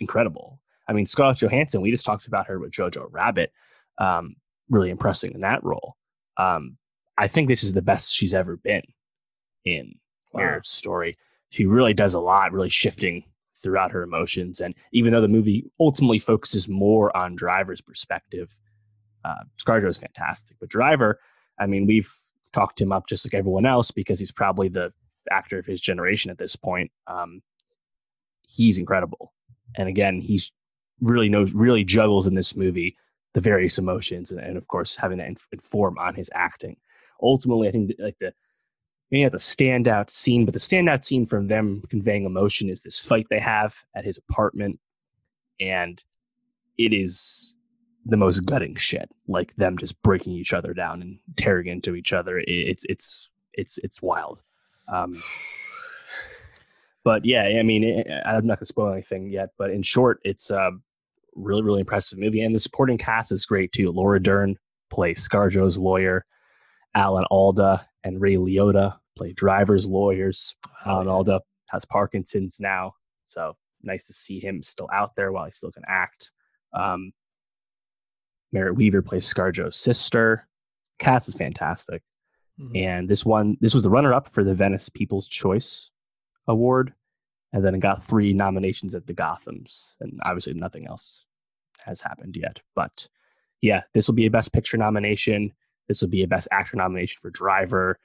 incredible. 0.00 0.60
I 0.88 0.92
mean, 0.92 1.06
Scarlett 1.06 1.38
Johansson, 1.38 1.80
we 1.80 1.90
just 1.90 2.04
talked 2.04 2.26
about 2.26 2.46
her 2.46 2.58
with 2.58 2.72
Jojo 2.72 3.06
Rabbit, 3.10 3.52
um, 3.98 4.36
really 4.68 4.90
impressing 4.90 5.32
in 5.32 5.40
that 5.40 5.64
role. 5.64 5.96
Um, 6.36 6.76
I 7.16 7.28
think 7.28 7.48
this 7.48 7.64
is 7.64 7.72
the 7.72 7.82
best 7.82 8.14
she's 8.14 8.34
ever 8.34 8.56
been 8.56 8.82
in 9.64 9.94
Marriage 10.34 10.66
Story. 10.66 11.16
She 11.50 11.66
really 11.66 11.94
does 11.94 12.14
a 12.14 12.20
lot, 12.20 12.52
really 12.52 12.68
shifting 12.68 13.24
throughout 13.62 13.90
her 13.90 14.02
emotions. 14.02 14.60
And 14.60 14.74
even 14.92 15.12
though 15.12 15.20
the 15.20 15.28
movie 15.28 15.70
ultimately 15.80 16.18
focuses 16.18 16.68
more 16.68 17.14
on 17.16 17.34
Driver's 17.34 17.80
perspective, 17.80 18.56
uh, 19.24 19.44
ScarJo 19.62 19.88
is 19.88 19.98
fantastic. 19.98 20.56
But 20.60 20.68
Driver, 20.68 21.18
I 21.58 21.66
mean, 21.66 21.86
we've 21.86 22.12
talked 22.52 22.80
him 22.80 22.92
up 22.92 23.06
just 23.08 23.26
like 23.26 23.34
everyone 23.34 23.66
else 23.66 23.90
because 23.90 24.18
he's 24.18 24.32
probably 24.32 24.68
the 24.68 24.92
actor 25.30 25.58
of 25.58 25.66
his 25.66 25.80
generation 25.80 26.30
at 26.30 26.38
this 26.38 26.56
point. 26.56 26.90
Um, 27.06 27.42
he's 28.42 28.78
incredible, 28.78 29.34
and 29.76 29.88
again, 29.88 30.20
he's 30.20 30.52
really 31.00 31.28
knows, 31.28 31.52
really 31.52 31.84
juggles 31.84 32.26
in 32.26 32.34
this 32.34 32.56
movie 32.56 32.96
the 33.34 33.40
various 33.40 33.78
emotions, 33.78 34.32
and, 34.32 34.40
and 34.40 34.56
of 34.56 34.66
course, 34.68 34.96
having 34.96 35.18
that 35.18 35.28
inf- 35.28 35.48
inform 35.52 35.98
on 35.98 36.14
his 36.14 36.30
acting. 36.34 36.76
Ultimately, 37.22 37.68
I 37.68 37.72
think 37.72 37.92
like 37.98 38.16
the 38.20 38.32
you 39.10 39.22
have 39.22 39.32
the 39.32 39.38
standout 39.38 40.10
scene, 40.10 40.44
but 40.44 40.52
the 40.52 40.60
standout 40.60 41.02
scene 41.02 41.26
from 41.26 41.48
them 41.48 41.82
conveying 41.88 42.24
emotion 42.24 42.68
is 42.68 42.82
this 42.82 42.98
fight 42.98 43.26
they 43.30 43.40
have 43.40 43.74
at 43.94 44.04
his 44.04 44.18
apartment, 44.18 44.78
and 45.60 46.02
it 46.76 46.92
is 46.92 47.54
the 48.04 48.16
most 48.16 48.40
gutting 48.40 48.74
shit. 48.76 49.10
Like 49.26 49.54
them 49.56 49.78
just 49.78 50.00
breaking 50.02 50.34
each 50.34 50.52
other 50.52 50.74
down 50.74 51.02
and 51.02 51.18
tearing 51.36 51.68
into 51.68 51.94
each 51.94 52.12
other. 52.12 52.42
It's 52.46 52.84
it's 52.88 53.30
it's 53.54 53.78
it's 53.78 54.02
wild. 54.02 54.42
Um, 54.92 55.16
but 57.04 57.24
yeah, 57.24 57.44
I 57.44 57.62
mean, 57.62 57.84
it, 57.84 58.06
I'm 58.26 58.46
not 58.46 58.58
gonna 58.58 58.66
spoil 58.66 58.92
anything 58.92 59.30
yet. 59.30 59.50
But 59.56 59.70
in 59.70 59.82
short, 59.82 60.20
it's 60.24 60.50
a 60.50 60.72
really 61.34 61.62
really 61.62 61.80
impressive 61.80 62.18
movie, 62.18 62.42
and 62.42 62.54
the 62.54 62.60
supporting 62.60 62.98
cast 62.98 63.32
is 63.32 63.46
great 63.46 63.72
too. 63.72 63.90
Laura 63.90 64.20
Dern 64.20 64.58
plays 64.90 65.26
ScarJo's 65.26 65.78
lawyer. 65.78 66.24
Alan 66.94 67.24
Alda 67.30 67.86
and 68.04 68.20
Ray 68.20 68.34
Liotta 68.36 68.96
play 69.16 69.32
drivers 69.32 69.86
lawyers. 69.86 70.54
Oh, 70.84 70.90
Alan 70.90 71.06
yeah. 71.06 71.12
Alda 71.12 71.40
has 71.70 71.84
Parkinson's 71.84 72.58
now, 72.60 72.94
so 73.24 73.56
nice 73.82 74.06
to 74.06 74.12
see 74.12 74.40
him 74.40 74.62
still 74.62 74.88
out 74.92 75.14
there 75.16 75.32
while 75.32 75.44
he 75.44 75.52
still 75.52 75.70
can 75.70 75.84
act. 75.86 76.30
Um, 76.72 77.12
Merritt 78.52 78.76
Wever 78.76 79.02
plays 79.02 79.32
ScarJo's 79.32 79.76
sister. 79.76 80.48
Cast 80.98 81.28
is 81.28 81.34
fantastic. 81.34 82.02
Mm-hmm. 82.60 82.76
And 82.76 83.08
this 83.08 83.24
one, 83.24 83.56
this 83.60 83.74
was 83.74 83.82
the 83.82 83.90
runner 83.90 84.12
up 84.12 84.32
for 84.32 84.42
the 84.42 84.54
Venice 84.54 84.88
People's 84.88 85.28
Choice 85.28 85.90
Award. 86.46 86.94
And 87.52 87.64
then 87.64 87.74
it 87.74 87.80
got 87.80 88.02
three 88.02 88.32
nominations 88.32 88.94
at 88.94 89.06
the 89.06 89.14
Gothams. 89.14 89.96
And 90.00 90.20
obviously, 90.24 90.54
nothing 90.54 90.86
else 90.86 91.24
has 91.84 92.02
happened 92.02 92.36
yet. 92.36 92.60
But 92.74 93.08
yeah, 93.60 93.82
this 93.94 94.06
will 94.06 94.14
be 94.14 94.26
a 94.26 94.30
Best 94.30 94.52
Picture 94.52 94.76
nomination. 94.76 95.52
This 95.88 96.02
will 96.02 96.08
be 96.08 96.22
a 96.22 96.28
Best 96.28 96.48
Actor 96.52 96.76
nomination 96.76 97.18
for 97.20 97.30
Driver. 97.30 97.98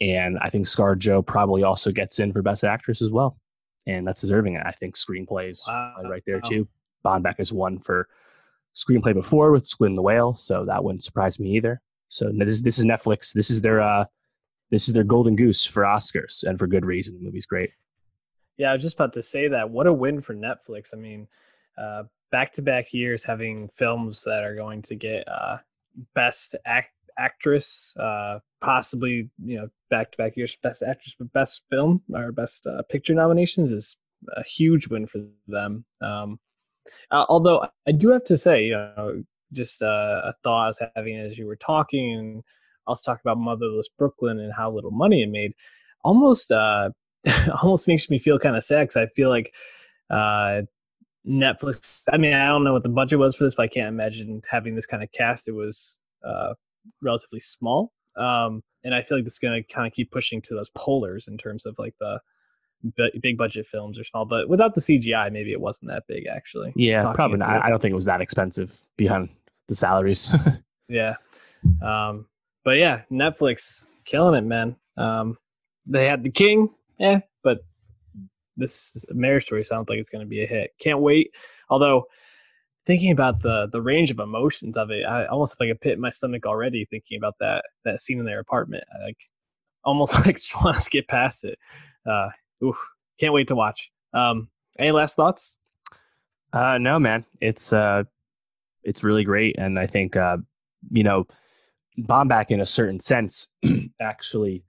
And 0.00 0.38
I 0.40 0.50
think 0.50 0.66
ScarJo 0.66 1.24
probably 1.24 1.62
also 1.62 1.90
gets 1.90 2.18
in 2.18 2.32
for 2.32 2.42
Best 2.42 2.64
Actress 2.64 3.00
as 3.02 3.10
well. 3.10 3.38
And 3.86 4.06
that's 4.06 4.20
deserving. 4.20 4.54
It. 4.54 4.62
I 4.66 4.72
think 4.72 4.96
screenplays 4.96 5.60
wow. 5.66 5.94
right 6.10 6.22
there 6.26 6.40
wow. 6.42 6.48
too. 6.48 6.68
Baumbach 7.04 7.36
has 7.38 7.52
won 7.52 7.78
for 7.78 8.08
screenplay 8.74 9.14
before 9.14 9.52
with 9.52 9.66
Squid 9.66 9.90
and 9.90 9.98
the 9.98 10.02
Whale, 10.02 10.34
so 10.34 10.64
that 10.64 10.82
wouldn't 10.82 11.04
surprise 11.04 11.38
me 11.38 11.50
either. 11.56 11.80
So 12.08 12.30
this 12.36 12.62
this 12.62 12.78
is 12.78 12.84
Netflix. 12.84 13.32
This 13.32 13.48
is 13.48 13.60
their 13.60 13.80
uh, 13.80 14.06
this 14.70 14.88
is 14.88 14.94
their 14.94 15.04
golden 15.04 15.36
goose 15.36 15.64
for 15.64 15.84
Oscars, 15.84 16.42
and 16.42 16.58
for 16.58 16.66
good 16.66 16.84
reason. 16.84 17.16
The 17.16 17.24
movie's 17.24 17.46
great. 17.46 17.70
Yeah, 18.56 18.70
I 18.70 18.74
was 18.74 18.82
just 18.82 18.96
about 18.96 19.12
to 19.12 19.22
say 19.22 19.48
that. 19.48 19.70
What 19.70 19.86
a 19.86 19.92
win 19.92 20.20
for 20.20 20.34
Netflix. 20.34 20.92
I 20.92 20.96
mean, 20.96 21.28
back 22.30 22.52
to 22.54 22.62
back 22.62 22.92
years 22.92 23.24
having 23.24 23.68
films 23.74 24.24
that 24.24 24.44
are 24.44 24.54
going 24.54 24.82
to 24.82 24.94
get 24.94 25.28
uh, 25.28 25.58
best 26.14 26.56
act 26.64 26.90
actress, 27.18 27.94
uh, 27.98 28.38
possibly 28.60 29.30
you 29.44 29.56
know 29.56 29.68
back 29.90 30.12
to 30.12 30.18
back 30.18 30.36
years 30.36 30.56
best 30.62 30.82
actress, 30.82 31.14
but 31.18 31.32
best 31.32 31.62
film 31.70 32.02
or 32.14 32.32
best 32.32 32.66
uh, 32.66 32.82
picture 32.90 33.14
nominations 33.14 33.72
is 33.72 33.96
a 34.36 34.42
huge 34.44 34.88
win 34.88 35.06
for 35.06 35.20
them. 35.46 35.84
Um, 36.00 36.38
uh, 37.10 37.26
although 37.28 37.66
I 37.86 37.92
do 37.92 38.10
have 38.10 38.24
to 38.24 38.36
say, 38.36 38.64
you 38.64 38.72
know, 38.72 39.22
just 39.52 39.82
uh, 39.82 40.22
a 40.24 40.34
thought 40.42 40.64
I 40.64 40.66
was 40.66 40.82
having 40.94 41.16
as 41.18 41.38
you 41.38 41.46
were 41.46 41.56
talking, 41.56 42.12
and 42.12 42.42
was 42.88 43.02
talking 43.02 43.22
about 43.24 43.38
Motherless 43.38 43.88
Brooklyn 43.88 44.38
and 44.38 44.52
how 44.52 44.70
little 44.70 44.90
money 44.90 45.22
it 45.22 45.30
made. 45.30 45.52
Almost, 46.04 46.52
uh, 46.52 46.90
almost 47.62 47.88
makes 47.88 48.10
me 48.10 48.18
feel 48.18 48.38
kind 48.38 48.56
of 48.56 48.64
sad 48.64 48.82
because 48.82 48.96
I 48.96 49.06
feel 49.06 49.28
like 49.28 49.52
uh, 50.10 50.62
Netflix. 51.26 52.04
I 52.12 52.16
mean, 52.16 52.34
I 52.34 52.46
don't 52.46 52.64
know 52.64 52.72
what 52.72 52.82
the 52.82 52.88
budget 52.88 53.18
was 53.18 53.36
for 53.36 53.44
this, 53.44 53.54
but 53.54 53.64
I 53.64 53.68
can't 53.68 53.88
imagine 53.88 54.42
having 54.48 54.74
this 54.74 54.86
kind 54.86 55.02
of 55.02 55.10
cast. 55.12 55.48
It 55.48 55.52
was 55.52 55.98
uh, 56.24 56.54
relatively 57.02 57.40
small, 57.40 57.92
um, 58.16 58.62
and 58.84 58.94
I 58.94 59.02
feel 59.02 59.18
like 59.18 59.24
this 59.24 59.34
is 59.34 59.38
going 59.38 59.62
to 59.62 59.74
kind 59.74 59.86
of 59.86 59.92
keep 59.92 60.10
pushing 60.10 60.40
to 60.42 60.54
those 60.54 60.70
polars 60.70 61.28
in 61.28 61.36
terms 61.38 61.66
of 61.66 61.78
like 61.78 61.94
the 61.98 62.20
big 63.20 63.36
budget 63.36 63.66
films 63.66 63.98
or 63.98 64.04
small, 64.04 64.24
but 64.24 64.48
without 64.48 64.74
the 64.74 64.80
CGI, 64.80 65.32
maybe 65.32 65.52
it 65.52 65.60
wasn't 65.60 65.90
that 65.90 66.04
big 66.06 66.26
actually. 66.26 66.72
Yeah, 66.76 67.12
probably 67.14 67.38
not. 67.38 67.64
I 67.64 67.68
don't 67.68 67.80
think 67.80 67.92
it 67.92 67.96
was 67.96 68.04
that 68.04 68.20
expensive 68.20 68.78
behind 68.96 69.28
the 69.68 69.74
salaries. 69.74 70.34
yeah. 70.88 71.14
Um, 71.82 72.26
but 72.64 72.78
yeah, 72.78 73.02
Netflix 73.10 73.88
killing 74.04 74.34
it, 74.34 74.46
man. 74.46 74.76
Um, 74.96 75.38
they 75.86 76.06
had 76.06 76.22
the 76.22 76.30
King, 76.30 76.70
yeah, 76.98 77.20
but 77.42 77.64
this 78.56 79.04
Marriage 79.10 79.44
Story 79.44 79.64
sounds 79.64 79.88
like 79.88 79.98
it's 79.98 80.10
going 80.10 80.24
to 80.24 80.28
be 80.28 80.42
a 80.42 80.46
hit. 80.46 80.74
Can't 80.80 81.00
wait. 81.00 81.34
Although 81.68 82.06
thinking 82.86 83.10
about 83.10 83.42
the 83.42 83.68
the 83.70 83.82
range 83.82 84.10
of 84.10 84.20
emotions 84.20 84.76
of 84.76 84.90
it, 84.90 85.04
I 85.04 85.26
almost 85.26 85.60
like 85.60 85.70
a 85.70 85.74
pit 85.74 85.94
in 85.94 86.00
my 86.00 86.10
stomach 86.10 86.46
already 86.46 86.86
thinking 86.86 87.18
about 87.18 87.34
that 87.40 87.64
that 87.84 88.00
scene 88.00 88.18
in 88.18 88.24
their 88.24 88.40
apartment. 88.40 88.84
I 88.94 89.04
like 89.04 89.18
almost 89.84 90.14
like 90.26 90.36
just 90.36 90.62
want 90.62 90.76
to 90.76 90.82
skip 90.82 91.08
past 91.08 91.44
it. 91.44 91.58
Uh, 92.08 92.28
oof, 92.64 92.78
can't 93.18 93.34
wait 93.34 93.48
to 93.48 93.56
watch. 93.56 93.90
Um, 94.14 94.48
any 94.78 94.92
last 94.92 95.16
thoughts? 95.16 95.58
Uh, 96.52 96.78
no, 96.78 96.98
man. 96.98 97.24
It's 97.40 97.72
uh, 97.72 98.04
it's 98.82 99.04
really 99.04 99.24
great, 99.24 99.56
and 99.58 99.78
I 99.78 99.86
think 99.86 100.16
uh, 100.16 100.38
you 100.90 101.02
know, 101.02 101.26
Baumbach 101.98 102.50
in 102.50 102.60
a 102.60 102.66
certain 102.66 103.00
sense 103.00 103.48
actually 104.00 104.64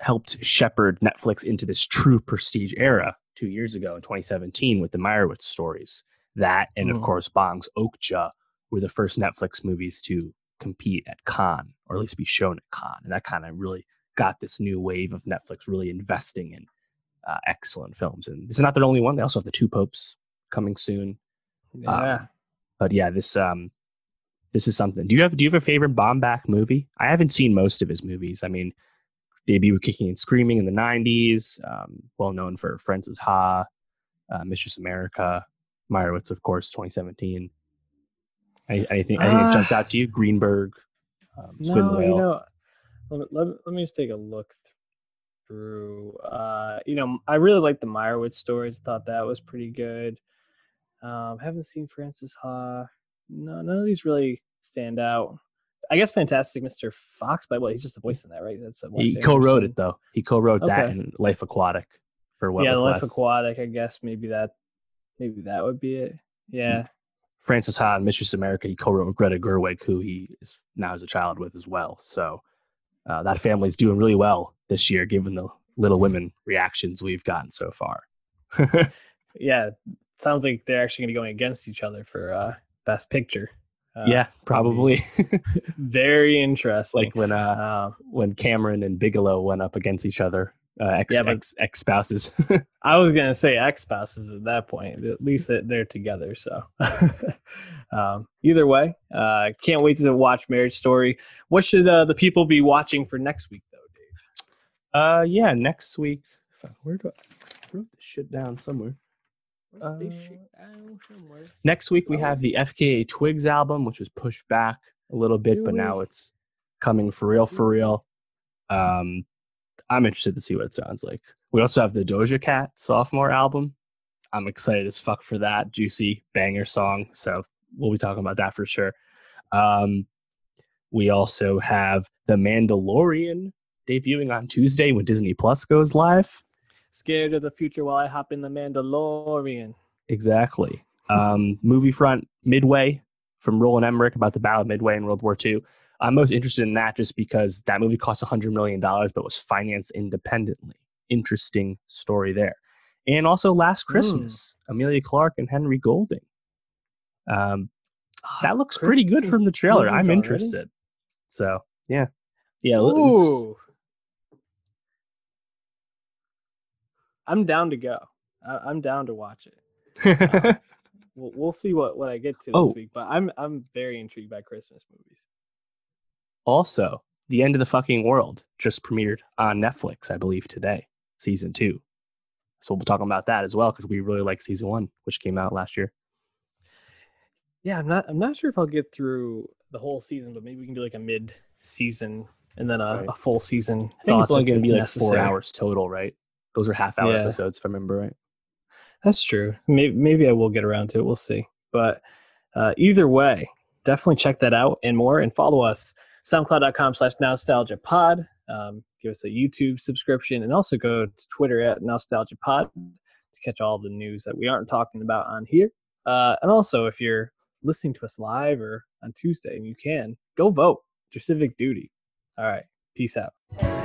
helped 0.00 0.44
shepherd 0.44 0.98
Netflix 1.00 1.44
into 1.44 1.64
this 1.64 1.86
true 1.86 2.18
prestige 2.18 2.74
era 2.76 3.16
two 3.36 3.48
years 3.48 3.74
ago 3.74 3.94
in 3.94 4.02
2017 4.02 4.80
with 4.80 4.90
the 4.90 4.98
Meyerowitz 4.98 5.42
stories. 5.42 6.04
That 6.36 6.68
and 6.76 6.90
mm. 6.90 6.96
of 6.96 7.02
course 7.02 7.28
Bong's 7.28 7.68
Okja 7.78 8.30
were 8.70 8.80
the 8.80 8.88
first 8.88 9.18
Netflix 9.18 9.64
movies 9.64 10.00
to 10.02 10.34
compete 10.60 11.04
at 11.06 11.24
Cannes, 11.24 11.72
or 11.86 11.96
at 11.96 12.00
least 12.00 12.16
be 12.16 12.24
shown 12.24 12.58
at 12.58 12.78
Cannes, 12.78 13.04
and 13.04 13.12
that 13.12 13.24
kind 13.24 13.44
of 13.44 13.58
really 13.58 13.86
got 14.16 14.40
this 14.40 14.60
new 14.60 14.80
wave 14.80 15.12
of 15.12 15.22
Netflix 15.24 15.66
really 15.66 15.90
investing 15.90 16.52
in 16.52 16.66
uh, 17.26 17.38
excellent 17.46 17.96
films. 17.96 18.28
And 18.28 18.48
this 18.48 18.58
is 18.58 18.62
not 18.62 18.74
their 18.74 18.84
only 18.84 19.00
one; 19.00 19.16
they 19.16 19.22
also 19.22 19.40
have 19.40 19.44
the 19.44 19.52
Two 19.52 19.68
Popes 19.68 20.16
coming 20.50 20.76
soon. 20.76 21.18
Yeah, 21.72 22.14
um, 22.14 22.28
but 22.78 22.92
yeah, 22.92 23.10
this 23.10 23.36
um, 23.36 23.70
this 24.52 24.68
is 24.68 24.76
something. 24.76 25.06
Do 25.06 25.16
you 25.16 25.22
have 25.22 25.36
Do 25.36 25.44
you 25.44 25.50
have 25.50 25.60
a 25.60 25.64
favorite 25.64 25.94
Baumbach 25.94 26.48
movie? 26.48 26.88
I 26.98 27.06
haven't 27.06 27.32
seen 27.32 27.54
most 27.54 27.82
of 27.82 27.88
his 27.88 28.02
movies. 28.02 28.42
I 28.42 28.48
mean, 28.48 28.72
debut 29.46 29.72
with 29.72 29.82
Kicking 29.82 30.08
and 30.08 30.18
Screaming 30.18 30.58
in 30.58 30.66
the 30.66 30.72
'90s, 30.72 31.60
um, 31.68 32.02
well 32.18 32.32
known 32.32 32.56
for 32.56 32.78
Frances 32.78 33.18
Ha, 33.18 33.64
uh, 34.32 34.44
Mistress 34.44 34.78
America, 34.78 35.44
Meyerowitz, 35.92 36.30
of 36.30 36.42
course, 36.42 36.70
2017. 36.70 37.50
I, 38.68 38.74
I 38.74 38.78
think 38.78 38.88
I 38.90 39.02
think 39.02 39.20
uh, 39.20 39.48
it 39.48 39.52
jumps 39.52 39.72
out 39.72 39.90
to 39.90 39.98
you. 39.98 40.06
Greenberg, 40.06 40.72
um, 41.36 41.56
no, 41.58 42.00
you 42.00 42.08
know, 42.08 42.40
let, 43.10 43.32
let, 43.32 43.46
let 43.66 43.74
me 43.74 43.82
just 43.82 43.94
take 43.94 44.10
a 44.10 44.16
look 44.16 44.54
through. 45.46 46.16
Uh, 46.18 46.78
you 46.86 46.94
know, 46.94 47.18
I 47.28 47.34
really 47.36 47.60
like 47.60 47.80
the 47.80 47.86
Meyerowitz 47.86 48.36
stories. 48.36 48.78
Thought 48.78 49.06
that 49.06 49.26
was 49.26 49.40
pretty 49.40 49.70
good. 49.70 50.18
Um, 51.02 51.38
haven't 51.38 51.66
seen 51.66 51.86
Frances 51.86 52.34
Ha. 52.42 52.86
No, 53.28 53.62
none 53.62 53.78
of 53.78 53.84
these 53.84 54.04
really 54.04 54.42
stand 54.62 54.98
out. 54.98 55.38
I 55.90 55.96
guess 55.96 56.12
Fantastic 56.12 56.62
Mr. 56.62 56.92
Fox, 56.92 57.46
but 57.48 57.60
well, 57.60 57.70
he's 57.70 57.82
just 57.82 57.98
a 57.98 58.00
voice 58.00 58.24
in 58.24 58.30
that, 58.30 58.42
right? 58.42 58.58
That's 58.62 58.82
he 58.96 59.20
co-wrote 59.20 59.64
it 59.64 59.76
though. 59.76 59.98
He 60.14 60.22
co-wrote 60.22 60.62
okay. 60.62 60.72
that 60.74 60.90
in 60.90 61.12
Life 61.18 61.42
Aquatic 61.42 61.86
for 62.38 62.50
what? 62.50 62.64
Yeah, 62.64 62.76
Life 62.76 63.02
Aquatic. 63.02 63.58
I 63.58 63.66
guess 63.66 63.98
maybe 64.02 64.28
that, 64.28 64.50
maybe 65.18 65.42
that 65.42 65.64
would 65.64 65.80
be 65.80 65.96
it. 65.96 66.18
Yeah. 66.50 66.84
Frances 67.40 67.76
Ha 67.76 67.96
and 67.96 68.04
Mistress 68.04 68.34
America. 68.34 68.68
He 68.68 68.76
co-wrote 68.76 69.06
with 69.06 69.16
Greta 69.16 69.38
Gerwig, 69.38 69.82
who 69.84 70.00
he 70.00 70.30
is 70.40 70.58
now 70.76 70.94
as 70.94 71.02
a 71.02 71.06
child 71.06 71.38
with 71.38 71.54
as 71.54 71.66
well. 71.66 71.98
So 72.00 72.42
uh, 73.06 73.22
that 73.22 73.40
family's 73.40 73.76
doing 73.76 73.98
really 73.98 74.14
well 74.14 74.54
this 74.68 74.90
year, 74.90 75.04
given 75.04 75.34
the 75.34 75.48
Little 75.76 76.00
Women 76.00 76.32
reactions 76.46 77.02
we've 77.02 77.24
gotten 77.24 77.50
so 77.50 77.70
far. 77.70 78.04
yeah, 79.38 79.70
sounds 80.16 80.44
like 80.44 80.64
they're 80.66 80.82
actually 80.82 81.04
going 81.04 81.08
to 81.08 81.12
be 81.12 81.20
going 81.20 81.30
against 81.30 81.68
each 81.68 81.82
other 81.82 82.04
for 82.04 82.32
uh, 82.32 82.54
Best 82.86 83.10
Picture. 83.10 83.50
Uh, 83.96 84.04
yeah, 84.06 84.26
probably. 84.44 85.06
very 85.78 86.42
interesting. 86.42 87.04
Like 87.04 87.14
when 87.14 87.30
uh, 87.30 87.36
uh, 87.36 87.90
when 88.10 88.34
Cameron 88.34 88.82
and 88.82 88.98
Bigelow 88.98 89.40
went 89.40 89.62
up 89.62 89.76
against 89.76 90.04
each 90.06 90.20
other, 90.20 90.54
uh, 90.80 90.86
ex, 90.86 91.14
yeah, 91.14 91.22
ex 91.26 91.54
ex 91.58 91.80
spouses. 91.80 92.34
I 92.82 92.96
was 92.96 93.12
gonna 93.12 93.34
say 93.34 93.56
ex 93.56 93.82
spouses 93.82 94.30
at 94.30 94.44
that 94.44 94.66
point. 94.66 95.04
At 95.04 95.22
least 95.22 95.48
they're 95.48 95.84
together. 95.84 96.34
So 96.34 96.64
um, 97.92 98.26
either 98.42 98.66
way, 98.66 98.94
uh, 99.14 99.50
can't 99.62 99.82
wait 99.82 99.98
to 99.98 100.14
watch 100.14 100.48
Marriage 100.48 100.74
Story. 100.74 101.18
What 101.48 101.64
should 101.64 101.86
uh, 101.86 102.04
the 102.04 102.14
people 102.14 102.44
be 102.44 102.60
watching 102.60 103.06
for 103.06 103.18
next 103.18 103.50
week, 103.50 103.62
though, 103.70 103.78
Dave? 103.94 105.00
Uh, 105.00 105.22
yeah, 105.22 105.52
next 105.52 105.96
week. 105.96 106.22
Where 106.82 106.96
do 106.96 107.08
I, 107.08 107.10
I 107.10 107.76
wrote 107.76 107.86
this 107.92 108.04
shit 108.04 108.32
down 108.32 108.58
somewhere? 108.58 108.96
Uh, 109.80 109.98
next 111.64 111.90
week 111.90 112.08
we 112.08 112.18
have 112.18 112.40
the 112.40 112.56
FKA 112.58 113.06
Twigs 113.08 113.46
album, 113.46 113.84
which 113.84 113.98
was 113.98 114.08
pushed 114.08 114.46
back 114.48 114.76
a 115.12 115.16
little 115.16 115.38
bit, 115.38 115.64
but 115.64 115.74
now 115.74 116.00
it's 116.00 116.32
coming 116.80 117.10
for 117.10 117.26
real, 117.26 117.46
for 117.46 117.66
real. 117.66 118.04
Um, 118.70 119.24
I'm 119.90 120.06
interested 120.06 120.34
to 120.34 120.40
see 120.40 120.56
what 120.56 120.66
it 120.66 120.74
sounds 120.74 121.04
like. 121.04 121.20
We 121.52 121.60
also 121.60 121.82
have 121.82 121.92
the 121.92 122.04
Doja 122.04 122.40
Cat 122.40 122.70
sophomore 122.74 123.30
album. 123.30 123.74
I'm 124.32 124.48
excited 124.48 124.86
as 124.86 124.98
fuck 124.98 125.22
for 125.22 125.38
that 125.38 125.70
juicy 125.70 126.24
banger 126.32 126.64
song. 126.64 127.06
So 127.12 127.44
we'll 127.76 127.92
be 127.92 127.98
talking 127.98 128.20
about 128.20 128.36
that 128.38 128.54
for 128.54 128.66
sure. 128.66 128.92
Um, 129.52 130.06
we 130.90 131.10
also 131.10 131.58
have 131.60 132.08
the 132.26 132.34
Mandalorian 132.34 133.52
debuting 133.88 134.34
on 134.34 134.46
Tuesday 134.46 134.92
when 134.92 135.04
Disney 135.04 135.34
Plus 135.34 135.64
goes 135.64 135.94
live. 135.94 136.42
Scared 136.90 137.34
of 137.34 137.42
the 137.42 137.50
future 137.50 137.84
while 137.84 137.96
I 137.96 138.06
hop 138.06 138.32
in 138.32 138.40
the 138.40 138.48
Mandalorian. 138.48 139.74
Exactly. 140.08 140.84
Um, 141.08 141.58
movie 141.62 141.92
front 141.92 142.26
Midway 142.44 143.02
from 143.38 143.60
Roland 143.60 143.84
Emmerich 143.84 144.16
about 144.16 144.32
the 144.32 144.40
Battle 144.40 144.62
of 144.62 144.66
Midway 144.66 144.96
in 144.96 145.04
World 145.04 145.22
War 145.22 145.36
II. 145.44 145.62
I'm 146.00 146.14
most 146.14 146.32
interested 146.32 146.62
in 146.62 146.74
that 146.74 146.96
just 146.96 147.16
because 147.16 147.62
that 147.66 147.80
movie 147.80 147.96
cost 147.96 148.22
$100 148.22 148.52
million 148.52 148.80
but 148.80 149.24
was 149.24 149.36
financed 149.36 149.92
independently. 149.92 150.74
Interesting 151.08 151.78
story 151.86 152.32
there. 152.32 152.56
And 153.06 153.26
also 153.26 153.52
Last 153.52 153.84
Christmas, 153.84 154.54
mm. 154.68 154.74
Emilia 154.74 155.00
Clarke 155.00 155.34
and 155.38 155.48
Henry 155.48 155.78
Golding. 155.78 156.24
Um, 157.30 157.70
ah, 158.24 158.38
that 158.42 158.56
looks 158.56 158.76
Christmas 158.76 158.88
pretty 158.88 159.04
good 159.04 159.28
from 159.28 159.44
the 159.44 159.52
trailer. 159.52 159.88
I'm 159.88 160.10
interested. 160.10 160.56
Already? 160.56 160.70
So, 161.28 161.58
yeah. 161.88 162.06
Yeah. 162.62 162.78
Ooh. 162.78 163.56
I'm 167.26 167.44
down 167.44 167.70
to 167.70 167.76
go. 167.76 167.98
I, 168.46 168.70
am 168.70 168.80
down 168.80 169.06
to 169.06 169.14
watch 169.14 169.46
it. 169.46 169.54
Uh, 171.14 171.20
we'll, 171.20 171.32
we'll, 171.36 171.52
see 171.52 171.72
what, 171.72 171.96
what 171.96 172.08
I 172.08 172.18
get 172.18 172.34
to 172.40 172.50
oh. 172.52 172.66
this 172.66 172.74
week, 172.74 172.90
but 172.92 173.06
I'm 173.08 173.30
I'm 173.38 173.64
very 173.72 174.00
intrigued 174.00 174.28
by 174.28 174.42
Christmas 174.42 174.84
movies. 174.90 175.22
Also, 176.44 177.02
The 177.28 177.42
End 177.42 177.54
of 177.54 177.58
the 177.58 177.66
Fucking 177.66 178.04
World 178.04 178.44
just 178.58 178.82
premiered 178.82 179.18
on 179.38 179.60
Netflix, 179.60 180.10
I 180.10 180.16
believe, 180.16 180.46
today, 180.48 180.86
season 181.18 181.52
two. 181.52 181.80
So 182.60 182.72
we'll 182.72 182.80
be 182.80 182.84
talking 182.86 183.06
about 183.06 183.26
that 183.26 183.44
as 183.44 183.54
well 183.54 183.72
because 183.72 183.86
we 183.86 184.00
really 184.00 184.22
like 184.22 184.40
season 184.40 184.68
one, 184.68 184.88
which 185.04 185.20
came 185.20 185.36
out 185.36 185.52
last 185.52 185.76
year. 185.76 185.92
Yeah, 187.62 187.78
I'm 187.78 187.88
not 187.88 188.06
I'm 188.08 188.18
not 188.18 188.36
sure 188.36 188.50
if 188.50 188.58
I'll 188.58 188.66
get 188.66 188.92
through 188.92 189.48
the 189.70 189.78
whole 189.78 190.00
season, 190.00 190.32
but 190.32 190.42
maybe 190.42 190.60
we 190.60 190.66
can 190.66 190.74
do 190.74 190.82
like 190.82 190.94
a 190.94 190.98
mid 190.98 191.34
season 191.60 192.26
and 192.56 192.68
then 192.70 192.80
a, 192.80 192.96
right. 192.96 193.06
a 193.08 193.14
full 193.14 193.40
season. 193.40 193.90
I 194.00 194.04
think 194.04 194.22
it's 194.22 194.30
only 194.30 194.44
going 194.44 194.60
to 194.60 194.62
be 194.62 194.72
like 194.72 194.80
necessary. 194.80 195.18
four 195.18 195.26
hours 195.26 195.52
total, 195.52 195.88
right? 195.88 196.14
Those 196.54 196.68
are 196.68 196.72
half 196.72 196.98
hour 196.98 197.12
yeah. 197.12 197.20
episodes, 197.20 197.58
if 197.58 197.66
I 197.66 197.68
remember 197.68 197.98
right. 197.98 198.12
That's 199.02 199.22
true. 199.22 199.54
Maybe 199.66 199.94
maybe 199.94 200.28
I 200.28 200.32
will 200.32 200.50
get 200.50 200.64
around 200.64 200.90
to 200.90 200.98
it. 200.98 201.04
We'll 201.04 201.16
see. 201.16 201.46
But 201.72 202.00
uh, 202.54 202.72
either 202.76 203.08
way, 203.08 203.50
definitely 203.84 204.16
check 204.16 204.38
that 204.40 204.54
out 204.54 204.78
and 204.82 204.96
more, 204.96 205.20
and 205.20 205.34
follow 205.34 205.60
us 205.60 205.94
soundcloud.com 206.24 206.94
slash 206.94 207.12
nostalgia 207.20 207.76
pod. 207.76 208.26
Um, 208.48 208.82
give 209.02 209.10
us 209.10 209.24
a 209.24 209.28
YouTube 209.28 209.80
subscription 209.80 210.42
and 210.42 210.52
also 210.52 210.76
go 210.76 211.06
to 211.06 211.28
Twitter 211.34 211.60
at 211.60 211.82
nostalgia 211.82 212.36
pod 212.44 212.68
to 212.74 213.40
catch 213.44 213.60
all 213.60 213.78
the 213.78 213.88
news 213.88 214.24
that 214.24 214.36
we 214.36 214.48
aren't 214.48 214.68
talking 214.68 215.02
about 215.02 215.26
on 215.26 215.44
here. 215.48 215.68
Uh, 216.06 216.36
and 216.42 216.50
also, 216.50 216.86
if 216.86 217.00
you're 217.00 217.32
listening 217.62 217.94
to 217.94 218.04
us 218.04 218.18
live 218.18 218.60
or 218.60 218.84
on 219.02 219.12
Tuesday 219.16 219.56
and 219.56 219.66
you 219.66 219.74
can, 219.82 220.16
go 220.36 220.50
vote. 220.50 220.82
It's 221.08 221.16
your 221.16 221.36
civic 221.36 221.56
duty. 221.56 221.90
All 222.38 222.46
right. 222.46 222.64
Peace 222.96 223.16
out. 223.16 223.83